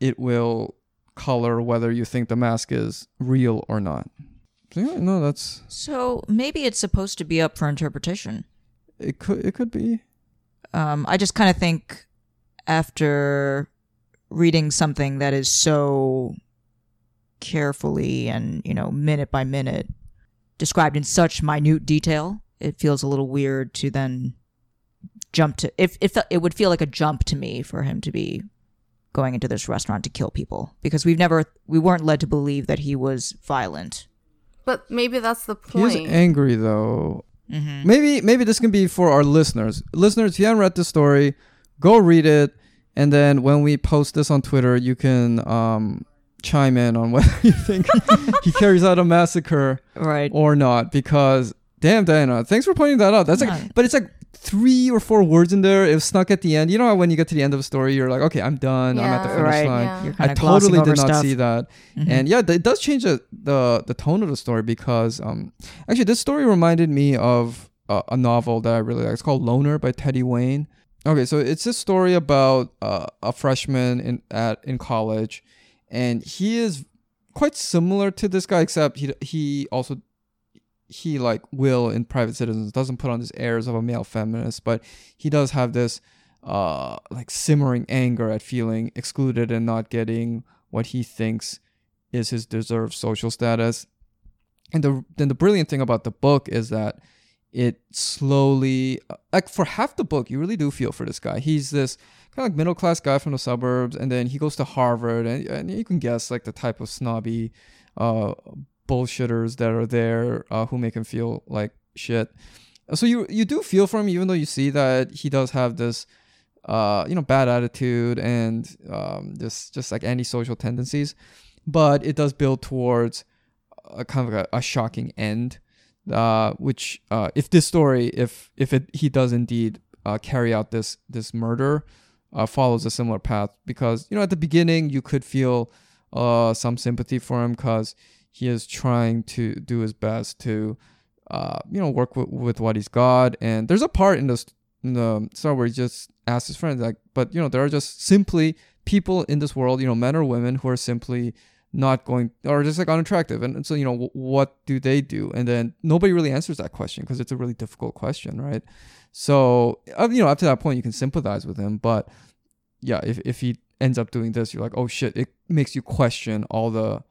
it 0.00 0.18
will 0.18 0.74
color 1.14 1.60
whether 1.60 1.92
you 1.92 2.04
think 2.04 2.28
the 2.28 2.36
mask 2.36 2.72
is 2.72 3.06
real 3.18 3.64
or 3.68 3.80
not. 3.80 4.10
So 4.72 4.80
yeah, 4.80 4.96
no, 4.98 5.20
that's 5.20 5.62
so 5.68 6.22
maybe 6.26 6.64
it's 6.64 6.78
supposed 6.78 7.16
to 7.18 7.24
be 7.24 7.40
up 7.40 7.56
for 7.56 7.68
interpretation 7.68 8.44
it. 8.98 9.18
Could 9.18 9.44
it 9.44 9.54
could 9.54 9.70
be. 9.70 10.00
Um 10.74 11.04
i 11.08 11.16
just 11.16 11.34
kind 11.34 11.48
of 11.50 11.56
think 11.56 12.06
after 12.66 13.68
reading 14.30 14.70
something 14.70 15.18
that 15.18 15.32
is 15.32 15.48
so 15.50 16.34
carefully 17.40 18.28
and 18.28 18.62
you 18.64 18.74
know 18.74 18.90
minute 18.90 19.30
by 19.30 19.44
minute 19.44 19.86
described 20.58 20.96
in 20.96 21.04
such 21.04 21.42
minute 21.42 21.84
detail 21.84 22.40
it 22.60 22.76
feels 22.78 23.02
a 23.02 23.06
little 23.06 23.28
weird 23.28 23.72
to 23.74 23.90
then 23.90 24.34
jump 25.32 25.56
to 25.56 25.72
if 25.76 25.96
if 26.00 26.16
it 26.30 26.38
would 26.38 26.54
feel 26.54 26.70
like 26.70 26.80
a 26.80 26.86
jump 26.86 27.24
to 27.24 27.36
me 27.36 27.60
for 27.62 27.82
him 27.82 28.00
to 28.00 28.10
be 28.12 28.42
going 29.12 29.34
into 29.34 29.48
this 29.48 29.68
restaurant 29.68 30.02
to 30.04 30.10
kill 30.10 30.30
people 30.30 30.74
because 30.82 31.04
we've 31.04 31.18
never 31.18 31.44
we 31.66 31.78
weren't 31.78 32.04
led 32.04 32.20
to 32.20 32.26
believe 32.26 32.66
that 32.66 32.80
he 32.80 32.96
was 32.96 33.32
violent. 33.44 34.08
But 34.64 34.90
maybe 34.90 35.18
that's 35.20 35.44
the 35.44 35.56
He 35.72 35.82
is 35.82 35.94
point. 35.94 36.08
angry 36.08 36.56
though. 36.56 37.24
Mm-hmm. 37.50 37.86
Maybe 37.88 38.20
maybe 38.20 38.44
this 38.44 38.58
can 38.58 38.70
be 38.70 38.86
for 38.86 39.10
our 39.10 39.22
listeners. 39.24 39.82
Listeners, 39.92 40.32
if 40.32 40.38
you 40.40 40.46
haven't 40.46 40.60
read 40.60 40.74
the 40.74 40.84
story, 40.84 41.34
go 41.80 41.98
read 41.98 42.24
it, 42.26 42.54
and 42.96 43.12
then 43.12 43.42
when 43.42 43.62
we 43.62 43.76
post 43.76 44.14
this 44.14 44.30
on 44.30 44.40
Twitter, 44.42 44.76
you 44.76 44.94
can 44.96 45.46
um, 45.46 46.04
chime 46.42 46.76
in 46.76 46.96
on 46.96 47.10
whether 47.12 47.32
you 47.42 47.52
think 47.52 47.86
he 48.44 48.52
carries 48.52 48.82
out 48.84 48.98
a 48.98 49.04
massacre 49.04 49.80
Right. 49.94 50.30
or 50.34 50.56
not. 50.56 50.90
Because 50.90 51.54
damn, 51.84 52.04
Diana, 52.04 52.44
thanks 52.44 52.64
for 52.66 52.74
pointing 52.74 52.98
that 52.98 53.12
out. 53.14 53.26
That's 53.26 53.42
Yeah. 53.42 53.50
like, 53.54 53.74
but 53.74 53.84
it's 53.84 53.94
like 53.94 54.08
three 54.32 54.90
or 54.90 55.00
four 55.00 55.22
words 55.22 55.52
in 55.52 55.60
there. 55.62 55.82
It 55.90 55.94
was 55.94 56.04
snuck 56.12 56.30
at 56.30 56.40
the 56.42 56.56
end. 56.58 56.70
You 56.70 56.78
know 56.78 56.86
how 56.90 56.94
when 57.00 57.10
you 57.10 57.16
get 57.16 57.28
to 57.28 57.34
the 57.34 57.42
end 57.42 57.54
of 57.54 57.60
a 57.60 57.62
story, 57.62 57.94
you're 57.94 58.10
like, 58.14 58.20
okay, 58.28 58.40
I'm 58.42 58.56
done. 58.56 58.98
I'm 58.98 59.04
at 59.16 59.22
the 59.22 59.28
Yeah. 59.30 59.36
finish 59.36 59.50
Right. 59.54 59.66
line. 59.74 59.88
Yeah. 60.06 60.10
I 60.10 60.14
kind 60.16 60.30
of 60.32 60.38
glossing 60.38 60.70
totally 60.70 60.90
did 60.90 60.96
not 61.02 61.06
stuff. 61.08 61.22
see 61.22 61.34
that. 61.34 61.62
Mhm. 61.96 62.08
And 62.14 62.28
yeah, 62.28 62.42
it 62.58 62.62
does 62.62 62.78
change 62.80 63.02
the, 63.04 63.20
the 63.50 63.84
the 63.86 63.94
tone 63.94 64.22
of 64.22 64.28
the 64.28 64.36
story 64.36 64.62
because 64.62 65.20
um 65.28 65.52
actually 65.88 66.04
this 66.12 66.20
story 66.20 66.44
reminded 66.46 66.90
me 66.90 67.16
of 67.16 67.70
a, 67.88 68.02
a 68.12 68.16
novel 68.16 68.60
that 68.62 68.74
I 68.74 68.78
really 68.78 69.04
like. 69.04 69.12
It's 69.12 69.22
called 69.22 69.42
Loner 69.42 69.78
by 69.78 69.92
Teddy 69.92 70.22
Wayne. 70.22 70.66
Okay, 71.06 71.26
so 71.26 71.36
it's 71.38 71.66
a 71.66 71.72
story 71.74 72.14
about 72.14 72.72
uh, 72.80 73.06
a 73.22 73.32
freshman 73.32 74.00
in 74.00 74.22
at 74.30 74.56
in 74.64 74.78
college, 74.78 75.44
and 75.90 76.22
he 76.24 76.56
is 76.58 76.84
quite 77.34 77.54
similar 77.54 78.10
to 78.20 78.26
this 78.26 78.46
guy, 78.46 78.60
except 78.60 78.96
he 79.00 79.12
he 79.20 79.68
also 79.70 79.98
he 80.94 81.18
like 81.18 81.42
Will 81.50 81.90
in 81.90 82.04
Private 82.04 82.36
Citizens 82.36 82.70
doesn't 82.70 82.98
put 82.98 83.10
on 83.10 83.18
these 83.18 83.32
airs 83.36 83.66
of 83.66 83.74
a 83.74 83.82
male 83.82 84.04
feminist, 84.04 84.62
but 84.62 84.82
he 85.16 85.28
does 85.28 85.50
have 85.50 85.72
this 85.72 86.00
uh 86.44 86.98
like 87.10 87.30
simmering 87.30 87.84
anger 87.88 88.30
at 88.30 88.42
feeling 88.42 88.92
excluded 88.94 89.50
and 89.50 89.64
not 89.66 89.88
getting 89.88 90.44
what 90.70 90.86
he 90.88 91.02
thinks 91.02 91.58
is 92.12 92.30
his 92.30 92.46
deserved 92.46 92.94
social 92.94 93.30
status. 93.30 93.86
And 94.72 94.84
the 94.84 95.04
then 95.16 95.28
the 95.28 95.34
brilliant 95.34 95.68
thing 95.68 95.80
about 95.80 96.04
the 96.04 96.12
book 96.12 96.48
is 96.48 96.68
that 96.68 97.00
it 97.52 97.80
slowly 97.90 99.00
like 99.32 99.48
for 99.48 99.64
half 99.64 99.96
the 99.96 100.04
book 100.04 100.30
you 100.30 100.38
really 100.38 100.56
do 100.56 100.70
feel 100.70 100.92
for 100.92 101.04
this 101.04 101.18
guy. 101.18 101.40
He's 101.40 101.70
this 101.70 101.96
kind 102.36 102.46
of 102.46 102.52
like 102.52 102.56
middle 102.56 102.74
class 102.74 103.00
guy 103.00 103.18
from 103.18 103.32
the 103.32 103.38
suburbs 103.38 103.96
and 103.96 104.12
then 104.12 104.28
he 104.28 104.38
goes 104.38 104.54
to 104.56 104.64
Harvard 104.64 105.26
and, 105.26 105.44
and 105.48 105.70
you 105.70 105.84
can 105.84 105.98
guess 105.98 106.30
like 106.30 106.44
the 106.44 106.52
type 106.52 106.80
of 106.80 106.88
snobby 106.88 107.52
uh 107.96 108.34
bullshitters 108.88 109.56
that 109.56 109.70
are 109.70 109.86
there 109.86 110.44
uh, 110.50 110.66
who 110.66 110.78
make 110.78 110.94
him 110.94 111.04
feel 111.04 111.42
like 111.46 111.72
shit. 111.94 112.30
So 112.92 113.06
you 113.06 113.26
you 113.30 113.44
do 113.44 113.62
feel 113.62 113.86
for 113.86 114.00
him 114.00 114.08
even 114.08 114.28
though 114.28 114.34
you 114.34 114.46
see 114.46 114.70
that 114.70 115.12
he 115.12 115.30
does 115.30 115.52
have 115.52 115.76
this 115.76 116.06
uh, 116.64 117.04
you 117.08 117.14
know, 117.14 117.22
bad 117.22 117.48
attitude 117.48 118.18
and 118.18 118.76
um, 118.90 119.34
just 119.38 119.74
just 119.74 119.92
like 119.92 120.04
antisocial 120.04 120.56
tendencies, 120.56 121.14
but 121.66 122.04
it 122.04 122.16
does 122.16 122.32
build 122.32 122.62
towards 122.62 123.24
a 123.90 124.04
kind 124.04 124.28
of 124.28 124.34
a, 124.34 124.48
a 124.52 124.62
shocking 124.62 125.12
end. 125.16 125.58
Uh, 126.10 126.52
which, 126.54 127.00
uh, 127.10 127.30
if 127.34 127.48
this 127.48 127.66
story, 127.66 128.08
if 128.08 128.50
if 128.56 128.72
it 128.72 128.90
he 128.92 129.08
does 129.08 129.32
indeed 129.32 129.80
uh, 130.04 130.18
carry 130.18 130.52
out 130.52 130.70
this 130.70 130.98
this 131.08 131.32
murder, 131.32 131.84
uh, 132.32 132.46
follows 132.46 132.84
a 132.84 132.90
similar 132.90 133.18
path, 133.18 133.50
because 133.64 134.06
you 134.10 134.16
know 134.16 134.22
at 134.22 134.30
the 134.30 134.36
beginning 134.36 134.90
you 134.90 135.02
could 135.02 135.24
feel 135.24 135.70
uh 136.12 136.54
some 136.54 136.76
sympathy 136.76 137.18
for 137.18 137.42
him 137.42 137.52
because 137.52 137.96
he 138.34 138.48
is 138.48 138.66
trying 138.66 139.22
to 139.22 139.54
do 139.54 139.78
his 139.78 139.92
best 139.92 140.40
to 140.40 140.76
uh 141.30 141.58
you 141.70 141.80
know 141.80 141.88
work 141.88 142.16
with, 142.16 142.28
with 142.28 142.58
what 142.58 142.74
he's 142.74 142.88
got, 142.88 143.36
and 143.40 143.68
there's 143.68 143.82
a 143.82 143.88
part 143.88 144.18
in 144.18 144.26
this 144.26 144.44
in 144.82 144.94
the 144.94 145.28
story 145.34 145.54
where 145.54 145.66
he 145.66 145.72
just 145.72 146.10
asks 146.26 146.48
his 146.48 146.56
friends 146.56 146.80
like 146.80 146.96
but 147.14 147.32
you 147.32 147.40
know 147.40 147.48
there 147.48 147.62
are 147.62 147.68
just 147.68 148.02
simply 148.02 148.56
people 148.84 149.22
in 149.24 149.38
this 149.38 149.54
world 149.54 149.80
you 149.80 149.86
know 149.86 149.94
men 149.94 150.16
or 150.16 150.24
women 150.24 150.56
who 150.56 150.68
are 150.68 150.76
simply 150.76 151.32
not 151.72 152.04
going 152.04 152.30
or 152.44 152.62
just 152.62 152.78
like 152.78 152.88
unattractive. 152.88 153.42
And 153.42 153.66
so 153.66 153.74
you 153.74 153.84
know 153.84 153.92
w- 153.92 154.10
what 154.12 154.56
do 154.66 154.78
they 154.80 155.00
do? 155.00 155.30
And 155.34 155.46
then 155.46 155.74
nobody 155.82 156.12
really 156.12 156.30
answers 156.30 156.56
that 156.58 156.72
question 156.72 157.02
because 157.02 157.20
it's 157.20 157.32
a 157.32 157.36
really 157.36 157.54
difficult 157.54 157.94
question 157.94 158.40
right? 158.40 158.62
So 159.12 159.80
uh, 159.96 160.08
you 160.10 160.22
know 160.22 160.28
up 160.28 160.38
to 160.38 160.44
that 160.46 160.60
point 160.60 160.76
you 160.76 160.82
can 160.82 160.92
sympathize 160.92 161.46
with 161.46 161.56
him 161.56 161.78
but 161.78 162.08
yeah 162.80 163.00
if, 163.02 163.18
if 163.24 163.40
he 163.40 163.58
ends 163.80 163.98
up 163.98 164.10
doing 164.10 164.32
this 164.32 164.54
you're 164.54 164.62
like 164.62 164.76
oh 164.76 164.86
shit 164.86 165.16
it 165.16 165.28
makes 165.48 165.74
you 165.74 165.82
question 165.82 166.44
all 166.44 166.70
the 166.70 167.02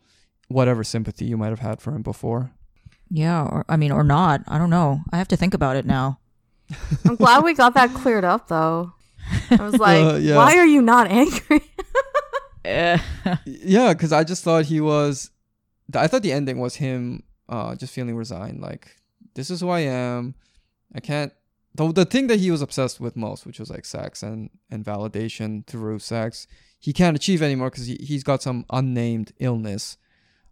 whatever 0.48 0.84
sympathy 0.84 1.26
you 1.26 1.38
might 1.38 1.50
have 1.50 1.60
had 1.60 1.82
for 1.82 1.94
him 1.96 2.02
before 2.02 2.52
Yeah, 3.10 3.44
or 3.44 3.66
I 3.70 3.78
mean, 3.78 3.92
or 3.92 4.04
not. 4.04 4.42
I 4.48 4.58
don't 4.58 4.70
know. 4.70 5.02
I 5.12 5.18
have 5.18 5.28
to 5.30 5.38
think 5.38 5.54
about 5.54 5.76
it 5.76 5.86
now. 5.86 6.20
I'm 7.06 7.16
glad 7.16 7.44
we 7.44 7.54
got 7.54 7.74
that 7.76 7.94
cleared 7.94 8.24
up 8.26 8.48
though. 8.48 8.94
I 9.52 9.56
was 9.64 9.78
like, 9.88 10.04
Uh, 10.04 10.16
yeah. 10.18 10.36
why 10.36 10.58
are 10.58 10.66
you 10.66 10.82
not 10.82 11.08
angry? 11.08 11.62
Eh. 12.66 12.98
yeah 13.46 13.92
because 13.92 14.14
i 14.14 14.24
just 14.24 14.42
thought 14.42 14.64
he 14.68 14.80
was 14.80 15.32
i 15.94 16.08
thought 16.08 16.22
the 16.22 16.32
ending 16.32 16.60
was 16.60 16.76
him 16.78 17.22
uh 17.50 17.76
just 17.76 17.94
feeling 17.94 18.16
resigned 18.16 18.62
like 18.62 18.96
this 19.36 19.50
is 19.50 19.60
who 19.60 19.68
i 19.68 19.82
am 19.82 20.34
i 20.96 21.02
can't 21.02 21.34
the, 21.76 21.92
the 21.92 22.06
thing 22.06 22.28
that 22.28 22.40
he 22.40 22.50
was 22.52 22.62
obsessed 22.62 23.02
with 23.02 23.18
most 23.18 23.46
which 23.46 23.60
was 23.60 23.70
like 23.70 23.84
sex 23.84 24.24
and 24.24 24.50
and 24.72 24.86
validation 24.86 25.68
through 25.68 26.00
sex 26.00 26.48
he 26.80 26.94
can't 26.94 27.18
achieve 27.18 27.42
anymore 27.42 27.70
because 27.70 27.86
he, 27.88 27.98
he's 28.00 28.24
got 28.24 28.42
some 28.42 28.64
unnamed 28.70 29.34
illness 29.40 29.98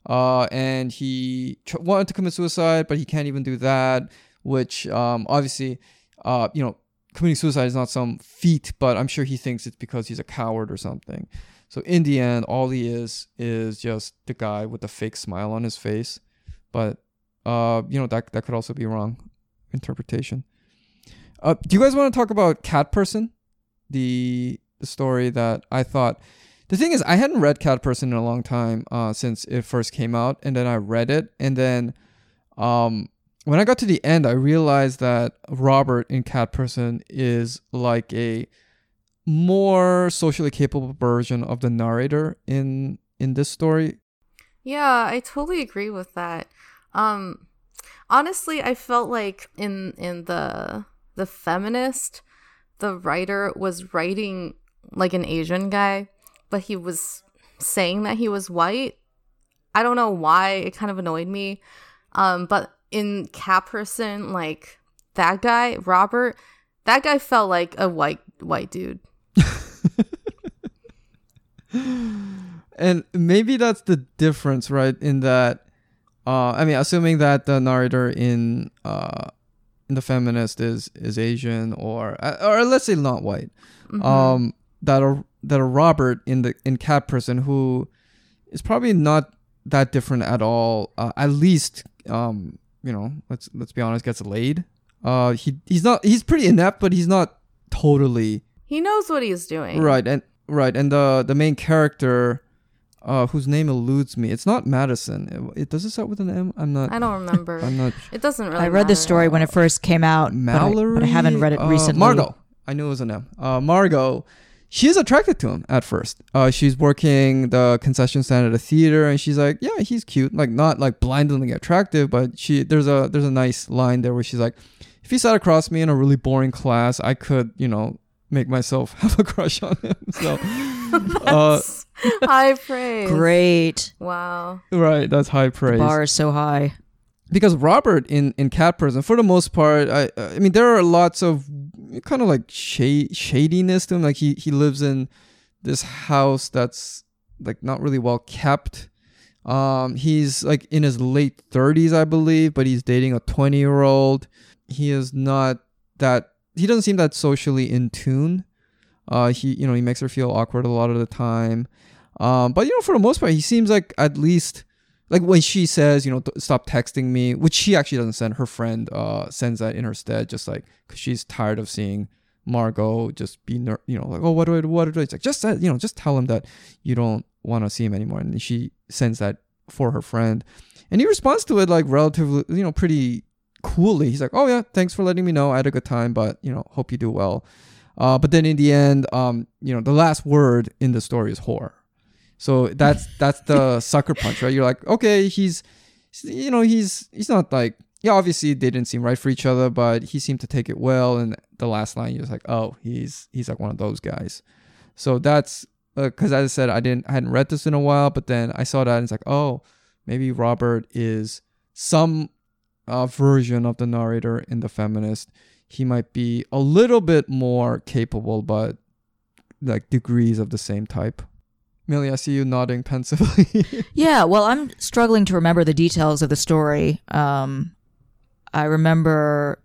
uh 0.08 0.44
and 0.52 0.92
he 0.92 1.58
tr- 1.66 1.80
wanted 1.80 2.08
to 2.08 2.14
commit 2.14 2.34
suicide 2.34 2.88
but 2.88 2.98
he 2.98 3.06
can't 3.06 3.28
even 3.28 3.44
do 3.44 3.56
that 3.58 4.04
which 4.44 4.88
um 4.88 5.26
obviously 5.30 5.80
uh 6.26 6.48
you 6.54 6.64
know 6.64 6.76
committing 7.14 7.36
suicide 7.36 7.66
is 7.66 7.76
not 7.76 7.90
some 7.90 8.18
feat 8.20 8.74
but 8.80 8.98
i'm 8.98 9.08
sure 9.08 9.24
he 9.24 9.38
thinks 9.38 9.68
it's 9.68 9.76
because 9.76 10.08
he's 10.08 10.20
a 10.20 10.24
coward 10.24 10.72
or 10.72 10.78
something 10.78 11.28
so 11.72 11.80
in 11.86 12.04
the 12.04 12.20
end, 12.20 12.44
all 12.46 12.68
he 12.68 12.90
is 12.90 13.30
is 13.38 13.80
just 13.80 14.14
the 14.26 14.34
guy 14.34 14.66
with 14.66 14.82
the 14.82 14.90
fake 14.90 15.16
smile 15.16 15.54
on 15.54 15.64
his 15.64 15.78
face. 15.78 16.20
But 16.74 16.98
uh, 17.46 17.84
you 17.88 17.98
know 17.98 18.08
that 18.08 18.34
that 18.34 18.44
could 18.44 18.54
also 18.54 18.74
be 18.74 18.86
wrong 18.86 19.30
interpretation. 19.72 20.44
Uh, 21.42 21.56
do 21.66 21.74
you 21.74 21.80
guys 21.82 21.96
want 21.96 22.14
to 22.14 22.20
talk 22.20 22.30
about 22.30 22.62
Cat 22.62 22.92
Person, 22.92 23.32
the 23.90 24.60
the 24.80 24.86
story 24.86 25.30
that 25.30 25.64
I 25.72 25.84
thought? 25.84 26.20
The 26.72 26.78
thing 26.78 26.94
is, 26.94 27.02
I 27.02 27.16
hadn't 27.16 27.42
read 27.42 27.60
Cat 27.60 27.84
Person 27.84 28.14
in 28.14 28.18
a 28.18 28.24
long 28.24 28.44
time 28.44 28.86
uh, 28.90 29.12
since 29.12 29.44
it 29.44 29.64
first 29.64 29.92
came 29.92 30.16
out, 30.16 30.40
and 30.42 30.56
then 30.56 30.66
I 30.66 30.78
read 30.78 31.12
it, 31.12 31.34
and 31.38 31.58
then 31.58 31.94
um, 32.58 33.10
when 33.44 33.60
I 33.60 33.66
got 33.66 33.78
to 33.80 33.86
the 33.86 34.02
end, 34.06 34.26
I 34.26 34.32
realized 34.32 35.02
that 35.02 35.34
Robert 35.50 36.10
in 36.10 36.24
Cat 36.24 36.54
Person 36.54 37.04
is 37.10 37.60
like 37.74 38.14
a 38.14 38.48
more 39.26 40.10
socially 40.10 40.50
capable 40.50 40.96
version 40.98 41.44
of 41.44 41.60
the 41.60 41.70
narrator 41.70 42.38
in 42.48 43.00
in 43.20 43.34
this 43.34 43.50
story. 43.50 43.98
Yeah, 44.64 45.10
I 45.12 45.20
totally 45.20 45.60
agree 45.60 45.90
with 45.90 46.14
that. 46.14 46.48
Um 46.94 47.48
honestly, 48.10 48.64
I 48.64 48.76
felt 48.76 49.10
like 49.10 49.50
in 49.58 49.94
in 49.98 50.24
the 50.24 50.86
the 51.16 51.26
feminist, 51.26 52.22
the 52.80 52.96
writer 52.96 53.52
was 53.58 53.94
writing 53.94 54.56
like 54.94 55.14
an 55.14 55.26
Asian 55.26 55.70
guy, 55.70 56.10
but 56.52 56.62
he 56.62 56.76
was 56.76 57.24
saying 57.60 58.04
that 58.04 58.18
he 58.18 58.30
was 58.30 58.48
white. 58.50 58.98
I 59.74 59.82
don't 59.82 59.96
know 59.96 60.12
why, 60.12 60.52
it 60.52 60.76
kind 60.76 60.92
of 60.92 61.00
annoyed 61.00 61.28
me. 61.28 61.62
Um 62.14 62.46
but 62.46 62.78
in 62.92 63.28
Cat 63.34 63.66
Person, 63.66 64.32
like 64.34 64.78
that 65.16 65.42
guy, 65.42 65.78
Robert, 65.78 66.38
that 66.86 67.02
guy 67.04 67.18
felt 67.18 67.50
like 67.50 67.74
a 67.80 67.90
white 67.90 68.20
white 68.40 68.70
dude. 68.70 69.00
And 72.78 73.04
maybe 73.14 73.58
that's 73.58 73.82
the 73.82 73.98
difference, 74.18 74.72
right? 74.72 74.96
In 75.02 75.20
that, 75.20 75.66
uh, 76.26 76.52
I 76.52 76.66
mean, 76.66 76.76
assuming 76.78 77.20
that 77.20 77.46
the 77.46 77.60
narrator 77.60 78.10
in 78.10 78.72
uh, 78.84 79.28
in 79.88 79.96
the 79.96 80.02
feminist 80.02 80.60
is 80.60 80.90
is 80.96 81.20
Asian 81.20 81.74
or 81.74 82.18
uh, 82.24 82.38
or 82.42 82.64
let's 82.66 82.86
say 82.86 82.96
not 82.96 83.22
white, 83.24 83.52
Mhm. 83.92 84.04
um, 84.04 84.54
that 84.82 85.02
a 85.04 85.24
that 85.44 85.60
a 85.60 85.64
Robert 85.64 86.20
in 86.26 86.42
the 86.44 86.54
in 86.66 86.78
Cat 86.78 87.08
Person 87.08 87.40
who 87.40 87.88
is 88.52 88.62
probably 88.62 88.94
not 88.94 89.34
that 89.66 89.92
different 89.92 90.24
at 90.24 90.42
all. 90.42 90.92
Uh, 90.98 91.12
at 91.18 91.30
least, 91.30 91.84
um, 92.10 92.58
you 92.84 92.92
know, 92.92 93.12
let's 93.30 93.50
let's 93.54 93.72
be 93.72 93.82
honest, 93.82 94.04
gets 94.06 94.22
laid. 94.22 94.64
Uh, 95.04 95.32
he 95.34 95.58
he's 95.66 95.84
not 95.84 96.04
he's 96.06 96.24
pretty 96.24 96.48
inept, 96.48 96.80
but 96.80 96.94
he's 96.94 97.08
not 97.08 97.38
totally 97.70 98.44
he 98.66 98.80
knows 98.82 99.10
what 99.10 99.24
he's 99.24 99.48
doing. 99.48 99.82
Right, 99.82 100.08
and 100.08 100.22
right, 100.48 100.76
and 100.76 100.92
the 100.92 101.24
the 101.28 101.36
main 101.36 101.56
character, 101.56 102.44
uh, 103.02 103.28
whose 103.28 103.48
name 103.48 103.68
eludes 103.68 104.16
me. 104.16 104.32
It's 104.32 104.46
not 104.46 104.66
Madison. 104.66 105.52
It, 105.56 105.62
it 105.64 105.70
does 105.70 105.84
it 105.86 105.90
start 105.90 106.08
with 106.10 106.20
an 106.20 106.30
M? 106.30 106.54
I'm 106.56 106.72
not. 106.72 106.92
I 106.92 107.00
don't 107.00 107.14
remember. 107.26 107.60
I'm 107.64 107.78
not. 107.78 107.94
It 108.12 108.22
doesn't 108.22 108.48
really 108.48 108.60
I 108.60 108.68
read 108.70 108.88
the 108.88 108.96
story 108.96 109.28
when 109.28 109.42
it 109.42 109.52
first 109.52 109.82
came 109.82 110.04
out, 110.04 110.28
but 110.32 110.38
I, 110.38 110.70
Mallory. 110.70 110.94
but 110.96 111.04
I 111.04 111.08
haven't 111.08 111.40
read 111.40 111.54
it 111.54 111.60
Uh, 111.60 111.68
recently. 111.68 112.00
Margot. 112.00 112.36
I 112.68 112.74
knew 112.74 112.86
it 112.86 112.90
was 112.90 113.02
an 113.02 113.12
M. 113.12 113.28
Uh, 113.40 113.60
Margot. 113.60 114.24
She 114.74 114.88
is 114.88 114.96
attracted 114.96 115.38
to 115.40 115.50
him 115.50 115.66
at 115.68 115.84
first. 115.84 116.22
Uh, 116.34 116.50
she's 116.50 116.78
working 116.78 117.50
the 117.50 117.78
concession 117.82 118.24
stand 118.24 118.48
at 118.48 118.54
a 118.54 118.58
theater, 118.58 119.06
and 119.06 119.20
she's 119.20 119.38
like, 119.38 119.58
"Yeah, 119.60 119.80
he's 119.82 120.06
cute. 120.06 120.34
Like 120.34 120.50
not 120.50 120.80
like 120.80 121.02
blindingly 121.02 121.52
attractive, 121.52 122.10
but 122.10 122.40
she 122.40 122.64
there's 122.64 122.88
a 122.88 123.10
there's 123.12 123.26
a 123.26 123.32
nice 123.32 123.70
line 123.70 124.02
there 124.02 124.14
where 124.14 124.24
she's 124.24 124.40
like, 124.40 124.56
if 125.04 125.12
he 125.12 125.18
sat 125.18 125.36
across 125.36 125.72
me 125.72 125.82
in 125.82 125.90
a 125.90 125.96
really 125.96 126.16
boring 126.16 126.52
class, 126.52 127.02
I 127.02 127.16
could 127.16 127.52
you 127.58 127.68
know 127.68 128.00
make 128.30 128.48
myself 128.48 128.94
have 129.00 129.20
a 129.20 129.26
crush 129.26 129.62
on 129.62 129.76
him. 129.82 129.94
So, 130.14 130.38
uh, 131.26 131.60
High 132.24 132.54
praise. 132.54 133.10
Great. 133.10 133.94
Wow. 134.00 134.62
right, 134.72 135.10
that's 135.10 135.28
high 135.28 135.50
praise. 135.50 135.80
Bar 135.80 136.04
is 136.04 136.12
so 136.12 136.32
high. 136.32 136.76
Because 137.32 137.56
Robert 137.56 138.06
in 138.08 138.34
in 138.38 138.50
Cat 138.50 138.78
Person, 138.78 139.02
for 139.02 139.16
the 139.16 139.24
most 139.24 139.54
part, 139.54 139.90
I 139.90 140.10
I 140.18 140.40
mean 140.40 140.52
there 140.52 140.76
are 140.76 140.84
lots 140.84 141.22
of 141.22 141.46
kind 142.06 142.22
of 142.22 142.28
like 142.28 142.50
shade 142.50 143.16
shadiness 143.16 143.86
to 143.88 143.96
him. 143.96 144.04
Like 144.04 144.18
he 144.18 144.36
he 144.38 144.52
lives 144.52 144.82
in 144.82 145.08
this 145.64 145.82
house 145.82 146.50
that's 146.50 147.04
like 147.40 147.64
not 147.64 147.82
really 147.82 148.00
well 148.00 148.20
kept. 148.20 148.90
Um, 149.46 149.96
he's 149.96 150.44
like 150.44 150.68
in 150.70 150.84
his 150.84 151.00
late 151.00 151.42
thirties, 151.50 151.94
I 151.94 152.06
believe, 152.06 152.54
but 152.54 152.68
he's 152.68 152.84
dating 152.84 153.14
a 153.14 153.20
twenty 153.22 153.58
year 153.58 153.82
old. 153.82 154.28
He 154.68 154.92
is 154.92 155.14
not 155.14 155.60
that. 155.98 156.32
He 156.56 156.68
doesn't 156.68 156.84
seem 156.84 156.98
that 156.98 157.14
socially 157.14 157.72
in 157.72 157.90
tune. 157.90 158.44
Uh, 159.08 159.30
he 159.30 159.54
you 159.54 159.66
know 159.66 159.74
he 159.74 159.82
makes 159.82 160.02
her 160.02 160.10
feel 160.10 160.32
awkward 160.32 160.66
a 160.66 160.70
lot 160.70 160.90
of 160.90 161.00
the 161.00 161.06
time. 161.06 161.68
Um, 162.20 162.52
but 162.52 162.68
you 162.68 162.76
know 162.76 162.82
for 162.82 162.94
the 162.94 163.00
most 163.00 163.20
part, 163.20 163.32
he 163.32 163.42
seems 163.42 163.70
like 163.70 163.94
at 163.98 164.18
least 164.18 164.64
like 165.12 165.22
when 165.22 165.42
she 165.42 165.66
says, 165.66 166.06
you 166.06 166.12
know, 166.12 166.24
stop 166.38 166.66
texting 166.66 167.06
me, 167.06 167.36
which 167.36 167.54
she 167.54 167.76
actually 167.76 168.00
doesn't 168.00 168.14
send. 168.14 168.36
Her 168.36 168.46
friend 168.46 168.90
uh 168.92 169.30
sends 169.30 169.60
that 169.60 169.76
in 169.76 169.84
her 169.84 169.94
stead, 169.94 170.30
just 170.30 170.48
like 170.48 170.66
because 170.88 171.00
she's 171.00 171.24
tired 171.26 171.60
of 171.60 171.70
seeing 171.70 172.08
Margot 172.46 173.12
just 173.12 173.46
be, 173.46 173.60
ner- 173.60 173.82
you 173.86 174.00
know, 174.00 174.08
like, 174.08 174.22
oh, 174.24 174.32
what 174.32 174.46
do 174.46 174.58
I, 174.58 174.62
do? 174.62 174.68
what 174.68 174.86
do 174.86 174.92
I? 174.92 174.94
do? 174.94 175.00
It's 175.02 175.14
like 175.14 175.22
just 175.22 175.42
that, 175.44 175.62
you 175.62 175.72
know, 175.72 175.78
just 175.78 175.98
tell 175.98 176.18
him 176.18 176.26
that 176.26 176.46
you 176.82 176.96
don't 176.96 177.26
want 177.44 177.66
to 177.66 177.70
see 177.70 177.86
him 177.86 177.94
anymore, 177.94 178.20
and 178.20 178.42
she 178.42 178.72
sends 178.90 179.20
that 179.20 179.38
for 179.70 179.92
her 179.92 180.02
friend, 180.02 180.44
and 180.90 181.02
he 181.02 181.08
responds 181.08 181.46
to 181.46 181.60
it 181.60 181.70
like 181.70 181.86
relatively, 181.88 182.44
you 182.48 182.64
know, 182.64 182.72
pretty 182.72 183.24
coolly. 183.64 184.10
He's 184.10 184.22
like, 184.22 184.34
oh 184.34 184.48
yeah, 184.48 184.64
thanks 184.74 184.94
for 184.94 185.04
letting 185.04 185.26
me 185.26 185.32
know. 185.32 185.52
I 185.52 185.58
had 185.58 185.68
a 185.68 185.72
good 185.72 185.86
time, 185.86 186.14
but 186.14 186.38
you 186.42 186.52
know, 186.52 186.64
hope 186.72 186.92
you 186.92 186.98
do 186.98 187.12
well. 187.12 187.46
Uh, 187.98 188.18
but 188.18 188.32
then 188.32 188.46
in 188.46 188.56
the 188.56 188.72
end, 188.72 189.06
um, 189.14 189.48
you 189.60 189.74
know, 189.74 189.82
the 189.82 189.92
last 189.92 190.26
word 190.26 190.70
in 190.80 190.94
the 190.94 191.02
story 191.02 191.32
is 191.32 191.42
whore. 191.42 191.74
So 192.42 192.70
that's 192.70 193.06
that's 193.20 193.40
the 193.42 193.80
sucker 193.82 194.16
punch, 194.16 194.42
right? 194.42 194.52
You're 194.52 194.64
like, 194.64 194.84
okay, 194.88 195.28
he's, 195.28 195.62
you 196.24 196.50
know, 196.50 196.62
he's 196.62 197.08
he's 197.12 197.30
not 197.30 197.54
like, 197.54 197.78
yeah, 198.02 198.14
obviously 198.14 198.56
they 198.56 198.72
didn't 198.72 198.88
seem 198.88 199.04
right 199.04 199.16
for 199.20 199.30
each 199.30 199.46
other, 199.46 199.70
but 199.70 200.06
he 200.06 200.18
seemed 200.18 200.40
to 200.40 200.48
take 200.48 200.68
it 200.68 200.80
well. 200.80 201.20
And 201.20 201.36
the 201.60 201.68
last 201.68 201.96
line, 201.96 202.14
you're 202.14 202.22
just 202.22 202.32
like, 202.32 202.50
oh, 202.50 202.78
he's 202.82 203.30
he's 203.32 203.48
like 203.48 203.60
one 203.60 203.70
of 203.70 203.78
those 203.78 204.00
guys. 204.00 204.42
So 204.96 205.20
that's 205.20 205.68
because 205.96 206.34
as 206.34 206.46
I 206.46 206.48
said, 206.48 206.72
I 206.72 206.80
didn't 206.80 207.08
I 207.08 207.12
hadn't 207.12 207.30
read 207.30 207.50
this 207.50 207.68
in 207.68 207.76
a 207.76 207.80
while, 207.80 208.10
but 208.10 208.26
then 208.26 208.52
I 208.56 208.64
saw 208.64 208.84
that 208.86 208.96
and 208.96 209.04
it's 209.04 209.12
like, 209.12 209.28
oh, 209.28 209.62
maybe 210.08 210.32
Robert 210.32 210.88
is 210.90 211.44
some 211.74 212.32
uh, 212.88 213.06
version 213.06 213.68
of 213.68 213.78
the 213.78 213.86
narrator 213.86 214.40
in 214.48 214.62
the 214.62 214.70
feminist. 214.70 215.30
He 215.68 215.86
might 215.86 216.12
be 216.12 216.44
a 216.52 216.58
little 216.58 217.02
bit 217.02 217.30
more 217.30 217.82
capable, 217.82 218.42
but 218.42 218.78
like 219.62 219.92
degrees 219.92 220.40
of 220.40 220.50
the 220.50 220.58
same 220.58 220.88
type. 220.88 221.22
Millie, 221.88 222.10
I 222.12 222.16
see 222.16 222.32
you 222.34 222.46
nodding 222.46 222.84
pensively. 222.84 223.66
Yeah, 223.94 224.24
well, 224.24 224.46
I'm 224.46 224.70
struggling 224.80 225.26
to 225.26 225.34
remember 225.34 225.64
the 225.64 225.74
details 225.74 226.22
of 226.22 226.30
the 226.30 226.36
story. 226.36 227.02
Um, 227.10 227.76
I 228.54 228.64
remember 228.64 229.62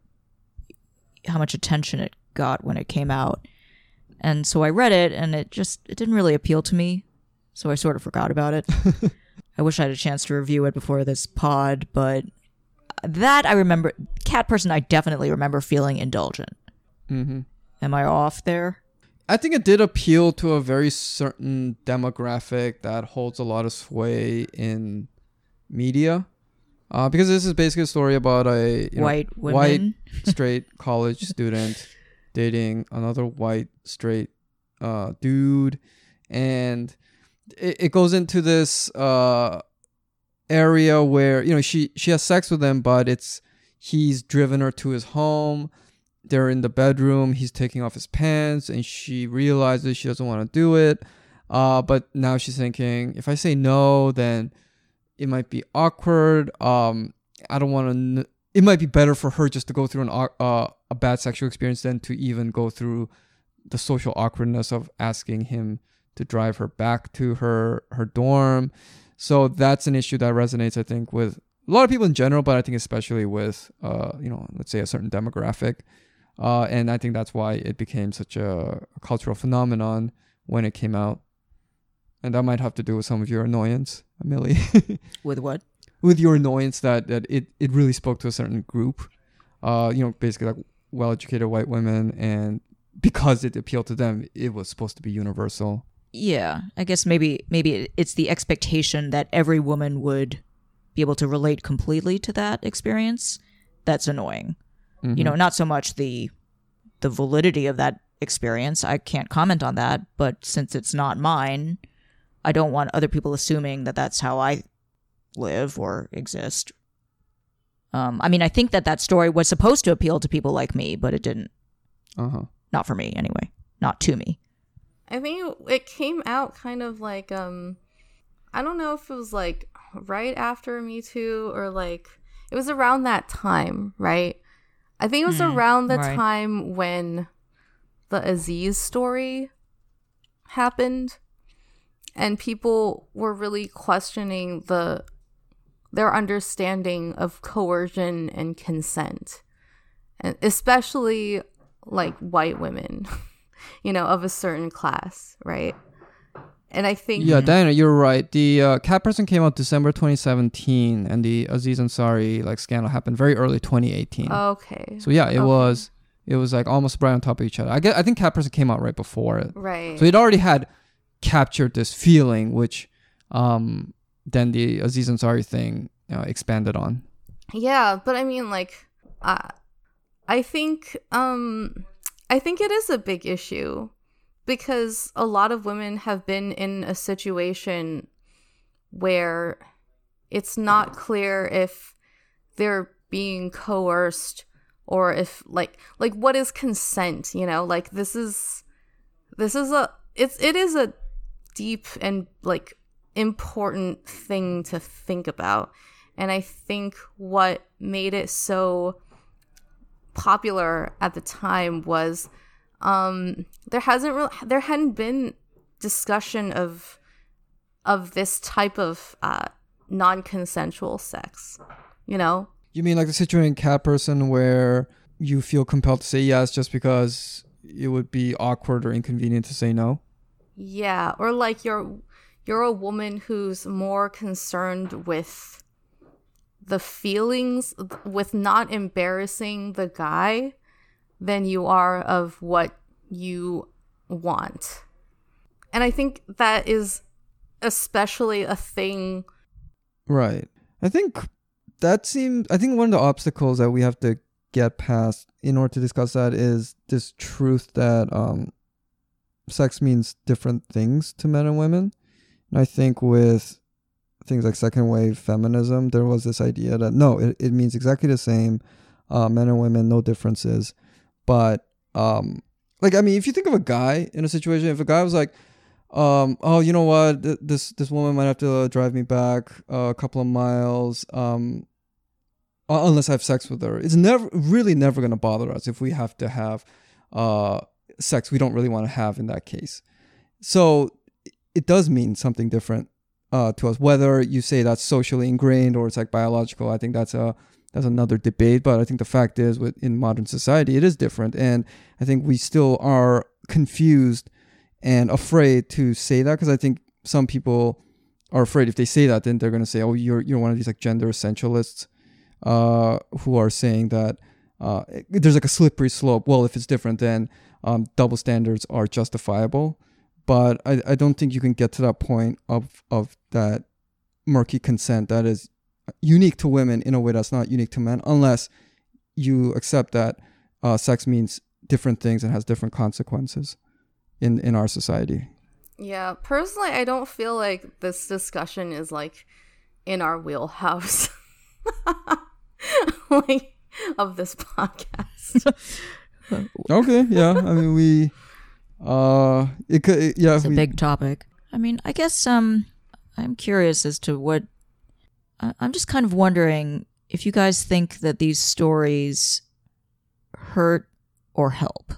how 1.27 1.39
much 1.39 1.55
attention 1.55 2.01
it 2.01 2.15
got 2.35 2.65
when 2.65 2.77
it 2.77 2.89
came 2.89 3.11
out, 3.11 3.47
and 4.21 4.47
so 4.47 4.63
I 4.65 4.71
read 4.71 4.93
it, 4.93 5.13
and 5.13 5.35
it 5.35 5.51
just 5.51 5.81
it 5.89 5.97
didn't 5.97 6.15
really 6.15 6.35
appeal 6.35 6.63
to 6.63 6.75
me. 6.75 7.05
So 7.55 7.71
I 7.71 7.75
sort 7.77 7.97
of 7.97 8.03
forgot 8.03 8.31
about 8.31 8.55
it. 8.55 8.67
I 9.59 9.63
wish 9.63 9.79
I 9.81 9.85
had 9.85 9.93
a 9.93 9.97
chance 9.97 10.25
to 10.27 10.35
review 10.35 10.65
it 10.67 10.75
before 10.75 11.05
this 11.05 11.27
pod, 11.27 11.87
but 11.93 12.25
that 13.03 13.47
I 13.47 13.53
remember. 13.53 13.93
Cat 14.25 14.49
person, 14.49 14.71
I 14.71 14.81
definitely 14.81 15.31
remember 15.31 15.61
feeling 15.61 15.99
indulgent. 15.99 16.51
hmm 17.09 17.41
Am 17.81 17.95
I 17.95 18.05
off 18.05 18.43
there? 18.45 18.83
I 19.29 19.37
think 19.37 19.55
it 19.55 19.65
did 19.65 19.81
appeal 19.81 20.33
to 20.33 20.53
a 20.53 20.61
very 20.61 20.91
certain 20.91 21.77
demographic 21.85 22.83
that 22.83 23.05
holds 23.05 23.39
a 23.39 23.45
lot 23.45 23.65
of 23.65 23.73
sway 23.73 24.47
in 24.53 25.09
media. 25.69 26.27
Uh, 26.91 27.09
because 27.09 27.27
this 27.29 27.45
is 27.45 27.53
basically 27.53 27.83
a 27.83 27.87
story 27.87 28.15
about 28.15 28.47
a 28.47 28.89
you 28.93 28.99
know, 28.99 29.03
White 29.03 29.37
women. 29.37 29.55
white 30.15 30.27
straight 30.29 30.67
college 30.79 31.23
student 31.23 31.89
dating 32.33 32.87
another 32.93 33.27
white 33.27 33.67
straight 33.83 34.31
uh, 34.81 35.13
dude, 35.21 35.81
and 36.31 36.95
it, 37.57 37.77
it 37.81 37.93
goes 37.93 38.13
into 38.13 38.41
this 38.41 38.89
uh, 38.95 39.61
area 40.49 41.03
where 41.03 41.43
you 41.43 41.55
know 41.55 41.61
she 41.61 41.91
she 41.97 42.13
has 42.13 42.23
sex 42.23 42.53
with 42.53 42.63
him, 42.63 42.83
but 42.83 43.09
it's 43.09 43.41
he's 43.79 44.23
driven 44.23 44.61
her 44.61 44.71
to 44.71 44.91
his 44.91 45.05
home. 45.05 45.71
They're 46.29 46.51
in 46.51 46.61
the 46.61 46.69
bedroom. 46.69 47.33
He's 47.35 47.51
taking 47.51 47.83
off 47.83 47.95
his 47.95 48.07
pants, 48.07 48.69
and 48.69 48.85
she 48.85 49.27
realizes 49.27 49.97
she 49.97 50.09
doesn't 50.09 50.27
want 50.27 50.53
to 50.53 50.59
do 50.59 50.77
it. 50.77 51.05
Uh, 51.49 51.83
but 51.83 52.09
now 52.15 52.37
she's 52.37 52.57
thinking, 52.57 53.15
if 53.17 53.29
I 53.29 53.35
say 53.35 53.55
no, 53.55 54.11
then 54.13 54.53
it 55.19 55.29
might 55.29 55.51
be 55.51 55.63
awkward. 55.75 56.51
Um, 56.61 57.15
I 57.49 57.59
don't 57.59 57.71
want 57.71 58.17
to. 58.17 58.27
It 58.55 58.65
might 58.65 58.79
be 58.79 58.87
better 58.87 59.15
for 59.15 59.31
her 59.31 59.49
just 59.49 59.67
to 59.69 59.73
go 59.73 59.87
through 59.87 60.03
an 60.03 60.29
uh, 60.41 60.69
a 60.91 60.95
bad 60.95 61.21
sexual 61.21 61.47
experience 61.47 61.83
than 61.83 62.01
to 62.01 62.15
even 62.15 62.51
go 62.51 62.71
through 62.71 63.09
the 63.65 63.79
social 63.79 64.13
awkwardness 64.17 64.73
of 64.73 64.89
asking 64.99 65.47
him 65.47 65.81
to 66.15 66.25
drive 66.25 66.57
her 66.57 66.69
back 66.69 67.13
to 67.13 67.37
her 67.37 67.85
her 67.93 68.05
dorm. 68.05 68.73
So 69.17 69.49
that's 69.49 69.87
an 69.87 69.95
issue 69.95 70.19
that 70.19 70.35
resonates, 70.35 70.77
I 70.77 70.83
think, 70.83 71.13
with 71.13 71.39
a 71.69 71.71
lot 71.71 71.85
of 71.85 71.91
people 71.91 72.07
in 72.07 72.15
general, 72.15 72.43
but 72.43 72.57
I 72.57 72.63
think 72.63 72.77
especially 72.77 73.27
with 73.27 73.71
uh, 73.83 74.13
you 74.21 74.29
know, 74.29 74.47
let's 74.57 74.71
say 74.71 74.81
a 74.81 74.87
certain 74.87 75.11
demographic. 75.11 75.81
Uh, 76.39 76.65
and 76.65 76.91
I 76.91 76.99
think 76.99 77.15
that's 77.15 77.33
why 77.33 77.55
it 77.55 77.77
became 77.79 78.13
such 78.13 78.37
a, 78.37 78.87
cultural 79.01 79.35
phenomenon 79.35 80.13
when 80.47 80.65
it 80.65 80.75
came 80.75 80.95
out. 80.95 81.21
And 82.23 82.35
that 82.35 82.43
might 82.43 82.61
have 82.61 82.75
to 82.75 82.83
do 82.83 82.97
with 82.97 83.07
some 83.07 83.23
of 83.23 83.29
your 83.29 83.45
annoyance, 83.45 84.03
Millie. 84.23 84.59
With 85.23 85.39
what? 85.39 85.63
with 86.03 86.21
your 86.21 86.35
annoyance 86.35 86.81
that, 86.81 87.09
that 87.09 87.27
it, 87.29 87.47
it 87.59 87.71
really 87.73 87.93
spoke 87.93 88.21
to 88.21 88.29
a 88.29 88.33
certain 88.33 88.63
group. 88.63 89.03
Uh, 89.63 89.93
you 89.95 90.05
know, 90.05 90.15
basically 90.21 90.49
like 90.49 90.57
well 90.93 91.11
educated 91.11 91.49
white 91.49 91.69
women 91.69 92.15
and 92.19 92.61
because 93.01 93.45
it 93.45 93.57
appealed 93.57 93.87
to 93.87 93.95
them, 93.95 94.27
it 94.35 94.55
was 94.55 94.69
supposed 94.69 94.97
to 94.97 95.03
be 95.03 95.11
universal. 95.11 95.85
Yeah, 96.13 96.63
I 96.77 96.85
guess 96.85 97.05
maybe 97.05 97.45
maybe 97.51 97.89
it's 97.97 98.15
the 98.15 98.31
expectation 98.31 99.11
that 99.11 99.29
every 99.33 99.61
woman 99.61 100.01
would 100.01 100.43
be 100.95 101.03
able 101.03 101.15
to 101.17 101.29
relate 101.29 101.63
completely 101.63 102.19
to 102.21 102.33
that 102.33 102.65
experience. 102.65 103.39
That's 103.85 104.09
annoying. 104.09 104.57
You 105.03 105.23
know, 105.25 105.35
not 105.35 105.55
so 105.55 105.65
much 105.65 105.95
the 105.95 106.31
the 107.01 107.09
validity 107.09 107.67
of 107.67 107.77
that 107.77 108.01
experience. 108.21 108.83
I 108.83 108.99
can't 108.99 109.29
comment 109.29 109.63
on 109.63 109.75
that, 109.77 110.01
but 110.17 110.45
since 110.45 110.75
it's 110.75 110.95
not 110.95 111.19
mine, 111.19 111.79
I 112.45 112.53
don't 112.53 112.73
want 112.73 112.91
other 112.93 113.09
people 113.09 113.35
assuming 113.35 113.85
that 113.85 113.95
that's 113.95 114.21
how 114.21 114.39
I 114.39 114.63
live 115.37 115.79
or 115.79 116.09
exist. 116.13 116.73
Um, 117.93 118.21
I 118.23 118.29
mean, 118.29 118.43
I 118.43 118.49
think 118.49 118.73
that 118.73 118.85
that 118.85 119.01
story 119.01 119.31
was 119.31 119.49
supposed 119.49 119.85
to 119.85 119.93
appeal 119.93 120.19
to 120.21 120.29
people 120.29 120.53
like 120.53 120.75
me, 120.75 120.97
but 120.97 121.15
it 121.15 121.23
didn't. 121.23 121.51
Uh 122.19 122.29
huh. 122.29 122.43
Not 122.73 122.87
for 122.87 122.95
me, 122.95 123.13
anyway. 123.15 123.51
Not 123.81 124.01
to 124.03 124.17
me. 124.17 124.39
I 125.09 125.21
think 125.21 125.57
it 125.69 125.87
came 125.87 126.23
out 126.27 126.55
kind 126.55 126.83
of 126.83 127.01
like 127.01 127.31
um 127.31 127.77
I 128.53 128.63
don't 128.63 128.79
know 128.79 128.95
if 128.95 129.09
it 129.11 129.15
was 129.15 129.33
like 129.33 129.69
right 129.95 130.37
after 130.37 130.81
Me 130.81 131.01
Too 131.01 131.53
or 131.55 131.71
like 131.71 132.09
it 132.51 132.57
was 132.57 132.69
around 132.69 133.05
that 133.05 133.29
time, 133.29 133.95
right? 133.99 134.41
I 134.99 135.09
think 135.09 135.25
it 135.25 135.27
was 135.27 135.41
mm, 135.41 135.55
around 135.55 135.89
the 135.89 135.99
right. 135.99 136.17
time 136.17 136.75
when 136.75 137.29
the 138.09 138.27
Aziz 138.29 138.79
story 138.79 139.51
happened 140.49 141.19
and 142.15 142.39
people 142.39 143.09
were 143.13 143.35
really 143.35 143.69
questioning 143.69 144.61
the 144.67 145.05
their 145.93 146.15
understanding 146.15 147.15
of 147.15 147.41
coercion 147.43 148.29
and 148.31 148.57
consent. 148.57 149.43
And 150.21 150.37
especially 150.43 151.43
like 151.87 152.17
white 152.19 152.61
women, 152.61 153.07
you 153.83 153.93
know, 153.93 154.05
of 154.05 154.25
a 154.25 154.29
certain 154.29 154.71
class, 154.71 155.37
right? 155.45 155.75
And 156.77 156.87
I 156.87 156.95
think 156.95 157.25
Yeah, 157.25 157.41
Diana, 157.41 157.71
you're 157.71 157.97
right. 157.97 158.31
The 158.31 158.61
uh, 158.61 158.79
Cat 158.81 159.03
Person 159.03 159.25
came 159.25 159.43
out 159.43 159.57
December 159.57 159.93
2017, 159.93 161.07
and 161.07 161.25
the 161.25 161.47
Aziz 161.49 161.81
Ansari 161.81 162.45
like 162.45 162.59
scandal 162.59 162.91
happened 162.91 163.17
very 163.17 163.35
early 163.35 163.59
2018. 163.59 164.31
okay. 164.31 164.99
so 165.01 165.11
yeah, 165.11 165.31
it 165.31 165.39
okay. 165.39 165.41
was 165.41 165.91
it 166.27 166.37
was 166.37 166.53
like 166.53 166.67
almost 166.67 166.99
right 167.01 167.13
on 167.13 167.23
top 167.23 167.41
of 167.41 167.47
each 167.47 167.59
other. 167.59 167.71
I 167.71 167.81
get 167.81 167.97
I 167.97 168.03
think 168.03 168.19
Cat 168.19 168.35
Person 168.35 168.51
came 168.51 168.71
out 168.71 168.83
right 168.83 168.95
before 168.95 169.39
it, 169.39 169.53
right. 169.55 169.99
so 169.99 170.05
it 170.05 170.15
already 170.15 170.37
had 170.37 170.67
captured 171.23 171.73
this 171.73 171.95
feeling, 171.95 172.53
which 172.53 172.91
um 173.31 173.95
then 174.27 174.53
the 174.53 174.81
Aziz 174.81 175.09
Ansari 175.09 175.47
thing 175.47 175.89
uh, 176.13 176.25
expanded 176.27 176.77
on. 176.77 177.03
Yeah, 177.55 177.99
but 178.05 178.17
I 178.17 178.25
mean 178.25 178.51
like 178.51 178.87
I 179.23 179.51
I 180.29 180.43
think 180.43 180.95
um 181.11 181.87
I 182.29 182.39
think 182.39 182.61
it 182.61 182.71
is 182.71 182.91
a 182.91 182.99
big 182.99 183.25
issue 183.25 183.89
because 184.47 185.13
a 185.17 185.27
lot 185.27 185.53
of 185.53 185.65
women 185.65 185.99
have 185.99 186.25
been 186.25 186.53
in 186.53 186.85
a 186.85 186.95
situation 186.95 188.07
where 188.91 189.59
it's 190.31 190.57
not 190.57 190.97
clear 190.97 191.47
if 191.47 191.95
they're 192.57 192.93
being 193.11 193.51
coerced 193.51 194.45
or 194.87 195.13
if 195.13 195.43
like 195.47 195.79
like 195.99 196.15
what 196.15 196.37
is 196.37 196.51
consent 196.51 197.35
you 197.35 197.45
know? 197.45 197.65
Like 197.65 197.91
this 197.91 198.17
is 198.17 198.63
this 199.37 199.55
is 199.55 199.71
a 199.73 199.91
it's 200.15 200.41
it 200.41 200.57
is 200.57 200.75
a 200.75 200.95
deep 201.55 201.87
and 202.01 202.27
like 202.43 202.75
important 203.15 204.07
thing 204.07 204.63
to 204.65 204.79
think 204.79 205.27
about. 205.27 205.73
And 206.19 206.31
i 206.31 206.41
think 206.41 206.97
what 207.19 207.67
made 207.79 208.15
it 208.15 208.31
so 208.31 209.01
popular 210.15 210.95
at 211.01 211.13
the 211.13 211.21
time 211.21 211.83
was 211.83 212.31
um 212.81 213.47
there 213.71 213.81
hasn't 213.81 214.15
really 214.15 214.31
there 214.45 214.61
hadn't 214.61 214.93
been 214.93 215.35
discussion 215.81 216.53
of 216.53 216.99
of 217.85 218.13
this 218.13 218.41
type 218.41 218.79
of 218.79 219.17
uh 219.23 219.47
non-consensual 219.89 220.99
sex 220.99 221.59
you 222.07 222.19
know 222.19 222.49
You 222.73 222.83
mean 222.83 222.97
like 222.97 223.07
the 223.07 223.13
situation 223.13 223.47
in 223.47 223.55
cat 223.55 223.85
person 223.85 224.29
where 224.29 224.89
you 225.19 225.41
feel 225.41 225.65
compelled 225.65 226.03
to 226.03 226.07
say 226.07 226.21
yes 226.21 226.51
just 226.51 226.71
because 226.73 227.45
it 227.65 227.89
would 227.89 228.11
be 228.11 228.35
awkward 228.37 228.85
or 228.85 228.93
inconvenient 228.93 229.45
to 229.47 229.55
say 229.55 229.73
no? 229.73 230.01
Yeah, 230.57 231.15
or 231.19 231.33
like 231.33 231.65
you're 231.65 231.99
you're 232.45 232.63
a 232.63 232.73
woman 232.73 233.19
who's 233.27 233.67
more 233.67 234.09
concerned 234.09 235.07
with 235.07 235.63
the 236.65 236.79
feelings 236.79 237.75
with 238.05 238.35
not 238.35 238.71
embarrassing 238.71 239.73
the 239.73 239.89
guy 239.89 240.53
than 241.21 241.45
you 241.45 241.67
are 241.67 242.01
of 242.03 242.41
what 242.43 242.77
you 243.09 243.69
want. 244.09 244.83
And 245.73 245.83
I 245.83 245.91
think 245.91 246.23
that 246.37 246.69
is 246.69 247.03
especially 247.63 248.43
a 248.43 248.57
thing 248.57 249.25
Right. 250.07 250.49
I 250.83 250.89
think 250.89 251.19
that 251.81 252.07
seems. 252.07 252.47
I 252.51 252.59
think 252.59 252.77
one 252.77 252.93
of 252.93 253.01
the 253.01 253.05
obstacles 253.05 253.59
that 253.59 253.71
we 253.71 253.83
have 253.83 253.99
to 254.01 254.19
get 254.53 254.79
past 254.79 255.29
in 255.43 255.57
order 255.57 255.75
to 255.75 255.81
discuss 255.81 256.13
that 256.15 256.33
is 256.33 256.77
this 256.89 257.13
truth 257.13 257.73
that 257.75 258.09
um, 258.13 258.53
sex 259.49 259.83
means 259.83 260.17
different 260.25 260.65
things 260.67 261.13
to 261.15 261.29
men 261.29 261.47
and 261.47 261.59
women. 261.59 261.93
And 262.51 262.61
I 262.61 262.65
think 262.65 263.03
with 263.03 263.59
things 264.27 264.45
like 264.45 264.55
second 264.55 264.89
wave 264.89 265.19
feminism, 265.19 265.91
there 265.91 266.05
was 266.05 266.25
this 266.25 266.41
idea 266.41 266.79
that 266.79 266.93
no, 266.93 267.19
it, 267.19 267.37
it 267.39 267.53
means 267.53 267.75
exactly 267.75 268.09
the 268.09 268.19
same. 268.19 268.61
Uh, 269.09 269.29
men 269.29 269.49
and 269.49 269.61
women, 269.61 269.89
no 269.89 270.01
differences. 270.01 270.75
But 271.27 271.67
um, 271.95 272.43
like, 272.81 272.95
I 272.95 273.01
mean, 273.01 273.17
if 273.17 273.27
you 273.27 273.33
think 273.33 273.47
of 273.47 273.55
a 273.55 273.59
guy 273.59 274.09
in 274.15 274.25
a 274.25 274.29
situation, 274.29 274.69
if 274.69 274.81
a 274.81 274.85
guy 274.85 275.03
was 275.03 275.15
like, 275.15 275.33
um 275.93 276.37
oh 276.41 276.59
you 276.61 276.73
know 276.73 276.83
what? 276.83 277.23
Th- 277.23 277.39
this 277.41 277.71
this 277.71 277.91
woman 277.91 278.17
might 278.17 278.25
have 278.25 278.39
to 278.39 278.69
drive 278.69 278.93
me 278.93 279.03
back 279.03 279.51
a 279.69 279.95
couple 279.97 280.21
of 280.21 280.27
miles 280.27 281.07
um 281.13 281.67
unless 282.69 283.09
i 283.09 283.13
have 283.13 283.23
sex 283.23 283.49
with 283.49 283.63
her. 283.63 283.79
It's 283.79 283.95
never 283.95 284.29
really 284.33 284.75
never 284.75 285.01
going 285.01 285.13
to 285.13 285.17
bother 285.17 285.53
us 285.53 285.69
if 285.69 285.81
we 285.81 285.93
have 285.93 286.17
to 286.19 286.29
have 286.29 286.65
uh 287.13 287.61
sex 288.01 288.33
we 288.33 288.39
don't 288.39 288.53
really 288.53 288.69
want 288.69 288.85
to 288.85 288.91
have 288.91 289.19
in 289.19 289.27
that 289.29 289.47
case. 289.47 289.81
So 290.41 290.91
it 291.55 291.67
does 291.67 291.89
mean 291.89 292.17
something 292.17 292.49
different 292.49 292.89
uh 293.31 293.53
to 293.53 293.69
us 293.69 293.79
whether 293.79 294.21
you 294.21 294.43
say 294.43 294.65
that's 294.65 294.83
socially 294.83 295.29
ingrained 295.29 295.77
or 295.77 295.87
it's 295.87 295.97
like 295.97 296.11
biological 296.11 296.69
i 296.71 296.79
think 296.79 296.95
that's 296.95 297.13
a 297.15 297.35
that's 297.77 297.87
another 297.87 298.19
debate 298.19 298.63
but 298.63 298.81
i 298.81 298.85
think 298.85 298.99
the 298.99 299.05
fact 299.05 299.39
is 299.39 299.59
with 299.59 299.77
in 299.83 299.99
modern 299.99 300.27
society 300.27 300.77
it 300.77 300.83
is 300.83 300.97
different 300.97 301.35
and 301.37 301.65
i 302.01 302.05
think 302.05 302.25
we 302.27 302.37
still 302.37 302.77
are 302.81 303.27
confused 303.49 304.31
and 304.83 305.11
afraid 305.11 305.69
to 305.71 305.95
say 305.95 306.23
that 306.23 306.33
because 306.33 306.49
I 306.49 306.57
think 306.57 306.79
some 307.05 307.27
people 307.27 307.83
are 308.33 308.43
afraid 308.43 308.69
if 308.69 308.75
they 308.75 308.85
say 308.85 309.07
that, 309.07 309.25
then 309.25 309.39
they're 309.39 309.51
gonna 309.51 309.67
say, 309.67 309.83
"Oh, 309.83 309.95
you're 309.95 310.21
you're 310.21 310.39
one 310.39 310.51
of 310.51 310.57
these 310.57 310.67
like 310.67 310.81
gender 310.81 311.09
essentialists 311.09 311.87
uh, 312.43 312.99
who 313.21 313.37
are 313.37 313.51
saying 313.51 313.89
that 313.91 314.19
uh, 314.61 314.85
there's 315.11 315.35
like 315.35 315.45
a 315.45 315.49
slippery 315.49 315.89
slope." 315.89 316.29
Well, 316.29 316.45
if 316.45 316.57
it's 316.57 316.67
different, 316.67 317.01
then 317.01 317.29
um, 317.65 317.87
double 317.97 318.17
standards 318.17 318.67
are 318.71 318.87
justifiable. 318.87 319.79
But 320.27 320.61
I, 320.67 320.83
I 320.87 320.95
don't 320.97 321.15
think 321.15 321.35
you 321.35 321.41
can 321.41 321.53
get 321.53 321.73
to 321.73 321.83
that 321.83 322.01
point 322.01 322.39
of 322.49 322.85
of 322.91 323.17
that 323.31 323.65
murky 324.27 324.59
consent 324.59 325.09
that 325.09 325.25
is 325.25 325.49
unique 326.01 326.37
to 326.39 326.49
women 326.49 326.83
in 326.83 326.95
a 326.95 327.01
way 327.01 327.13
that's 327.13 327.33
not 327.33 327.51
unique 327.51 327.71
to 327.71 327.81
men, 327.81 328.01
unless 328.07 328.49
you 329.15 329.53
accept 329.53 329.93
that 329.93 330.19
uh, 330.63 330.77
sex 330.77 331.07
means 331.07 331.41
different 331.67 332.01
things 332.01 332.23
and 332.23 332.33
has 332.33 332.45
different 332.45 332.73
consequences 332.73 333.57
in 334.21 334.39
in 334.41 334.55
our 334.55 334.69
society. 334.69 335.29
Yeah, 335.79 336.15
personally, 336.23 336.71
I 336.71 336.85
don't 336.85 337.09
feel 337.09 337.37
like 337.37 337.81
this 337.81 338.09
discussion 338.09 338.73
is 338.73 338.91
like 338.91 339.27
in 339.85 340.01
our 340.03 340.19
wheelhouse, 340.19 341.09
like 343.11 343.55
of 343.99 344.17
this 344.17 344.35
podcast. 344.35 345.53
Okay, 346.71 347.07
yeah. 347.09 347.31
I 347.31 347.53
mean, 347.53 347.75
we 347.75 348.11
uh, 348.85 349.47
it 349.69 349.83
could 349.83 349.99
it- 350.03 350.19
yeah. 350.19 350.37
It's 350.37 350.45
a 350.45 350.49
we, 350.49 350.57
big 350.57 350.77
topic. 350.77 351.25
I 351.53 351.59
mean, 351.59 351.79
I 351.85 351.93
guess 351.93 352.27
um, 352.27 352.67
I'm 353.17 353.37
curious 353.37 353.87
as 353.87 353.99
to 354.01 354.19
what. 354.19 354.43
I- 355.41 355.55
I'm 355.61 355.73
just 355.73 355.87
kind 355.89 356.05
of 356.07 356.13
wondering 356.13 356.87
if 357.09 357.25
you 357.27 357.33
guys 357.33 357.63
think 357.65 358.01
that 358.01 358.19
these 358.19 358.39
stories 358.39 359.43
hurt 360.37 360.89
or 361.35 361.51
help. 361.51 361.93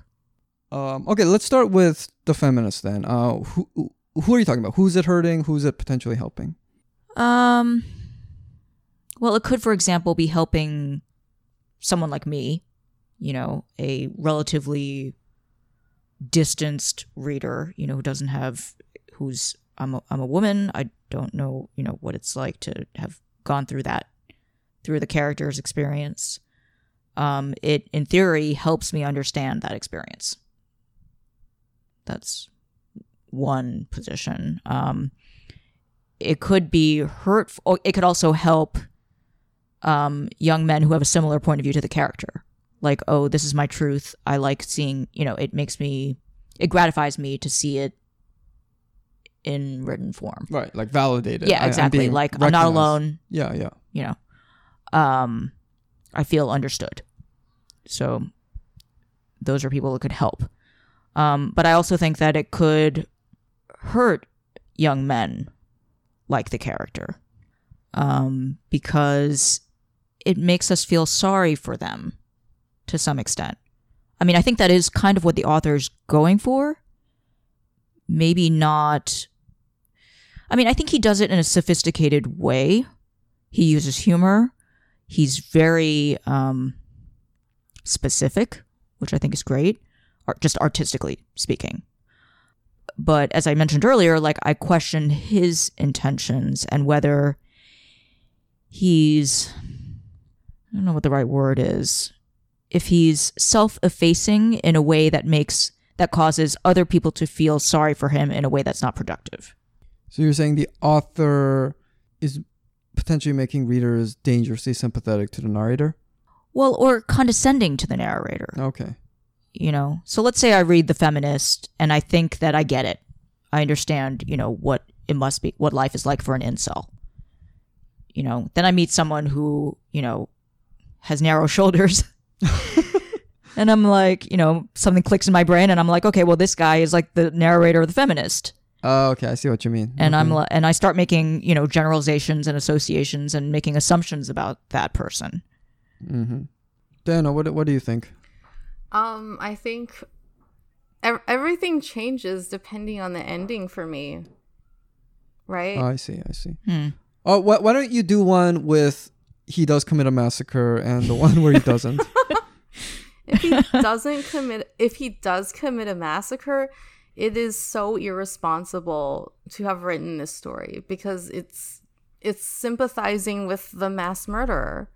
um, 0.72 1.06
okay, 1.08 1.24
let's 1.24 1.44
start 1.44 1.70
with 1.70 2.10
the 2.26 2.34
feminists 2.34 2.80
then. 2.82 3.04
Uh, 3.04 3.38
who 3.38 3.68
who 4.14 4.34
are 4.34 4.38
you 4.38 4.44
talking 4.44 4.62
about? 4.64 4.74
Who's 4.74 4.96
it 4.96 5.04
hurting? 5.06 5.44
Who's 5.44 5.64
it 5.64 5.78
potentially 5.78 6.16
helping? 6.16 6.56
Um, 7.16 7.84
well, 9.20 9.34
it 9.36 9.42
could, 9.44 9.62
for 9.62 9.72
example, 9.72 10.14
be 10.14 10.26
helping 10.26 11.02
someone 11.80 12.10
like 12.10 12.26
me, 12.26 12.64
you 13.20 13.32
know, 13.32 13.64
a 13.78 14.08
relatively 14.18 15.14
distanced 16.30 17.06
reader, 17.16 17.72
you 17.76 17.86
know, 17.86 17.94
who 17.96 18.02
doesn't 18.02 18.28
have, 18.28 18.74
who's, 19.14 19.56
I'm 19.78 19.94
a, 19.94 20.02
I'm 20.10 20.20
a 20.20 20.26
woman. 20.26 20.70
I 20.74 20.90
don't 21.10 21.32
know, 21.34 21.70
you 21.76 21.84
know, 21.84 21.98
what 22.00 22.14
it's 22.14 22.34
like 22.36 22.58
to 22.60 22.86
have 22.96 23.20
gone 23.48 23.66
through 23.66 23.82
that, 23.82 24.06
through 24.84 25.00
the 25.00 25.06
character's 25.06 25.58
experience. 25.58 26.38
Um, 27.16 27.54
it, 27.62 27.88
in 27.92 28.06
theory, 28.06 28.52
helps 28.52 28.92
me 28.92 29.02
understand 29.02 29.62
that 29.62 29.72
experience. 29.72 30.36
That's 32.04 32.48
one 33.30 33.88
position. 33.90 34.60
Um, 34.64 35.10
it 36.20 36.38
could 36.40 36.70
be 36.70 36.98
hurtful. 36.98 37.78
It 37.82 37.92
could 37.92 38.04
also 38.04 38.32
help 38.32 38.78
um, 39.82 40.28
young 40.38 40.66
men 40.66 40.82
who 40.82 40.92
have 40.92 41.02
a 41.02 41.06
similar 41.16 41.40
point 41.40 41.60
of 41.60 41.64
view 41.64 41.72
to 41.72 41.80
the 41.80 41.88
character. 41.88 42.44
Like, 42.80 43.02
oh, 43.08 43.28
this 43.28 43.44
is 43.44 43.54
my 43.54 43.66
truth. 43.66 44.14
I 44.26 44.36
like 44.36 44.62
seeing, 44.62 45.08
you 45.12 45.24
know, 45.24 45.34
it 45.34 45.52
makes 45.52 45.80
me, 45.80 46.16
it 46.60 46.68
gratifies 46.68 47.18
me 47.18 47.38
to 47.38 47.50
see 47.50 47.78
it 47.78 47.94
in 49.44 49.84
written 49.84 50.12
form. 50.12 50.46
Right, 50.50 50.74
like 50.74 50.90
validated. 50.90 51.48
Yeah, 51.48 51.62
I- 51.64 51.66
exactly. 51.66 51.98
being 52.00 52.12
like, 52.12 52.40
I'm 52.42 52.50
not 52.52 52.66
alone, 52.66 53.18
Yeah, 53.30 53.52
yeah. 53.54 53.70
you 53.92 54.02
know. 54.04 54.98
Um, 54.98 55.52
I 56.14 56.24
feel 56.24 56.50
understood. 56.50 57.02
So, 57.86 58.22
those 59.40 59.64
are 59.64 59.70
people 59.70 59.92
that 59.92 60.00
could 60.00 60.12
help. 60.12 60.42
Um, 61.16 61.52
but 61.54 61.66
I 61.66 61.72
also 61.72 61.96
think 61.96 62.18
that 62.18 62.36
it 62.36 62.50
could 62.50 63.06
hurt 63.78 64.26
young 64.76 65.06
men 65.06 65.48
like 66.28 66.50
the 66.50 66.58
character 66.58 67.20
um, 67.94 68.58
because 68.70 69.60
it 70.24 70.36
makes 70.36 70.70
us 70.70 70.84
feel 70.84 71.06
sorry 71.06 71.54
for 71.54 71.76
them 71.76 72.12
to 72.86 72.98
some 72.98 73.18
extent. 73.18 73.56
I 74.20 74.24
mean, 74.24 74.36
I 74.36 74.42
think 74.42 74.58
that 74.58 74.70
is 74.70 74.88
kind 74.90 75.16
of 75.16 75.24
what 75.24 75.36
the 75.36 75.44
author's 75.44 75.90
going 76.08 76.38
for. 76.38 76.78
Maybe 78.08 78.48
not. 78.48 79.26
I 80.50 80.56
mean, 80.56 80.66
I 80.66 80.72
think 80.72 80.90
he 80.90 80.98
does 80.98 81.20
it 81.20 81.30
in 81.30 81.38
a 81.38 81.44
sophisticated 81.44 82.38
way. 82.38 82.86
He 83.50 83.64
uses 83.64 83.98
humor. 83.98 84.52
He's 85.06 85.38
very 85.38 86.16
um, 86.26 86.74
specific, 87.84 88.62
which 88.98 89.12
I 89.12 89.18
think 89.18 89.34
is 89.34 89.42
great, 89.42 89.80
just 90.40 90.58
artistically 90.58 91.18
speaking. 91.34 91.82
But 92.98 93.30
as 93.32 93.46
I 93.46 93.54
mentioned 93.54 93.84
earlier, 93.84 94.18
like 94.18 94.38
I 94.42 94.54
question 94.54 95.10
his 95.10 95.70
intentions 95.78 96.66
and 96.66 96.84
whether 96.84 97.38
he's 98.68 99.52
I 100.70 100.76
don't 100.76 100.84
know 100.84 100.92
what 100.92 101.02
the 101.02 101.10
right 101.10 101.28
word 101.28 101.58
is. 101.58 102.12
If 102.70 102.88
he's 102.88 103.32
self-effacing 103.38 104.54
in 104.54 104.76
a 104.76 104.82
way 104.82 105.08
that 105.08 105.24
makes 105.24 105.72
that 105.98 106.10
causes 106.10 106.56
other 106.64 106.84
people 106.84 107.12
to 107.12 107.26
feel 107.26 107.60
sorry 107.60 107.94
for 107.94 108.08
him 108.08 108.30
in 108.30 108.44
a 108.44 108.48
way 108.48 108.62
that's 108.62 108.82
not 108.82 108.96
productive. 108.96 109.54
So 110.08 110.22
you're 110.22 110.32
saying 110.32 110.54
the 110.56 110.68
author 110.80 111.76
is 112.20 112.40
potentially 112.96 113.32
making 113.32 113.66
readers 113.66 114.14
dangerously 114.16 114.72
sympathetic 114.72 115.30
to 115.32 115.40
the 115.40 115.48
narrator? 115.48 115.96
Well, 116.52 116.74
or 116.74 117.00
condescending 117.00 117.76
to 117.76 117.86
the 117.86 117.96
narrator. 117.96 118.48
Okay. 118.58 118.96
you 119.52 119.72
know 119.72 120.00
so 120.04 120.22
let's 120.22 120.38
say 120.38 120.52
i 120.52 120.60
read 120.60 120.86
the 120.88 120.94
feminist 120.94 121.70
and 121.80 121.92
i 121.92 122.00
think 122.00 122.38
that 122.38 122.54
i 122.54 122.62
get 122.62 122.84
it 122.84 123.00
i 123.52 123.60
understand 123.62 124.22
you 124.26 124.36
know 124.36 124.52
what 124.54 124.82
it 125.08 125.16
must 125.16 125.42
be 125.42 125.54
what 125.56 125.72
life 125.72 125.94
is 125.94 126.04
like 126.04 126.22
for 126.22 126.34
an 126.34 126.42
incel 126.42 126.84
you 128.14 128.22
know 128.22 128.50
then 128.54 128.64
i 128.66 128.70
meet 128.70 128.90
someone 128.90 129.26
who 129.26 129.76
you 129.90 130.02
know 130.02 130.28
has 131.00 131.22
narrow 131.22 131.46
shoulders 131.56 132.04
and 133.56 133.70
I'm 133.70 133.84
like, 133.84 134.30
you 134.30 134.36
know, 134.36 134.68
something 134.74 135.02
clicks 135.02 135.26
in 135.26 135.32
my 135.32 135.44
brain, 135.44 135.70
and 135.70 135.78
I'm 135.80 135.88
like, 135.88 136.04
okay, 136.04 136.24
well, 136.24 136.36
this 136.36 136.54
guy 136.54 136.76
is 136.76 136.92
like 136.92 137.14
the 137.14 137.30
narrator 137.30 137.80
of 137.82 137.86
the 137.88 137.94
feminist, 137.94 138.52
Oh, 138.84 139.10
okay. 139.10 139.26
I 139.26 139.34
see 139.34 139.48
what 139.48 139.64
you 139.64 139.72
mean. 139.72 139.92
and 139.98 140.14
I'm 140.14 140.30
Okay. 140.32 140.46
and 140.52 140.64
I 140.64 140.70
start 140.72 140.94
making 140.94 141.42
you 141.42 141.54
know 141.54 141.66
generalizations 141.66 142.46
and 142.46 142.56
associations 142.56 143.34
and 143.34 143.50
making 143.50 143.76
assumptions 143.76 144.30
about 144.30 144.58
that 144.70 144.92
person. 144.92 145.42
Mm-hmm. 146.04 146.42
Dana, 147.04 147.32
what 147.32 147.48
what 147.52 147.66
do 147.66 147.72
you 147.72 147.80
think? 147.80 148.12
Um, 148.92 149.36
I 149.40 149.54
think 149.56 150.04
ev- 151.02 151.20
everything 151.26 151.80
changes 151.80 152.48
depending 152.48 153.00
on 153.00 153.12
the 153.14 153.20
ending 153.20 153.66
for 153.68 153.84
me. 153.84 154.24
Right? 155.48 155.78
Oh, 155.78 155.86
I 155.86 155.96
see. 155.96 156.22
I 156.28 156.32
see. 156.32 156.56
Hmm. 156.64 156.88
Oh, 157.24 157.40
why, 157.40 157.58
why 157.58 157.72
don't 157.72 157.90
you 157.90 158.02
do 158.02 158.22
one 158.22 158.64
with 158.64 159.10
he 159.46 159.66
does 159.66 159.82
commit 159.82 160.06
a 160.06 160.10
massacre 160.10 160.76
and 160.76 161.04
the 161.04 161.14
one 161.14 161.42
where 161.42 161.52
he 161.52 161.58
doesn't? 161.60 162.00
if 163.28 163.42
he 163.42 163.50
doesn't 163.80 164.24
commit 164.26 164.72
if 164.78 164.96
he 164.96 165.08
does 165.08 165.52
commit 165.52 165.88
a 165.88 165.94
massacre 165.94 166.70
it 167.18 167.36
is 167.36 167.58
so 167.58 167.96
irresponsible 167.96 169.32
to 169.50 169.64
have 169.64 169.82
written 169.82 170.18
this 170.18 170.30
story 170.32 170.84
because 170.86 171.28
it's 171.30 171.82
it's 172.20 172.44
sympathizing 172.44 173.48
with 173.48 173.72
the 173.72 173.90
mass 173.90 174.28
murderer. 174.28 174.88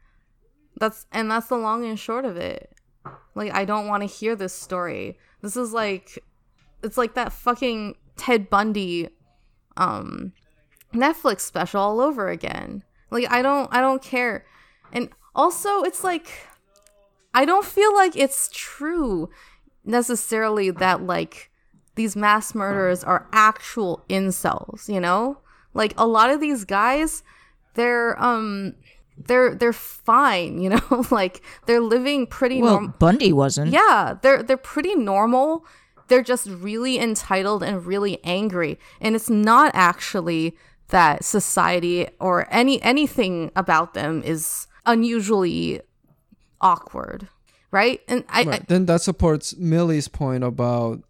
That's 0.79 1.05
and 1.11 1.29
that's 1.29 1.49
the 1.49 1.57
long 1.57 1.85
and 1.85 1.99
short 1.99 2.25
of 2.25 2.37
it. 2.37 2.77
Like 3.35 3.53
i 3.53 3.65
don't 3.65 3.89
want 3.89 4.03
to 4.03 4.07
hear 4.07 4.37
this 4.37 4.55
story. 4.55 5.19
This 5.41 5.57
is 5.57 5.73
like 5.73 6.23
it's 6.85 6.97
like 6.97 7.15
that 7.15 7.33
fucking 7.33 7.97
ted 8.17 8.49
bundy 8.49 9.09
um 9.77 10.33
netflix 10.95 11.41
special 11.41 11.81
all 11.81 12.01
over 12.01 12.29
again. 12.29 12.85
Like 13.11 13.29
i 13.33 13.43
don't 13.43 13.69
i 13.75 13.81
don't 13.81 14.01
care. 14.01 14.47
And 14.93 15.09
also 15.35 15.83
it's 15.83 16.05
like 16.05 16.31
I 17.35 17.45
don't 17.45 17.65
feel 17.65 17.95
like 17.95 18.17
it's 18.17 18.51
true 18.53 19.31
necessarily 19.85 20.71
that 20.71 21.03
like 21.03 21.51
these 21.95 22.17
mass 22.17 22.55
murderers 22.55 23.05
are 23.05 23.29
actual 23.33 24.05
incels, 24.09 24.89
you 24.89 25.01
know? 25.01 25.39
Like 25.75 25.95
a 25.97 26.07
lot 26.07 26.31
of 26.31 26.41
these 26.41 26.65
guys, 26.65 27.23
they're 27.75 28.21
um 28.23 28.75
they're 29.19 29.55
they're 29.55 29.73
fine, 29.73 30.61
you 30.61 30.71
know? 30.75 31.05
like 31.11 31.43
they're 31.67 31.81
living 31.81 32.27
pretty 32.27 32.61
Well, 32.61 32.73
normal. 32.75 32.95
Bundy 32.99 33.33
wasn't. 33.33 33.73
Yeah, 33.73 34.15
they're 34.23 34.43
they're 34.43 34.57
pretty 34.57 34.95
normal. 34.95 35.65
They're 36.09 36.23
just 36.23 36.47
really 36.49 36.99
entitled 36.99 37.63
and 37.63 37.87
really 37.87 38.23
angry. 38.25 38.79
And 39.01 39.15
it's 39.17 39.31
not 39.31 39.71
actually 39.75 40.57
that 40.89 41.25
society 41.25 42.09
or 42.21 42.47
any 42.51 42.83
anything 42.83 43.51
about 43.57 43.95
them 43.95 44.23
is 44.23 44.67
unusually 44.85 45.81
awkward. 46.63 47.29
Right? 47.71 48.01
And 48.07 48.25
I, 48.29 48.43
right. 48.45 48.69
Then 48.69 48.87
that 48.87 49.01
supports 49.01 49.57
Millie's 49.57 50.07
point 50.07 50.45
about 50.45 51.03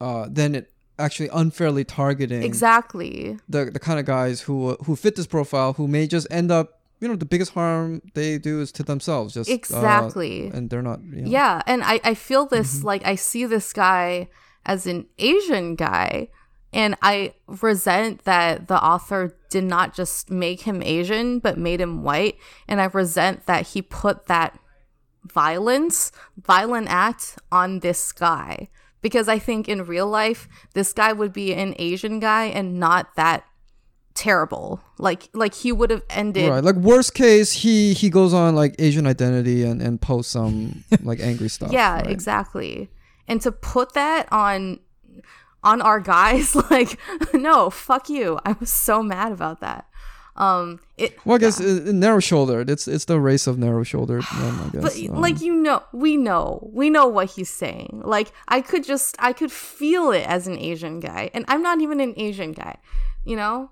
uh, 0.00 0.26
then 0.30 0.54
it 0.54 0.70
actually 0.98 1.30
unfairly 1.32 1.84
targeting 1.84 2.42
exactly. 2.42 3.38
the 3.48 3.66
the 3.66 3.78
kind 3.78 3.98
of 3.98 4.04
guys 4.04 4.42
who 4.42 4.76
who 4.84 4.94
fit 4.94 5.16
this 5.16 5.26
profile 5.26 5.72
who 5.72 5.88
may 5.88 6.06
just 6.06 6.26
end 6.30 6.50
up 6.52 6.80
you 7.00 7.08
know 7.08 7.16
the 7.16 7.24
biggest 7.24 7.54
harm 7.54 8.02
they 8.14 8.38
do 8.38 8.60
is 8.60 8.70
to 8.72 8.82
themselves 8.82 9.34
just 9.34 9.50
uh, 9.50 9.54
Exactly. 9.54 10.48
and 10.48 10.68
they're 10.68 10.82
not 10.82 11.00
you 11.02 11.22
know, 11.22 11.30
Yeah, 11.30 11.62
and 11.66 11.82
I, 11.82 12.00
I 12.04 12.14
feel 12.14 12.46
this 12.46 12.84
like 12.84 13.04
I 13.06 13.14
see 13.14 13.46
this 13.46 13.72
guy 13.72 14.28
as 14.66 14.86
an 14.86 15.06
Asian 15.18 15.74
guy, 15.74 16.28
and 16.72 16.96
I 17.02 17.34
resent 17.46 18.24
that 18.24 18.68
the 18.68 18.82
author 18.82 19.36
did 19.50 19.64
not 19.64 19.94
just 19.94 20.30
make 20.30 20.62
him 20.62 20.82
Asian 20.82 21.38
but 21.38 21.58
made 21.58 21.80
him 21.80 22.02
white, 22.02 22.36
and 22.68 22.80
I 22.80 22.84
resent 22.84 23.46
that 23.46 23.68
he 23.68 23.82
put 23.82 24.26
that 24.26 24.58
violence, 25.24 26.12
violent 26.36 26.88
act 26.88 27.38
on 27.52 27.80
this 27.80 28.12
guy 28.12 28.68
because 29.02 29.28
I 29.28 29.38
think 29.38 29.68
in 29.68 29.84
real 29.84 30.06
life 30.06 30.48
this 30.74 30.92
guy 30.92 31.12
would 31.12 31.32
be 31.32 31.54
an 31.54 31.74
Asian 31.78 32.20
guy 32.20 32.44
and 32.44 32.78
not 32.78 33.14
that 33.16 33.44
terrible. 34.14 34.80
Like 34.98 35.28
like 35.34 35.54
he 35.54 35.72
would 35.72 35.90
have 35.90 36.02
ended 36.10 36.50
Right, 36.50 36.64
like 36.64 36.76
worst 36.76 37.14
case, 37.14 37.52
he 37.52 37.94
he 37.94 38.10
goes 38.10 38.34
on 38.34 38.54
like 38.54 38.74
Asian 38.78 39.06
identity 39.06 39.64
and 39.64 39.80
and 39.80 40.00
posts 40.00 40.32
some 40.32 40.84
like 41.02 41.20
angry 41.20 41.48
stuff. 41.48 41.72
Yeah, 41.72 41.94
right? 41.96 42.06
exactly. 42.06 42.90
And 43.26 43.40
to 43.42 43.52
put 43.52 43.94
that 43.94 44.30
on 44.32 44.80
on 45.62 45.82
our 45.82 46.00
guys, 46.00 46.54
like, 46.70 46.98
no, 47.34 47.70
fuck 47.70 48.08
you. 48.08 48.38
I 48.44 48.52
was 48.58 48.70
so 48.70 49.02
mad 49.02 49.32
about 49.32 49.60
that. 49.60 49.86
Um, 50.36 50.80
it. 50.96 51.18
Well, 51.26 51.36
I 51.36 51.38
guess 51.38 51.60
uh, 51.60 51.82
narrow 51.92 52.20
shouldered. 52.20 52.70
It's 52.70 52.88
it's 52.88 53.04
the 53.04 53.20
race 53.20 53.46
of 53.46 53.58
narrow 53.58 53.82
shouldered 53.82 54.24
men. 54.38 54.54
I 54.54 54.68
guess. 54.70 54.82
But 54.82 55.10
um, 55.10 55.20
like 55.20 55.40
you 55.40 55.54
know, 55.54 55.82
we 55.92 56.16
know, 56.16 56.70
we 56.72 56.88
know 56.88 57.06
what 57.06 57.30
he's 57.30 57.50
saying. 57.50 58.02
Like 58.04 58.32
I 58.48 58.60
could 58.60 58.84
just, 58.84 59.16
I 59.18 59.32
could 59.32 59.52
feel 59.52 60.12
it 60.12 60.26
as 60.26 60.46
an 60.46 60.58
Asian 60.58 61.00
guy, 61.00 61.30
and 61.34 61.44
I'm 61.48 61.62
not 61.62 61.80
even 61.80 62.00
an 62.00 62.14
Asian 62.16 62.52
guy. 62.52 62.76
You 63.24 63.36
know? 63.36 63.70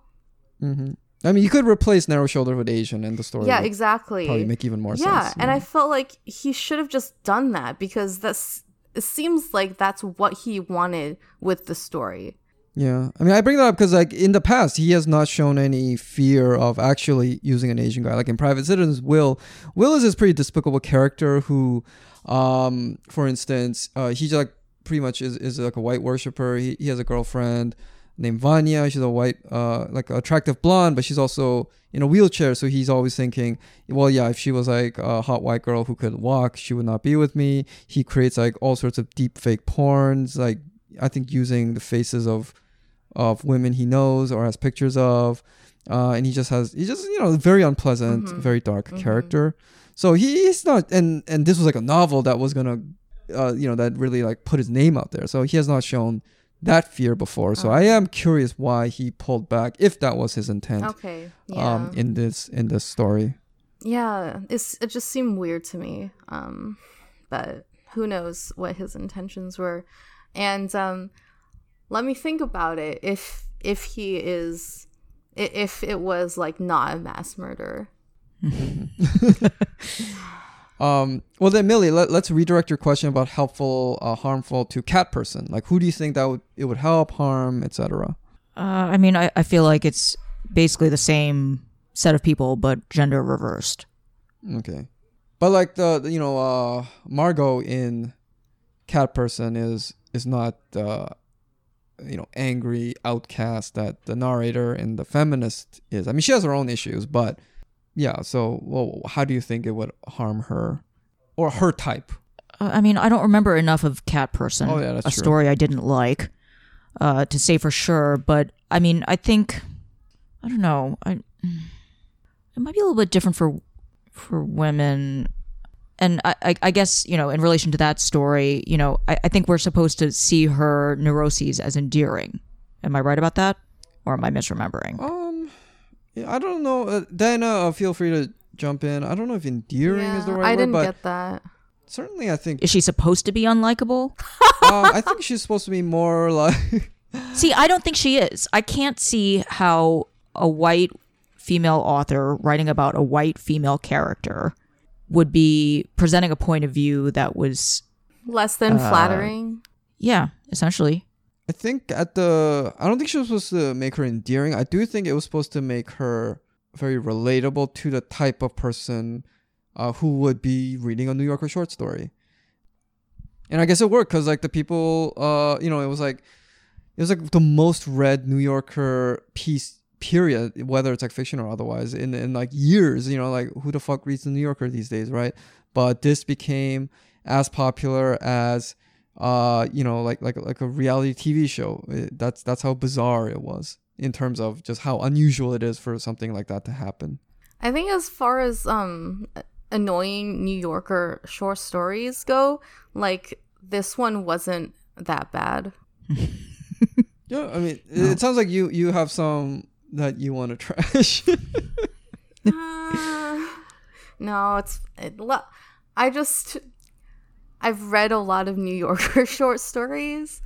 mm-hmm. 0.62 0.92
I 1.24 1.32
mean, 1.32 1.42
you 1.42 1.50
could 1.50 1.66
replace 1.66 2.06
narrow 2.06 2.26
shouldered 2.26 2.56
with 2.56 2.68
Asian, 2.68 3.02
in 3.02 3.16
the 3.16 3.24
story. 3.24 3.46
yeah, 3.46 3.60
exactly. 3.60 4.26
Probably 4.26 4.44
make 4.44 4.64
even 4.64 4.80
more 4.80 4.96
sense. 4.96 5.06
yeah, 5.06 5.22
sense. 5.22 5.36
and 5.40 5.50
I 5.50 5.58
felt 5.58 5.90
like 5.90 6.12
he 6.24 6.52
should 6.52 6.78
have 6.78 6.88
just 6.88 7.20
done 7.24 7.52
that 7.52 7.78
because 7.78 8.18
that's. 8.18 8.62
It 8.98 9.04
seems 9.04 9.54
like 9.54 9.78
that's 9.78 10.02
what 10.02 10.38
he 10.38 10.58
wanted 10.58 11.18
with 11.40 11.66
the 11.66 11.76
story. 11.76 12.36
Yeah, 12.74 13.10
I 13.20 13.22
mean, 13.22 13.32
I 13.32 13.40
bring 13.42 13.56
that 13.58 13.66
up 13.68 13.76
because 13.76 13.92
like 13.92 14.12
in 14.12 14.32
the 14.32 14.40
past, 14.40 14.76
he 14.76 14.90
has 14.90 15.06
not 15.06 15.28
shown 15.28 15.56
any 15.56 15.94
fear 15.94 16.56
of 16.56 16.80
actually 16.80 17.38
using 17.40 17.70
an 17.70 17.78
Asian 17.78 18.02
guy. 18.02 18.16
Like 18.16 18.28
in 18.28 18.36
Private 18.36 18.66
Citizens, 18.66 19.00
Will, 19.00 19.38
Will 19.76 19.94
is 19.94 20.02
this 20.02 20.16
pretty 20.16 20.32
despicable 20.32 20.80
character 20.80 21.42
who, 21.42 21.84
um, 22.24 22.98
for 23.08 23.28
instance, 23.28 23.88
uh, 23.94 24.08
he's 24.08 24.34
like 24.34 24.52
pretty 24.82 24.98
much 24.98 25.22
is, 25.22 25.36
is 25.36 25.60
like 25.60 25.76
a 25.76 25.80
white 25.80 26.02
worshiper. 26.02 26.56
He, 26.56 26.76
he 26.80 26.88
has 26.88 26.98
a 26.98 27.04
girlfriend 27.04 27.76
named 28.18 28.40
Vanya. 28.40 28.90
She's 28.90 29.00
a 29.02 29.08
white, 29.08 29.36
uh, 29.50 29.86
like 29.90 30.10
attractive 30.10 30.60
blonde, 30.60 30.96
but 30.96 31.04
she's 31.04 31.18
also 31.18 31.68
in 31.92 32.02
a 32.02 32.06
wheelchair. 32.06 32.54
So 32.54 32.66
he's 32.66 32.90
always 32.90 33.14
thinking, 33.16 33.56
well, 33.88 34.10
yeah, 34.10 34.28
if 34.28 34.38
she 34.38 34.50
was 34.52 34.68
like 34.68 34.98
a 34.98 35.22
hot 35.22 35.42
white 35.42 35.62
girl 35.62 35.84
who 35.84 35.94
could 35.94 36.16
walk, 36.16 36.56
she 36.56 36.74
would 36.74 36.84
not 36.86 37.02
be 37.02 37.16
with 37.16 37.34
me. 37.36 37.64
He 37.86 38.02
creates 38.04 38.36
like 38.36 38.56
all 38.60 38.76
sorts 38.76 38.98
of 38.98 39.08
deep 39.14 39.38
fake 39.38 39.64
porns, 39.66 40.36
like 40.36 40.58
I 41.00 41.08
think 41.08 41.32
using 41.32 41.74
the 41.74 41.80
faces 41.80 42.26
of 42.26 42.52
of 43.16 43.42
women 43.44 43.72
he 43.72 43.86
knows 43.86 44.30
or 44.30 44.44
has 44.44 44.56
pictures 44.56 44.96
of, 44.96 45.42
uh, 45.90 46.10
and 46.10 46.26
he 46.26 46.32
just 46.32 46.50
has 46.50 46.72
he 46.72 46.84
just 46.84 47.04
you 47.04 47.18
know 47.20 47.30
very 47.36 47.62
unpleasant, 47.62 48.26
Mhm. 48.26 48.38
very 48.38 48.60
dark 48.60 48.90
Mhm. 48.90 48.98
character. 48.98 49.54
So 49.94 50.12
he, 50.12 50.44
he's 50.44 50.64
not, 50.64 50.90
and 50.92 51.22
and 51.26 51.46
this 51.46 51.56
was 51.56 51.66
like 51.66 51.74
a 51.74 51.80
novel 51.80 52.22
that 52.22 52.38
was 52.38 52.52
gonna, 52.54 52.78
uh, 53.34 53.54
you 53.54 53.66
know, 53.68 53.74
that 53.76 53.96
really 53.98 54.22
like 54.22 54.44
put 54.44 54.58
his 54.58 54.68
name 54.70 54.96
out 54.98 55.10
there. 55.12 55.26
So 55.26 55.42
he 55.42 55.56
has 55.56 55.66
not 55.66 55.82
shown 55.82 56.22
that 56.62 56.92
fear 56.92 57.14
before. 57.14 57.54
So 57.54 57.70
I 57.70 57.82
am 57.82 58.06
curious 58.06 58.58
why 58.58 58.88
he 58.88 59.10
pulled 59.10 59.48
back, 59.48 59.76
if 59.78 60.00
that 60.00 60.16
was 60.16 60.34
his 60.34 60.48
intent, 60.50 60.84
Okay. 60.84 61.30
Yeah. 61.46 61.74
um, 61.74 61.92
in 61.94 62.14
this 62.14 62.48
in 62.48 62.68
this 62.68 62.84
story. 62.84 63.34
yeah. 63.82 64.40
It's 64.50 64.76
it 64.80 64.88
just 64.88 65.08
seemed 65.08 65.38
weird 65.38 65.64
to 65.64 65.78
me. 65.78 66.10
Um, 66.28 66.76
but 67.30 67.66
who 67.92 68.06
knows 68.06 68.52
what 68.56 68.76
his 68.76 68.94
intentions 68.96 69.58
were? 69.58 69.84
And 70.34 70.74
um, 70.74 71.10
let 71.90 72.04
me 72.04 72.14
think 72.14 72.40
about 72.40 72.78
it. 72.78 72.98
If 73.02 73.46
if 73.60 73.84
he 73.84 74.16
is, 74.16 74.86
if 75.36 75.82
it 75.84 76.00
was 76.00 76.36
like 76.36 76.58
not 76.60 76.94
a 76.96 76.98
mass 76.98 77.38
murder. 77.38 77.88
Um, 80.80 81.22
well 81.40 81.50
then, 81.50 81.66
Millie, 81.66 81.90
let, 81.90 82.10
let's 82.10 82.30
redirect 82.30 82.70
your 82.70 82.76
question 82.76 83.08
about 83.08 83.28
helpful, 83.28 83.98
uh, 84.00 84.14
harmful 84.14 84.64
to 84.66 84.82
cat 84.82 85.10
person. 85.10 85.46
Like, 85.50 85.66
who 85.66 85.78
do 85.80 85.86
you 85.86 85.92
think 85.92 86.14
that 86.14 86.24
would 86.24 86.40
it 86.56 86.66
would 86.66 86.76
help, 86.78 87.12
harm, 87.12 87.62
etc. 87.64 88.16
Uh, 88.56 88.60
I 88.60 88.96
mean, 88.96 89.16
I, 89.16 89.30
I 89.36 89.42
feel 89.42 89.64
like 89.64 89.84
it's 89.84 90.16
basically 90.52 90.88
the 90.88 90.96
same 90.96 91.62
set 91.94 92.14
of 92.14 92.22
people, 92.22 92.54
but 92.56 92.88
gender 92.90 93.22
reversed. 93.22 93.86
Okay. 94.56 94.86
But 95.40 95.50
like 95.50 95.74
the, 95.74 95.98
the- 95.98 96.10
you 96.12 96.18
know 96.18 96.38
uh 96.38 96.84
Margot 97.06 97.60
in 97.60 98.12
Cat 98.86 99.14
Person 99.14 99.56
is 99.56 99.94
is 100.12 100.26
not 100.26 100.56
the 100.72 101.08
you 102.04 102.16
know 102.16 102.26
angry 102.36 102.94
outcast 103.04 103.74
that 103.74 104.06
the 104.06 104.14
narrator 104.16 104.74
in 104.74 104.94
the 104.96 105.04
feminist 105.04 105.80
is. 105.90 106.06
I 106.08 106.12
mean 106.12 106.20
she 106.20 106.32
has 106.32 106.44
her 106.44 106.52
own 106.52 106.68
issues, 106.68 107.04
but 107.06 107.38
yeah, 107.98 108.22
so 108.22 108.60
well 108.62 109.02
how 109.06 109.24
do 109.24 109.34
you 109.34 109.40
think 109.40 109.66
it 109.66 109.72
would 109.72 109.90
harm 110.06 110.42
her 110.42 110.84
or 111.36 111.50
her 111.50 111.72
type? 111.72 112.12
Uh, 112.60 112.70
I 112.72 112.80
mean, 112.80 112.96
I 112.96 113.08
don't 113.08 113.22
remember 113.22 113.56
enough 113.56 113.82
of 113.84 114.04
Cat 114.06 114.32
Person, 114.32 114.68
Oh, 114.70 114.78
yeah, 114.78 114.92
that's 114.92 115.06
a 115.06 115.10
true. 115.10 115.22
story 115.22 115.48
I 115.48 115.54
didn't 115.54 115.82
like, 115.82 116.30
uh, 117.00 117.24
to 117.26 117.38
say 117.38 117.58
for 117.58 117.70
sure. 117.70 118.16
But 118.16 118.52
I 118.70 118.78
mean, 118.78 119.04
I 119.08 119.16
think 119.16 119.60
I 120.44 120.48
don't 120.48 120.60
know. 120.62 120.96
I 121.04 121.18
it 121.42 122.60
might 122.60 122.74
be 122.74 122.80
a 122.80 122.84
little 122.84 122.96
bit 123.02 123.10
different 123.10 123.36
for 123.36 123.60
for 124.12 124.42
women, 124.44 125.28
and 125.98 126.20
I, 126.24 126.34
I, 126.42 126.54
I 126.62 126.70
guess 126.70 127.06
you 127.06 127.16
know, 127.16 127.30
in 127.30 127.40
relation 127.40 127.70
to 127.72 127.78
that 127.78 128.00
story, 128.00 128.64
you 128.66 128.76
know, 128.76 128.98
I, 129.06 129.16
I 129.24 129.28
think 129.28 129.46
we're 129.48 129.58
supposed 129.58 129.98
to 130.00 130.10
see 130.12 130.46
her 130.46 130.96
neuroses 131.00 131.60
as 131.60 131.76
endearing. 131.76 132.40
Am 132.82 132.94
I 132.96 133.00
right 133.00 133.18
about 133.18 133.34
that, 133.36 133.56
or 134.06 134.14
am 134.14 134.24
I 134.24 134.30
misremembering? 134.30 134.98
Um 135.00 135.17
yeah, 136.20 136.32
I 136.32 136.38
don't 136.38 136.62
know. 136.62 136.88
Uh, 136.88 137.04
Diana, 137.14 137.46
uh, 137.68 137.72
feel 137.72 137.94
free 137.94 138.10
to 138.10 138.32
jump 138.56 138.84
in. 138.84 139.04
I 139.04 139.14
don't 139.14 139.28
know 139.28 139.34
if 139.34 139.46
endearing 139.46 140.04
is 140.16 140.24
the 140.26 140.32
right 140.32 140.38
I 140.38 140.50
word, 140.50 140.52
I 140.52 140.56
didn't 140.56 140.72
but 140.72 140.84
get 140.84 141.02
that. 141.02 141.42
certainly, 141.86 142.30
I 142.30 142.36
think 142.36 142.62
Is 142.62 142.70
she 142.70 142.80
supposed 142.80 143.26
to 143.26 143.32
be 143.32 143.42
unlikable? 143.42 144.10
um, 144.62 144.84
I 144.92 145.00
think 145.00 145.22
she's 145.22 145.42
supposed 145.42 145.64
to 145.66 145.70
be 145.70 145.82
more 145.82 146.30
like 146.32 146.92
See, 147.32 147.52
I 147.52 147.66
don't 147.68 147.82
think 147.82 147.96
she 147.96 148.18
is. 148.18 148.46
I 148.52 148.60
can't 148.60 149.00
see 149.00 149.42
how 149.48 150.08
a 150.34 150.46
white 150.48 150.90
female 151.36 151.76
author 151.84 152.34
writing 152.36 152.68
about 152.68 152.94
a 152.96 153.02
white 153.02 153.38
female 153.38 153.78
character 153.78 154.52
would 155.08 155.32
be 155.32 155.86
presenting 155.96 156.30
a 156.30 156.36
point 156.36 156.64
of 156.64 156.70
view 156.70 157.10
that 157.12 157.34
was, 157.34 157.82
Less 158.26 158.56
than 158.58 158.74
Uh, 158.74 158.90
flattering. 158.90 159.62
yeah, 159.98 160.28
essentially. 160.52 161.06
I 161.48 161.52
think 161.52 161.90
at 161.90 162.14
the 162.14 162.74
I 162.78 162.86
don't 162.86 162.98
think 162.98 163.08
she 163.08 163.18
was 163.18 163.28
supposed 163.28 163.50
to 163.50 163.74
make 163.74 163.96
her 163.96 164.04
endearing. 164.04 164.54
I 164.54 164.64
do 164.64 164.84
think 164.84 165.06
it 165.06 165.14
was 165.14 165.24
supposed 165.24 165.52
to 165.52 165.62
make 165.62 165.92
her 165.92 166.42
very 166.76 167.00
relatable 167.00 167.74
to 167.74 167.90
the 167.90 168.02
type 168.02 168.42
of 168.42 168.54
person 168.54 169.24
uh, 169.74 169.92
who 169.92 170.18
would 170.18 170.42
be 170.42 170.76
reading 170.76 171.08
a 171.08 171.14
New 171.14 171.24
Yorker 171.24 171.48
short 171.48 171.70
story. 171.70 172.10
And 173.50 173.60
I 173.62 173.64
guess 173.64 173.80
it 173.80 173.88
worked 173.88 174.10
because 174.10 174.26
like 174.26 174.42
the 174.42 174.48
people, 174.48 175.14
uh, 175.16 175.58
you 175.62 175.70
know, 175.70 175.80
it 175.80 175.86
was 175.86 176.00
like 176.00 176.18
it 176.96 177.00
was 177.00 177.08
like 177.08 177.30
the 177.30 177.40
most 177.40 177.86
read 177.86 178.28
New 178.28 178.36
Yorker 178.36 179.24
piece 179.34 179.78
period, 180.00 180.68
whether 180.68 180.92
it's 180.92 181.02
like 181.02 181.12
fiction 181.12 181.40
or 181.40 181.50
otherwise, 181.50 181.94
in 181.94 182.12
in 182.12 182.34
like 182.34 182.50
years. 182.52 183.08
You 183.08 183.16
know, 183.16 183.30
like 183.30 183.48
who 183.62 183.72
the 183.72 183.80
fuck 183.80 184.04
reads 184.04 184.24
the 184.24 184.30
New 184.30 184.40
Yorker 184.40 184.68
these 184.68 184.90
days, 184.90 185.10
right? 185.10 185.32
But 185.72 186.02
this 186.02 186.24
became 186.24 186.90
as 187.24 187.48
popular 187.48 188.22
as 188.22 188.74
uh 189.18 189.66
you 189.72 189.82
know 189.84 190.02
like 190.02 190.22
like 190.22 190.36
like 190.36 190.60
a 190.60 190.66
reality 190.66 191.14
TV 191.14 191.48
show. 191.48 191.84
It- 191.88 192.18
that's 192.18 192.42
that's 192.42 192.62
how 192.62 192.74
bizarre 192.74 193.28
it 193.28 193.42
was 193.42 193.78
in 193.98 194.12
terms 194.12 194.38
of 194.40 194.62
just 194.62 194.82
how 194.82 195.00
unusual 195.00 195.54
it 195.54 195.62
is 195.62 195.78
for 195.78 195.98
something 195.98 196.32
like 196.32 196.46
that 196.46 196.64
to 196.66 196.70
happen. 196.72 197.18
I 197.60 197.72
think 197.72 197.90
as 197.90 198.08
far 198.08 198.40
as 198.40 198.66
um 198.66 199.26
annoying 199.72 200.44
New 200.44 200.58
Yorker 200.58 201.20
short 201.26 201.58
stories 201.58 202.24
go, 202.24 202.60
like 202.94 203.40
this 203.62 203.98
one 203.98 204.24
wasn't 204.24 204.74
that 204.96 205.32
bad. 205.32 205.72
Yeah, 207.30 207.50
I 207.52 207.58
mean, 207.58 207.78
it, 207.90 208.12
it 208.12 208.20
sounds 208.20 208.38
like 208.38 208.48
you 208.48 208.70
you 208.70 208.90
have 208.90 209.10
some 209.10 209.66
that 209.92 210.16
you 210.16 210.32
want 210.32 210.50
to 210.50 210.56
trash. 210.56 211.24
Uh, 212.46 213.46
no, 214.18 214.56
it's 214.56 214.80
it, 214.96 215.20
I 215.96 216.08
just 216.08 216.56
I've 217.60 217.90
read 217.90 218.12
a 218.12 218.18
lot 218.18 218.48
of 218.48 218.56
New 218.56 218.74
Yorker 218.74 219.26
short 219.38 219.60
stories 219.60 220.42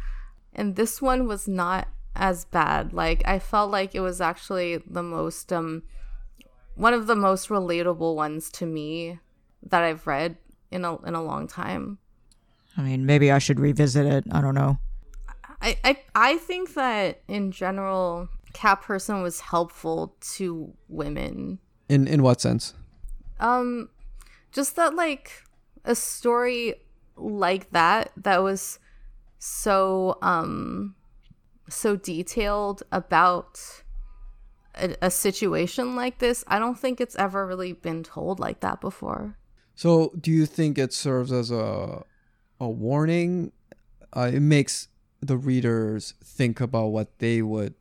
and 0.55 0.77
this 0.77 1.01
one 1.01 1.27
was 1.27 1.49
not 1.49 1.89
as 2.15 2.45
bad. 2.45 2.93
Like 2.93 3.23
I 3.27 3.39
felt 3.39 3.71
like 3.71 3.95
it 3.95 4.01
was 4.01 4.21
actually 4.21 4.79
the 4.87 5.03
most 5.03 5.53
um 5.53 5.83
one 6.75 6.95
of 6.95 7.07
the 7.07 7.17
most 7.17 7.49
relatable 7.49 8.15
ones 8.15 8.51
to 8.51 8.67
me 8.67 9.19
that 9.63 9.83
I've 9.83 10.07
read 10.07 10.37
in 10.71 10.85
a 10.85 11.01
in 11.03 11.15
a 11.15 11.23
long 11.23 11.47
time. 11.47 11.99
I 12.77 12.83
mean, 12.83 13.05
maybe 13.05 13.31
I 13.31 13.39
should 13.39 13.61
revisit 13.61 14.07
it. 14.07 14.25
I 14.33 14.41
don't 14.41 14.55
know. 14.55 14.79
I, 15.61 15.79
I 15.85 15.97
I 16.15 16.39
think 16.39 16.75
that 16.75 17.21
in 17.29 17.53
general 17.53 18.29
Cat 18.53 18.83
Person 18.83 19.23
was 19.23 19.41
helpful 19.41 20.17
to 20.35 20.73
women 20.89 21.59
in 21.89 22.07
in 22.07 22.23
what 22.23 22.41
sense? 22.41 22.75
Um, 23.41 23.89
just 24.53 24.77
that 24.77 24.95
like 24.95 25.45
a 25.85 25.95
story 25.95 26.75
like 27.17 27.71
that 27.71 28.13
that 28.17 28.43
was 28.43 28.79
so 29.39 30.19
um 30.23 30.95
so 31.69 31.97
detailed 31.97 32.83
about 32.93 33.83
a, 34.75 34.95
a 35.03 35.11
situation 35.11 35.97
like 35.97 36.19
this. 36.19 36.45
I 36.47 36.59
don't 36.59 36.79
think 36.79 37.01
it's 37.01 37.17
ever 37.17 37.47
really 37.47 37.73
been 37.73 38.03
told 38.03 38.41
like 38.41 38.61
that 38.61 38.81
before. 38.81 39.37
So, 39.75 40.13
do 40.21 40.31
you 40.31 40.47
think 40.47 40.79
it 40.79 40.93
serves 40.93 41.33
as 41.33 41.51
a 41.51 42.05
a 42.61 42.69
warning? 42.69 43.53
Uh, 44.15 44.31
it 44.33 44.41
makes 44.41 44.89
the 45.21 45.37
readers 45.37 46.15
think 46.23 46.61
about 46.61 46.89
what 46.89 47.19
they 47.19 47.43
would 47.43 47.75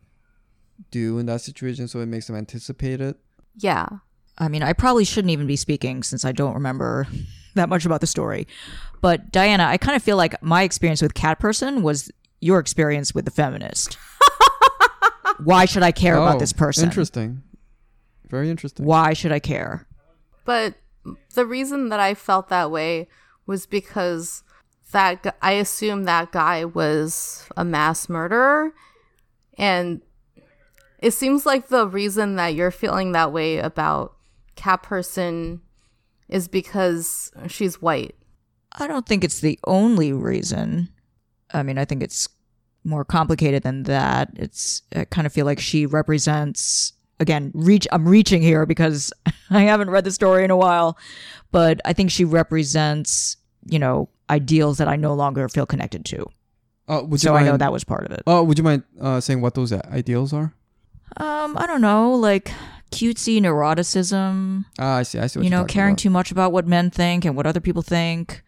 do 0.89 1.19
in 1.19 1.25
that 1.25 1.41
situation, 1.41 1.87
so 1.87 1.99
it 1.99 2.05
makes 2.05 2.27
them 2.27 2.35
anticipate 2.35 3.01
it. 3.01 3.17
Yeah. 3.57 3.87
I 4.37 4.47
mean, 4.47 4.63
I 4.63 4.73
probably 4.73 5.03
shouldn't 5.03 5.31
even 5.31 5.45
be 5.45 5.57
speaking 5.57 6.03
since 6.03 6.23
I 6.23 6.31
don't 6.31 6.53
remember 6.53 7.07
that 7.55 7.69
much 7.69 7.85
about 7.85 8.01
the 8.01 8.07
story. 8.07 8.47
But 9.01 9.31
Diana, 9.31 9.65
I 9.65 9.77
kind 9.77 9.95
of 9.95 10.03
feel 10.03 10.17
like 10.17 10.41
my 10.43 10.63
experience 10.63 11.01
with 11.01 11.13
Cat 11.13 11.39
Person 11.39 11.81
was 11.81 12.11
your 12.39 12.59
experience 12.59 13.13
with 13.13 13.25
the 13.25 13.31
feminist. 13.31 13.97
Why 15.43 15.65
should 15.65 15.83
I 15.83 15.91
care 15.91 16.17
Oh, 16.17 16.23
about 16.23 16.39
this 16.39 16.53
person? 16.53 16.85
Interesting. 16.85 17.41
Very 18.29 18.49
interesting. 18.49 18.85
Why 18.85 19.13
should 19.13 19.31
I 19.31 19.39
care? 19.39 19.87
But 20.45 20.75
the 21.33 21.45
reason 21.45 21.89
that 21.89 21.99
I 21.99 22.13
felt 22.13 22.49
that 22.49 22.69
way 22.71 23.07
was 23.47 23.65
because 23.65 24.43
that 24.91 25.23
gu- 25.23 25.31
I 25.41 25.53
assumed 25.53 26.07
that 26.07 26.31
guy 26.31 26.63
was 26.65 27.47
a 27.57 27.65
mass 27.65 28.07
murderer, 28.07 28.71
and 29.57 30.01
it 30.99 31.11
seems 31.11 31.45
like 31.45 31.69
the 31.69 31.87
reason 31.87 32.35
that 32.35 32.53
you're 32.53 32.71
feeling 32.71 33.11
that 33.13 33.31
way 33.33 33.57
about 33.57 34.15
Cat 34.55 34.83
Person 34.83 35.61
is 36.31 36.47
because 36.47 37.31
she's 37.47 37.81
white. 37.81 38.15
I 38.73 38.87
don't 38.87 39.05
think 39.05 39.23
it's 39.23 39.41
the 39.41 39.59
only 39.67 40.13
reason. 40.13 40.89
I 41.53 41.61
mean, 41.61 41.77
I 41.77 41.85
think 41.85 42.01
it's 42.01 42.29
more 42.83 43.05
complicated 43.05 43.63
than 43.63 43.83
that. 43.83 44.29
It's 44.35 44.81
I 44.95 45.05
kind 45.05 45.27
of 45.27 45.33
feel 45.33 45.45
like 45.45 45.59
she 45.59 45.85
represents 45.85 46.93
again, 47.19 47.51
reach 47.53 47.87
I'm 47.91 48.07
reaching 48.07 48.41
here 48.41 48.65
because 48.65 49.13
I 49.49 49.61
haven't 49.61 49.89
read 49.89 50.03
the 50.03 50.11
story 50.11 50.43
in 50.43 50.51
a 50.51 50.57
while, 50.57 50.97
but 51.51 51.79
I 51.85 51.93
think 51.93 52.11
she 52.11 52.25
represents, 52.25 53.37
you 53.67 53.79
know, 53.79 54.09
ideals 54.29 54.79
that 54.79 54.87
I 54.87 54.95
no 54.95 55.13
longer 55.13 55.47
feel 55.47 55.65
connected 55.65 56.03
to. 56.05 56.25
Uh, 56.87 57.01
would 57.03 57.23
you 57.23 57.27
So 57.27 57.35
I 57.35 57.43
know 57.43 57.57
that 57.57 57.71
was 57.71 57.83
part 57.83 58.05
of 58.05 58.11
it. 58.11 58.23
Oh, 58.25 58.43
would 58.43 58.57
you 58.57 58.63
mind 58.63 58.83
uh, 58.99 59.21
saying 59.21 59.39
what 59.41 59.53
those 59.53 59.71
ideals 59.71 60.33
are? 60.33 60.53
Um, 61.17 61.57
I 61.57 61.67
don't 61.67 61.81
know, 61.81 62.13
like 62.15 62.51
cutesy 62.91 63.39
neuroticism, 63.41 64.65
Ah, 64.79 64.97
I 64.97 65.03
see. 65.03 65.19
I 65.19 65.27
see. 65.27 65.39
What 65.39 65.45
you 65.45 65.51
you're 65.51 65.59
know, 65.59 65.65
caring 65.65 65.93
about. 65.93 65.99
too 65.99 66.09
much 66.09 66.31
about 66.31 66.51
what 66.51 66.67
men 66.67 66.89
think 66.91 67.25
and 67.25 67.35
what 67.35 67.45
other 67.47 67.59
people 67.59 67.81
think, 67.81 68.43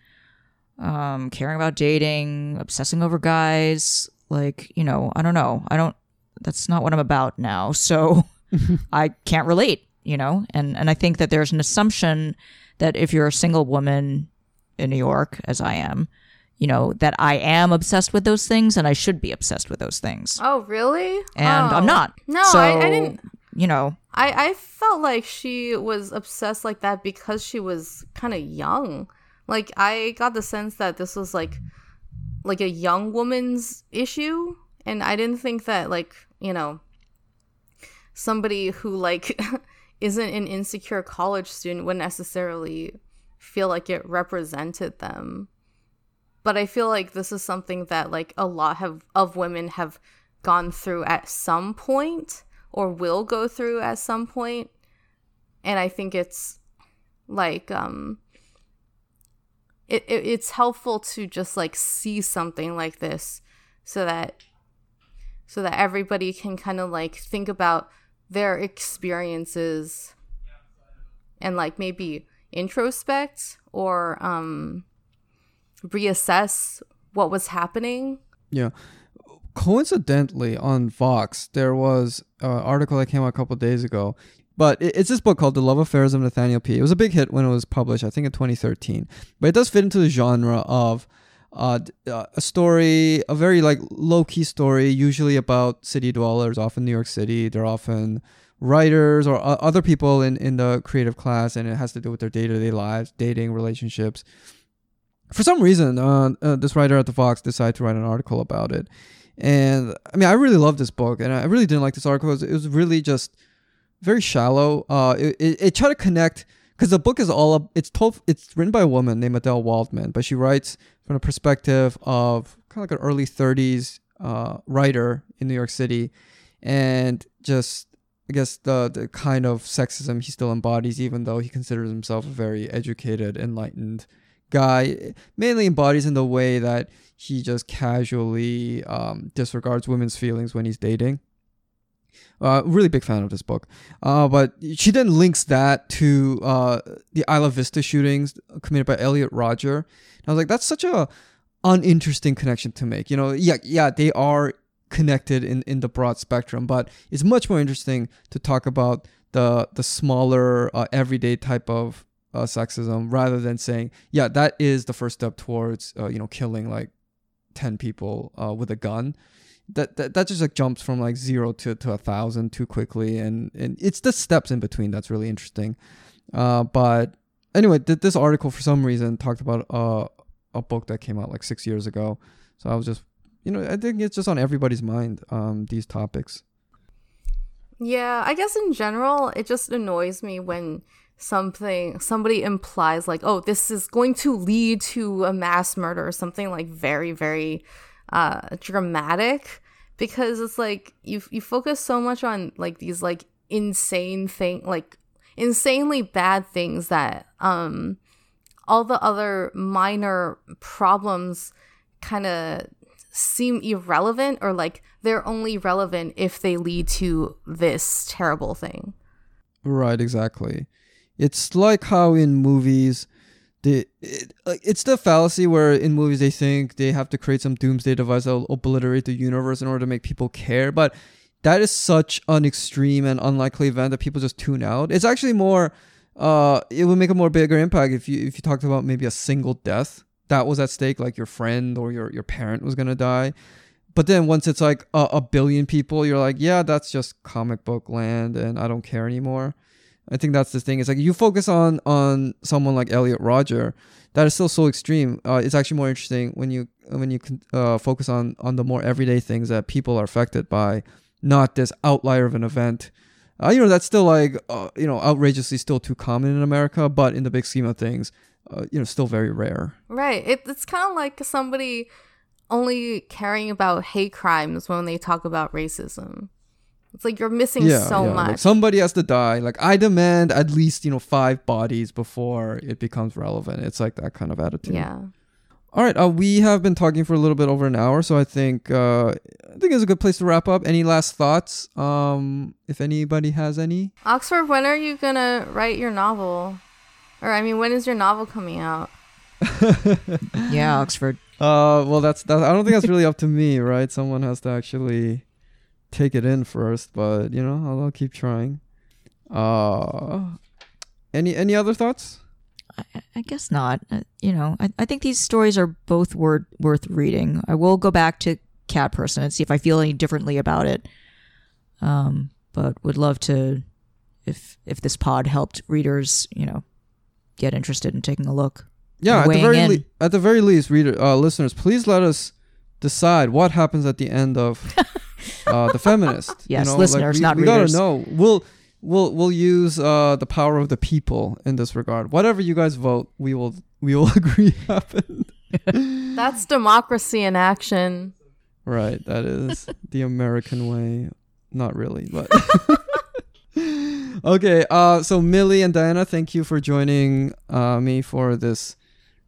um, 0.79 1.29
caring 1.29 1.55
about 1.55 1.75
dating, 1.75 2.57
obsessing 2.59 3.01
over 3.03 3.17
guys. 3.19 4.09
Like, 4.29 4.71
you 4.75 4.83
know, 4.83 5.11
I 5.15 5.21
don't 5.21 5.33
know. 5.33 5.63
I 5.69 5.77
don't. 5.77 5.95
That's 6.41 6.67
not 6.67 6.83
what 6.83 6.93
I'm 6.93 6.99
about 6.99 7.37
now. 7.39 7.71
So 7.73 8.23
I 8.93 9.09
can't 9.25 9.47
relate. 9.47 9.87
You 10.05 10.17
know, 10.17 10.45
and 10.53 10.75
and 10.75 10.89
I 10.89 10.95
think 10.95 11.17
that 11.19 11.29
there's 11.29 11.53
an 11.53 11.61
assumption 11.61 12.35
that 12.79 12.97
if 12.97 13.13
you're 13.13 13.27
a 13.27 13.31
single 13.31 13.65
woman 13.65 14.27
in 14.77 14.89
New 14.89 14.97
York, 14.97 15.39
as 15.45 15.61
I 15.61 15.75
am, 15.75 16.09
you 16.57 16.67
know, 16.67 16.91
that 16.93 17.13
I 17.19 17.35
am 17.35 17.71
obsessed 17.71 18.11
with 18.11 18.25
those 18.25 18.45
things 18.45 18.75
and 18.75 18.85
I 18.85 18.91
should 18.91 19.21
be 19.21 19.31
obsessed 19.31 19.69
with 19.69 19.79
those 19.79 19.99
things. 19.99 20.39
Oh, 20.43 20.61
really? 20.67 21.19
And 21.37 21.71
Oh. 21.71 21.77
I'm 21.77 21.85
not. 21.85 22.19
No, 22.27 22.43
so, 22.43 22.59
I, 22.59 22.85
I 22.85 22.89
didn't. 22.89 23.21
You 23.55 23.67
know, 23.67 23.95
I, 24.13 24.49
I 24.49 24.53
felt 24.53 25.01
like 25.01 25.25
she 25.25 25.75
was 25.75 26.11
obsessed 26.11 26.65
like 26.65 26.79
that 26.79 27.03
because 27.03 27.43
she 27.43 27.59
was 27.59 28.05
kind 28.15 28.33
of 28.33 28.41
young. 28.41 29.07
Like 29.47 29.71
I 29.77 30.15
got 30.17 30.33
the 30.33 30.41
sense 30.41 30.75
that 30.75 30.97
this 30.97 31.15
was 31.15 31.33
like 31.33 31.59
like 32.43 32.61
a 32.61 32.69
young 32.69 33.13
woman's 33.13 33.83
issue 33.91 34.55
and 34.85 35.03
I 35.03 35.15
didn't 35.15 35.37
think 35.37 35.65
that 35.65 35.89
like, 35.89 36.15
you 36.39 36.53
know, 36.53 36.79
somebody 38.13 38.69
who 38.69 38.95
like 38.95 39.39
isn't 40.01 40.29
an 40.29 40.47
insecure 40.47 41.03
college 41.03 41.47
student 41.47 41.85
would 41.85 41.97
necessarily 41.97 42.99
feel 43.37 43.67
like 43.67 43.89
it 43.89 44.07
represented 44.07 44.99
them. 44.99 45.47
But 46.43 46.57
I 46.57 46.65
feel 46.65 46.89
like 46.89 47.13
this 47.13 47.31
is 47.31 47.41
something 47.41 47.85
that 47.85 48.11
like 48.11 48.33
a 48.37 48.45
lot 48.45 48.77
have 48.77 49.05
of 49.15 49.35
women 49.35 49.69
have 49.69 49.99
gone 50.41 50.71
through 50.71 51.05
at 51.05 51.29
some 51.29 51.73
point 51.73 52.43
or 52.73 52.89
will 52.89 53.23
go 53.23 53.47
through 53.47 53.79
at 53.79 53.97
some 53.97 54.27
point 54.27 54.69
and 55.63 55.79
i 55.79 55.87
think 55.87 56.13
it's 56.13 56.59
like 57.27 57.71
um 57.71 58.17
it, 59.87 60.03
it 60.07 60.25
it's 60.25 60.51
helpful 60.51 60.99
to 60.99 61.27
just 61.27 61.55
like 61.55 61.75
see 61.75 62.19
something 62.19 62.75
like 62.75 62.99
this 62.99 63.41
so 63.85 64.03
that 64.03 64.35
so 65.45 65.61
that 65.61 65.77
everybody 65.79 66.33
can 66.33 66.57
kind 66.57 66.79
of 66.79 66.89
like 66.89 67.15
think 67.15 67.47
about 67.47 67.89
their 68.29 68.57
experiences 68.57 70.15
and 71.39 71.55
like 71.55 71.77
maybe 71.77 72.27
introspect 72.51 73.57
or 73.71 74.17
um 74.23 74.85
reassess 75.87 76.81
what 77.13 77.29
was 77.29 77.47
happening 77.47 78.19
Yeah. 78.49 78.69
Coincidentally, 79.53 80.57
on 80.57 80.89
Vox, 80.89 81.47
there 81.53 81.75
was 81.75 82.23
an 82.41 82.49
article 82.49 82.97
that 82.97 83.07
came 83.07 83.21
out 83.21 83.27
a 83.27 83.31
couple 83.33 83.55
days 83.55 83.83
ago. 83.83 84.15
But 84.55 84.77
it's 84.81 85.09
this 85.09 85.19
book 85.19 85.39
called 85.39 85.55
The 85.55 85.61
Love 85.61 85.79
Affairs 85.79 86.13
of 86.13 86.21
Nathaniel 86.21 86.59
P. 86.59 86.77
It 86.77 86.81
was 86.81 86.91
a 86.91 86.95
big 86.95 87.13
hit 87.13 87.33
when 87.33 87.43
it 87.45 87.49
was 87.49 87.65
published, 87.65 88.03
I 88.03 88.11
think 88.11 88.25
in 88.25 88.31
2013. 88.31 89.07
But 89.39 89.47
it 89.47 89.55
does 89.55 89.69
fit 89.69 89.83
into 89.83 89.97
the 89.97 90.09
genre 90.09 90.59
of 90.67 91.07
uh, 91.51 91.79
uh, 92.05 92.25
a 92.35 92.41
story, 92.41 93.23
a 93.27 93.35
very 93.35 93.61
like 93.61 93.79
low 93.89 94.23
key 94.23 94.43
story, 94.43 94.89
usually 94.89 95.35
about 95.35 95.85
city 95.85 96.11
dwellers, 96.11 96.57
often 96.59 96.85
New 96.85 96.91
York 96.91 97.07
City. 97.07 97.49
They're 97.49 97.65
often 97.65 98.21
writers 98.59 99.25
or 99.25 99.35
o- 99.37 99.57
other 99.59 99.81
people 99.81 100.21
in, 100.21 100.37
in 100.37 100.57
the 100.57 100.81
creative 100.83 101.17
class, 101.17 101.55
and 101.55 101.67
it 101.67 101.75
has 101.75 101.91
to 101.93 101.99
do 101.99 102.11
with 102.11 102.19
their 102.19 102.29
day 102.29 102.47
to 102.47 102.59
day 102.59 102.71
lives, 102.71 103.11
dating, 103.17 103.53
relationships. 103.53 104.23
for 105.31 105.41
some 105.41 105.61
reason, 105.61 105.97
uh, 105.97 106.29
uh, 106.43 106.55
this 106.55 106.75
writer 106.75 106.97
at 106.97 107.07
the 107.07 107.11
Vox 107.11 107.41
decided 107.41 107.75
to 107.75 107.83
write 107.83 107.95
an 107.95 108.03
article 108.03 108.39
about 108.39 108.71
it. 108.71 108.87
And 109.37 109.95
I 110.13 110.17
mean, 110.17 110.29
I 110.29 110.33
really 110.33 110.57
love 110.57 110.77
this 110.77 110.91
book, 110.91 111.19
and 111.19 111.33
I 111.33 111.45
really 111.45 111.65
didn't 111.65 111.81
like 111.81 111.95
this 111.95 112.05
article. 112.05 112.29
It 112.29 112.33
was, 112.33 112.43
it 112.43 112.51
was 112.51 112.67
really 112.67 113.01
just 113.01 113.35
very 114.01 114.21
shallow. 114.21 114.85
Uh, 114.89 115.15
it, 115.17 115.35
it, 115.39 115.61
it 115.61 115.75
tried 115.75 115.89
to 115.89 115.95
connect 115.95 116.45
because 116.75 116.89
the 116.89 116.99
book 116.99 117.19
is 117.19 117.29
all 117.29 117.53
up, 117.53 117.71
it's 117.75 117.89
told 117.89 118.21
it's 118.27 118.55
written 118.55 118.71
by 118.71 118.81
a 118.81 118.87
woman 118.87 119.19
named 119.19 119.35
Adelle 119.35 119.63
Waldman, 119.63 120.11
but 120.11 120.25
she 120.25 120.35
writes 120.35 120.77
from 121.05 121.15
the 121.15 121.19
perspective 121.19 121.97
of 122.03 122.57
kind 122.69 122.83
of 122.83 122.91
like 122.91 122.99
an 122.99 123.05
early 123.05 123.25
30s 123.25 123.99
uh, 124.19 124.57
writer 124.67 125.23
in 125.39 125.47
New 125.47 125.53
York 125.53 125.69
City, 125.69 126.11
and 126.61 127.25
just 127.41 127.87
I 128.29 128.33
guess 128.33 128.57
the 128.57 128.91
the 128.93 129.07
kind 129.07 129.45
of 129.45 129.63
sexism 129.63 130.23
he 130.23 130.31
still 130.31 130.51
embodies, 130.51 131.01
even 131.01 131.23
though 131.23 131.39
he 131.39 131.49
considers 131.49 131.89
himself 131.89 132.25
a 132.25 132.29
very 132.29 132.69
educated, 132.69 133.37
enlightened 133.37 134.05
guy, 134.53 135.13
mainly 135.35 135.65
embodies 135.65 136.05
in 136.05 136.13
the 136.13 136.23
way 136.23 136.59
that 136.59 136.89
he 137.17 137.41
just 137.41 137.67
casually 137.67 138.83
um, 138.85 139.31
disregards 139.35 139.87
women's 139.87 140.15
feelings 140.15 140.53
when 140.53 140.63
he's 140.63 140.77
dating. 140.77 141.19
Uh, 142.39 142.61
really 142.65 142.89
big 142.89 143.03
fan 143.03 143.23
of 143.23 143.29
this 143.29 143.41
book. 143.41 143.67
Uh, 144.01 144.27
but 144.27 144.53
she 144.75 144.91
then 144.91 145.17
links 145.17 145.43
that 145.45 145.89
to 145.89 146.39
uh, 146.43 146.79
the 147.13 147.25
Isla 147.29 147.49
Vista 147.49 147.81
shootings 147.81 148.37
committed 148.61 148.85
by 148.85 148.97
Elliot 148.97 149.29
Rodger. 149.31 149.77
And 149.77 150.27
I 150.27 150.31
was 150.31 150.37
like, 150.37 150.47
that's 150.47 150.65
such 150.65 150.83
a 150.83 151.07
uninteresting 151.63 152.35
connection 152.35 152.71
to 152.73 152.85
make. 152.85 153.09
You 153.09 153.17
know, 153.17 153.31
yeah, 153.31 153.57
yeah, 153.63 153.89
they 153.89 154.11
are 154.11 154.53
connected 154.89 155.43
in, 155.43 155.63
in 155.63 155.79
the 155.79 155.89
broad 155.89 156.17
spectrum, 156.17 156.67
but 156.67 156.89
it's 157.09 157.23
much 157.23 157.49
more 157.49 157.59
interesting 157.59 158.09
to 158.29 158.39
talk 158.39 158.65
about 158.65 159.07
the 159.31 159.67
the 159.73 159.83
smaller 159.83 160.69
uh, 160.75 160.85
everyday 160.91 161.35
type 161.35 161.69
of 161.69 162.05
uh, 162.33 162.43
sexism 162.43 163.11
rather 163.11 163.39
than 163.39 163.57
saying, 163.57 163.91
yeah, 164.11 164.27
that 164.29 164.55
is 164.59 164.85
the 164.85 164.93
first 164.93 165.15
step 165.15 165.37
towards 165.37 165.93
uh, 165.97 166.07
you 166.07 166.19
know 166.19 166.27
killing 166.27 166.69
like 166.69 166.89
ten 167.53 167.77
people 167.77 168.31
uh, 168.41 168.53
with 168.53 168.71
a 168.71 168.75
gun. 168.75 169.15
That, 169.69 169.95
that 169.95 170.13
that 170.13 170.27
just 170.27 170.41
like 170.41 170.55
jumps 170.55 170.81
from 170.81 170.99
like 170.99 171.15
zero 171.15 171.53
to, 171.53 171.73
to 171.73 171.93
a 171.93 171.97
thousand 171.97 172.51
too 172.51 172.65
quickly, 172.65 173.17
and 173.17 173.49
and 173.55 173.77
it's 173.79 174.01
the 174.01 174.11
steps 174.11 174.51
in 174.51 174.59
between 174.59 174.91
that's 174.91 175.09
really 175.09 175.29
interesting. 175.29 175.77
Uh, 176.33 176.63
but 176.65 177.13
anyway, 177.55 177.79
th- 177.79 177.99
this 177.99 178.15
article 178.15 178.51
for 178.51 178.61
some 178.61 178.85
reason 178.85 179.17
talked 179.17 179.41
about 179.41 179.65
uh, 179.69 180.07
a 180.53 180.61
book 180.61 180.87
that 180.87 180.99
came 180.99 181.17
out 181.17 181.31
like 181.31 181.43
six 181.43 181.65
years 181.65 181.87
ago, 181.87 182.17
so 182.57 182.69
I 182.69 182.75
was 182.75 182.85
just 182.85 183.03
you 183.43 183.51
know 183.51 183.63
I 183.63 183.77
think 183.77 184.01
it's 184.01 184.15
just 184.15 184.27
on 184.27 184.37
everybody's 184.37 184.83
mind 184.83 185.23
um, 185.29 185.65
these 185.69 185.85
topics. 185.85 186.43
Yeah, 187.79 188.23
I 188.25 188.33
guess 188.33 188.55
in 188.55 188.73
general, 188.73 189.29
it 189.29 189.45
just 189.45 189.69
annoys 189.69 190.23
me 190.23 190.39
when 190.39 190.83
something 191.17 191.99
somebody 191.99 192.43
implies 192.43 193.07
like, 193.07 193.21
"Oh, 193.23 193.39
this 193.39 193.71
is 193.71 193.87
going 193.87 194.13
to 194.15 194.35
lead 194.35 194.81
to 194.81 195.25
a 195.25 195.33
mass 195.33 195.77
murder," 195.77 196.07
or 196.07 196.11
something 196.11 196.49
like 196.49 196.67
very, 196.67 197.11
very 197.11 197.63
uh, 198.11 198.41
dramatic, 198.59 199.61
because 199.97 200.39
it's 200.39 200.57
like 200.57 200.93
you 201.03 201.21
you 201.31 201.41
focus 201.41 201.79
so 201.79 202.01
much 202.01 202.23
on 202.23 202.51
like 202.57 202.79
these 202.79 203.01
like 203.01 203.25
insane 203.49 204.27
thing, 204.27 204.61
like 204.65 204.97
insanely 205.37 206.01
bad 206.01 206.45
things 206.47 206.89
that 206.89 207.25
um 207.39 207.97
all 208.67 208.83
the 208.83 209.01
other 209.01 209.51
minor 209.53 210.37
problems 210.59 211.53
kind 212.01 212.25
of 212.25 212.61
seem 213.11 213.61
irrelevant 213.61 214.39
or 214.41 214.53
like 214.53 214.81
they're 215.01 215.25
only 215.27 215.57
relevant 215.57 216.13
if 216.15 216.39
they 216.39 216.57
lead 216.57 216.87
to 216.87 217.35
this 217.45 218.05
terrible 218.09 218.55
thing. 218.55 218.93
Right, 219.63 219.99
exactly. 219.99 220.65
It's 221.17 221.55
like 221.55 221.85
how 221.85 222.13
in 222.13 222.35
movies, 222.35 223.07
they 223.61 223.85
it, 224.01 224.33
it's 224.45 224.83
the 224.83 224.97
fallacy 224.97 225.47
where 225.47 225.73
in 225.73 225.93
movies 225.93 226.19
they 226.19 226.31
think 226.31 226.75
they 226.75 226.91
have 226.91 227.09
to 227.09 227.17
create 227.17 227.41
some 227.41 227.55
doomsday 227.55 227.95
device 227.95 228.25
that 228.25 228.31
will 228.31 228.47
obliterate 228.49 229.05
the 229.05 229.13
universe 229.13 229.61
in 229.61 229.67
order 229.67 229.79
to 229.79 229.85
make 229.85 230.03
people 230.03 230.29
care, 230.29 230.71
but 230.71 230.93
that 231.43 231.61
is 231.61 231.71
such 231.71 232.21
an 232.27 232.45
extreme 232.45 233.05
and 233.05 233.19
unlikely 233.21 233.67
event 233.67 233.91
that 233.91 233.99
people 233.99 234.21
just 234.21 234.37
tune 234.37 234.63
out. 234.63 234.91
It's 234.91 235.05
actually 235.05 235.33
more, 235.33 235.73
uh, 236.15 236.61
it 236.69 236.85
would 236.85 236.97
make 236.97 237.09
a 237.09 237.15
more 237.15 237.29
bigger 237.29 237.59
impact 237.59 237.93
if 237.93 238.07
you 238.07 238.25
if 238.25 238.37
you 238.37 238.41
talked 238.41 238.63
about 238.63 238.83
maybe 238.83 239.05
a 239.05 239.11
single 239.11 239.55
death 239.55 240.03
that 240.29 240.47
was 240.47 240.59
at 240.59 240.69
stake, 240.69 240.99
like 240.99 241.17
your 241.17 241.25
friend 241.25 241.77
or 241.77 241.91
your 241.91 242.11
your 242.11 242.23
parent 242.23 242.63
was 242.63 242.75
gonna 242.75 242.95
die. 242.95 243.33
But 243.95 244.07
then 244.07 244.25
once 244.25 244.47
it's 244.47 244.61
like 244.61 244.87
a, 244.93 245.07
a 245.13 245.21
billion 245.21 245.67
people, 245.67 246.05
you're 246.05 246.17
like, 246.17 246.37
yeah, 246.39 246.63
that's 246.63 246.91
just 246.91 247.21
comic 247.23 247.63
book 247.63 247.89
land, 247.89 248.35
and 248.35 248.57
I 248.57 248.67
don't 248.67 248.81
care 248.81 249.05
anymore. 249.05 249.53
I 250.09 250.17
think 250.17 250.33
that's 250.33 250.51
the 250.51 250.59
thing. 250.59 250.79
It's 250.79 250.89
like 250.89 250.97
you 250.97 251.13
focus 251.13 251.47
on 251.47 251.79
on 251.85 252.33
someone 252.43 252.75
like 252.75 252.91
Elliot 252.91 253.19
Rodger, 253.19 253.73
that 254.13 254.27
is 254.27 254.33
still 254.33 254.49
so 254.49 254.67
extreme. 254.67 255.19
Uh, 255.25 255.41
it's 255.43 255.55
actually 255.55 255.77
more 255.77 255.89
interesting 255.89 256.31
when 256.31 256.51
you 256.51 256.67
when 256.89 257.11
you 257.11 257.19
uh, 257.51 257.77
focus 257.77 258.09
on 258.09 258.35
on 258.39 258.55
the 258.55 258.63
more 258.63 258.81
everyday 258.81 259.19
things 259.19 259.49
that 259.49 259.67
people 259.67 259.97
are 259.97 260.03
affected 260.03 260.49
by, 260.49 260.83
not 261.21 261.55
this 261.55 261.71
outlier 261.83 262.25
of 262.25 262.35
an 262.35 262.43
event. 262.43 262.91
Uh, 263.43 263.49
you 263.49 263.59
know 263.59 263.67
that's 263.67 263.85
still 263.85 264.03
like 264.03 264.35
uh, 264.49 264.69
you 264.77 264.87
know 264.87 264.99
outrageously 264.99 265.57
still 265.57 265.79
too 265.79 265.95
common 265.95 266.35
in 266.35 266.43
America, 266.43 266.89
but 266.89 267.15
in 267.15 267.23
the 267.23 267.31
big 267.31 267.45
scheme 267.45 267.65
of 267.65 267.77
things, 267.77 268.11
uh, 268.51 268.65
you 268.71 268.77
know 268.77 268.85
still 268.85 269.07
very 269.07 269.31
rare. 269.31 269.73
Right. 269.87 270.25
It, 270.27 270.41
it's 270.45 270.65
kind 270.65 270.89
of 270.89 270.95
like 270.95 271.23
somebody 271.23 271.89
only 272.49 273.01
caring 273.01 273.49
about 273.49 273.83
hate 273.85 274.13
crimes 274.13 274.69
when 274.69 274.85
they 274.85 274.97
talk 274.97 275.25
about 275.25 275.51
racism. 275.53 276.29
It's 276.93 277.03
like 277.03 277.19
you're 277.19 277.29
missing 277.29 277.67
so 277.69 278.05
much. 278.13 278.27
Like 278.27 278.37
somebody 278.39 278.77
has 278.77 278.93
to 278.93 279.03
die. 279.03 279.39
Like 279.39 279.61
I 279.61 279.77
demand 279.77 280.31
at 280.31 280.51
least 280.51 280.85
you 280.85 280.91
know 280.91 280.99
five 280.99 281.45
bodies 281.45 281.91
before 281.91 282.59
it 282.63 282.79
becomes 282.79 283.15
relevant. 283.17 283.63
It's 283.63 283.79
like 283.79 283.95
that 283.95 284.13
kind 284.13 284.31
of 284.31 284.39
attitude. 284.39 284.75
yeah. 284.75 284.99
All 285.75 285.83
right. 285.83 285.97
Uh, 285.99 286.07
we 286.07 286.41
have 286.41 286.61
been 286.61 286.75
talking 286.75 287.03
for 287.03 287.15
a 287.15 287.17
little 287.17 287.33
bit 287.33 287.49
over 287.49 287.65
an 287.65 287.75
hour, 287.75 288.03
so 288.03 288.15
I 288.15 288.23
think 288.23 288.69
uh, 288.69 289.07
I 289.09 289.57
think 289.57 289.73
it's 289.73 289.81
a 289.81 289.87
good 289.87 289.99
place 289.99 290.19
to 290.19 290.25
wrap 290.25 290.47
up. 290.47 290.67
Any 290.67 290.83
last 290.83 291.15
thoughts? 291.15 291.67
Um, 291.75 292.53
if 292.67 292.79
anybody 292.79 293.31
has 293.31 293.57
any. 293.57 293.91
Oxford, 294.05 294.45
when 294.45 294.67
are 294.67 294.75
you 294.77 294.95
gonna 294.97 295.47
write 295.51 295.79
your 295.79 295.89
novel? 295.89 296.59
Or 297.23 297.31
I 297.31 297.41
mean, 297.41 297.57
when 297.57 297.71
is 297.71 297.87
your 297.87 297.95
novel 297.95 298.25
coming 298.27 298.59
out? 298.59 298.91
Yeah, 300.51 300.79
Oxford. 300.79 301.17
Uh, 301.39 301.83
well, 301.87 302.01
that's 302.01 302.23
that. 302.23 302.43
I 302.43 302.53
don't 302.53 302.63
think 302.63 302.75
that's 302.75 302.87
really 302.87 303.05
up 303.05 303.17
to 303.17 303.27
me, 303.27 303.59
right? 303.59 303.91
Someone 303.91 304.21
has 304.23 304.39
to 304.41 304.49
actually 304.49 305.23
take 305.93 306.15
it 306.15 306.25
in 306.25 306.43
first, 306.43 306.91
but 306.93 307.31
you 307.33 307.43
know, 307.43 307.63
I'll, 307.65 307.83
I'll 307.83 307.91
keep 307.91 308.13
trying. 308.13 308.59
Uh, 309.29 310.31
any 311.13 311.35
any 311.35 311.55
other 311.55 311.73
thoughts? 311.73 312.19
I, 312.77 313.01
I 313.15 313.21
guess 313.21 313.51
not. 313.51 313.81
Uh, 313.91 314.01
you 314.21 314.33
know, 314.33 314.55
I, 314.59 314.69
I 314.79 314.85
think 314.85 315.01
these 315.01 315.19
stories 315.19 315.57
are 315.57 315.67
both 315.67 316.15
word, 316.15 316.45
worth 316.59 316.87
reading. 316.87 317.41
I 317.47 317.55
will 317.55 317.77
go 317.77 317.91
back 317.91 318.19
to 318.21 318.37
Cat 318.67 318.91
Person 318.91 319.23
and 319.23 319.33
see 319.33 319.43
if 319.43 319.51
I 319.51 319.57
feel 319.57 319.79
any 319.79 319.93
differently 319.93 320.37
about 320.37 320.65
it. 320.65 320.87
Um, 321.81 322.31
but 322.53 322.83
would 322.83 322.97
love 322.97 323.19
to, 323.21 323.63
if 324.25 324.57
if 324.65 324.81
this 324.81 324.97
pod 324.97 325.27
helped 325.27 325.61
readers, 325.67 326.27
you 326.35 326.45
know, 326.45 326.63
get 327.37 327.53
interested 327.53 327.93
in 327.93 328.01
taking 328.01 328.25
a 328.25 328.33
look. 328.33 328.67
Yeah, 328.99 329.21
at 329.21 329.27
the 329.27 329.41
very 329.41 329.67
le- 329.67 329.83
at 329.99 330.11
the 330.11 330.19
very 330.19 330.41
least, 330.41 330.69
reader 330.69 330.99
uh, 330.99 331.15
listeners, 331.15 331.53
please 331.53 331.87
let 331.87 332.03
us 332.03 332.32
decide 332.83 333.29
what 333.29 333.51
happens 333.51 333.85
at 333.87 333.97
the 333.97 334.09
end 334.09 334.37
of 334.37 334.61
uh, 335.47 335.71
the 335.71 335.79
feminist. 335.79 336.35
Yes, 336.47 336.67
you 336.67 336.71
know, 336.71 336.77
listeners, 336.77 337.17
we, 337.17 337.21
not 337.21 337.37
we 337.37 337.43
readers. 337.43 337.71
gotta 337.71 337.83
know. 337.83 338.03
We'll 338.07 338.43
we'll 338.81 339.11
we'll 339.13 339.31
use 339.31 339.79
uh, 339.79 340.17
the 340.17 340.27
power 340.27 340.59
of 340.59 340.69
the 340.69 340.77
people 340.77 341.39
in 341.45 341.55
this 341.55 341.75
regard. 341.75 342.11
Whatever 342.11 342.41
you 342.41 342.53
guys 342.53 342.75
vote, 342.75 343.09
we 343.17 343.33
will 343.33 343.55
we 343.81 343.95
will 343.95 344.11
agree 344.15 344.53
happened. 344.67 345.31
That's 346.15 346.45
democracy 346.45 347.23
in 347.23 347.35
action. 347.35 348.13
Right, 348.65 349.03
that 349.05 349.25
is 349.25 349.67
the 349.89 350.01
American 350.03 350.67
way. 350.67 351.09
Not 351.51 351.75
really, 351.75 352.09
but 352.11 352.29
okay. 354.25 354.65
Uh, 354.69 355.03
so 355.03 355.21
Millie 355.21 355.61
and 355.61 355.73
Diana, 355.73 356.05
thank 356.05 356.35
you 356.35 356.43
for 356.43 356.59
joining 356.59 357.33
uh, 357.49 357.79
me 357.79 358.01
for 358.01 358.35
this 358.35 358.75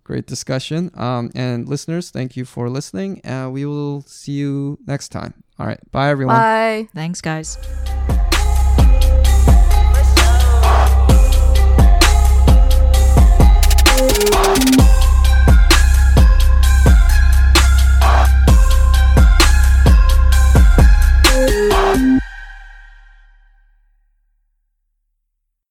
great 0.05 0.25
discussion. 0.25 0.89
Um, 0.93 1.31
and 1.35 1.67
listeners, 1.67 2.11
thank 2.11 2.37
you 2.37 2.45
for 2.45 2.69
listening. 2.69 3.25
Uh, 3.25 3.49
we 3.51 3.65
will 3.65 4.03
see 4.07 4.31
you 4.31 4.79
next 4.87 5.09
time. 5.09 5.33
All 5.59 5.67
right, 5.67 5.79
bye 5.91 6.09
everyone. 6.09 6.37
Bye. 6.37 6.87
Thanks, 6.93 7.19
guys. 7.19 7.57
Thank 14.37 14.74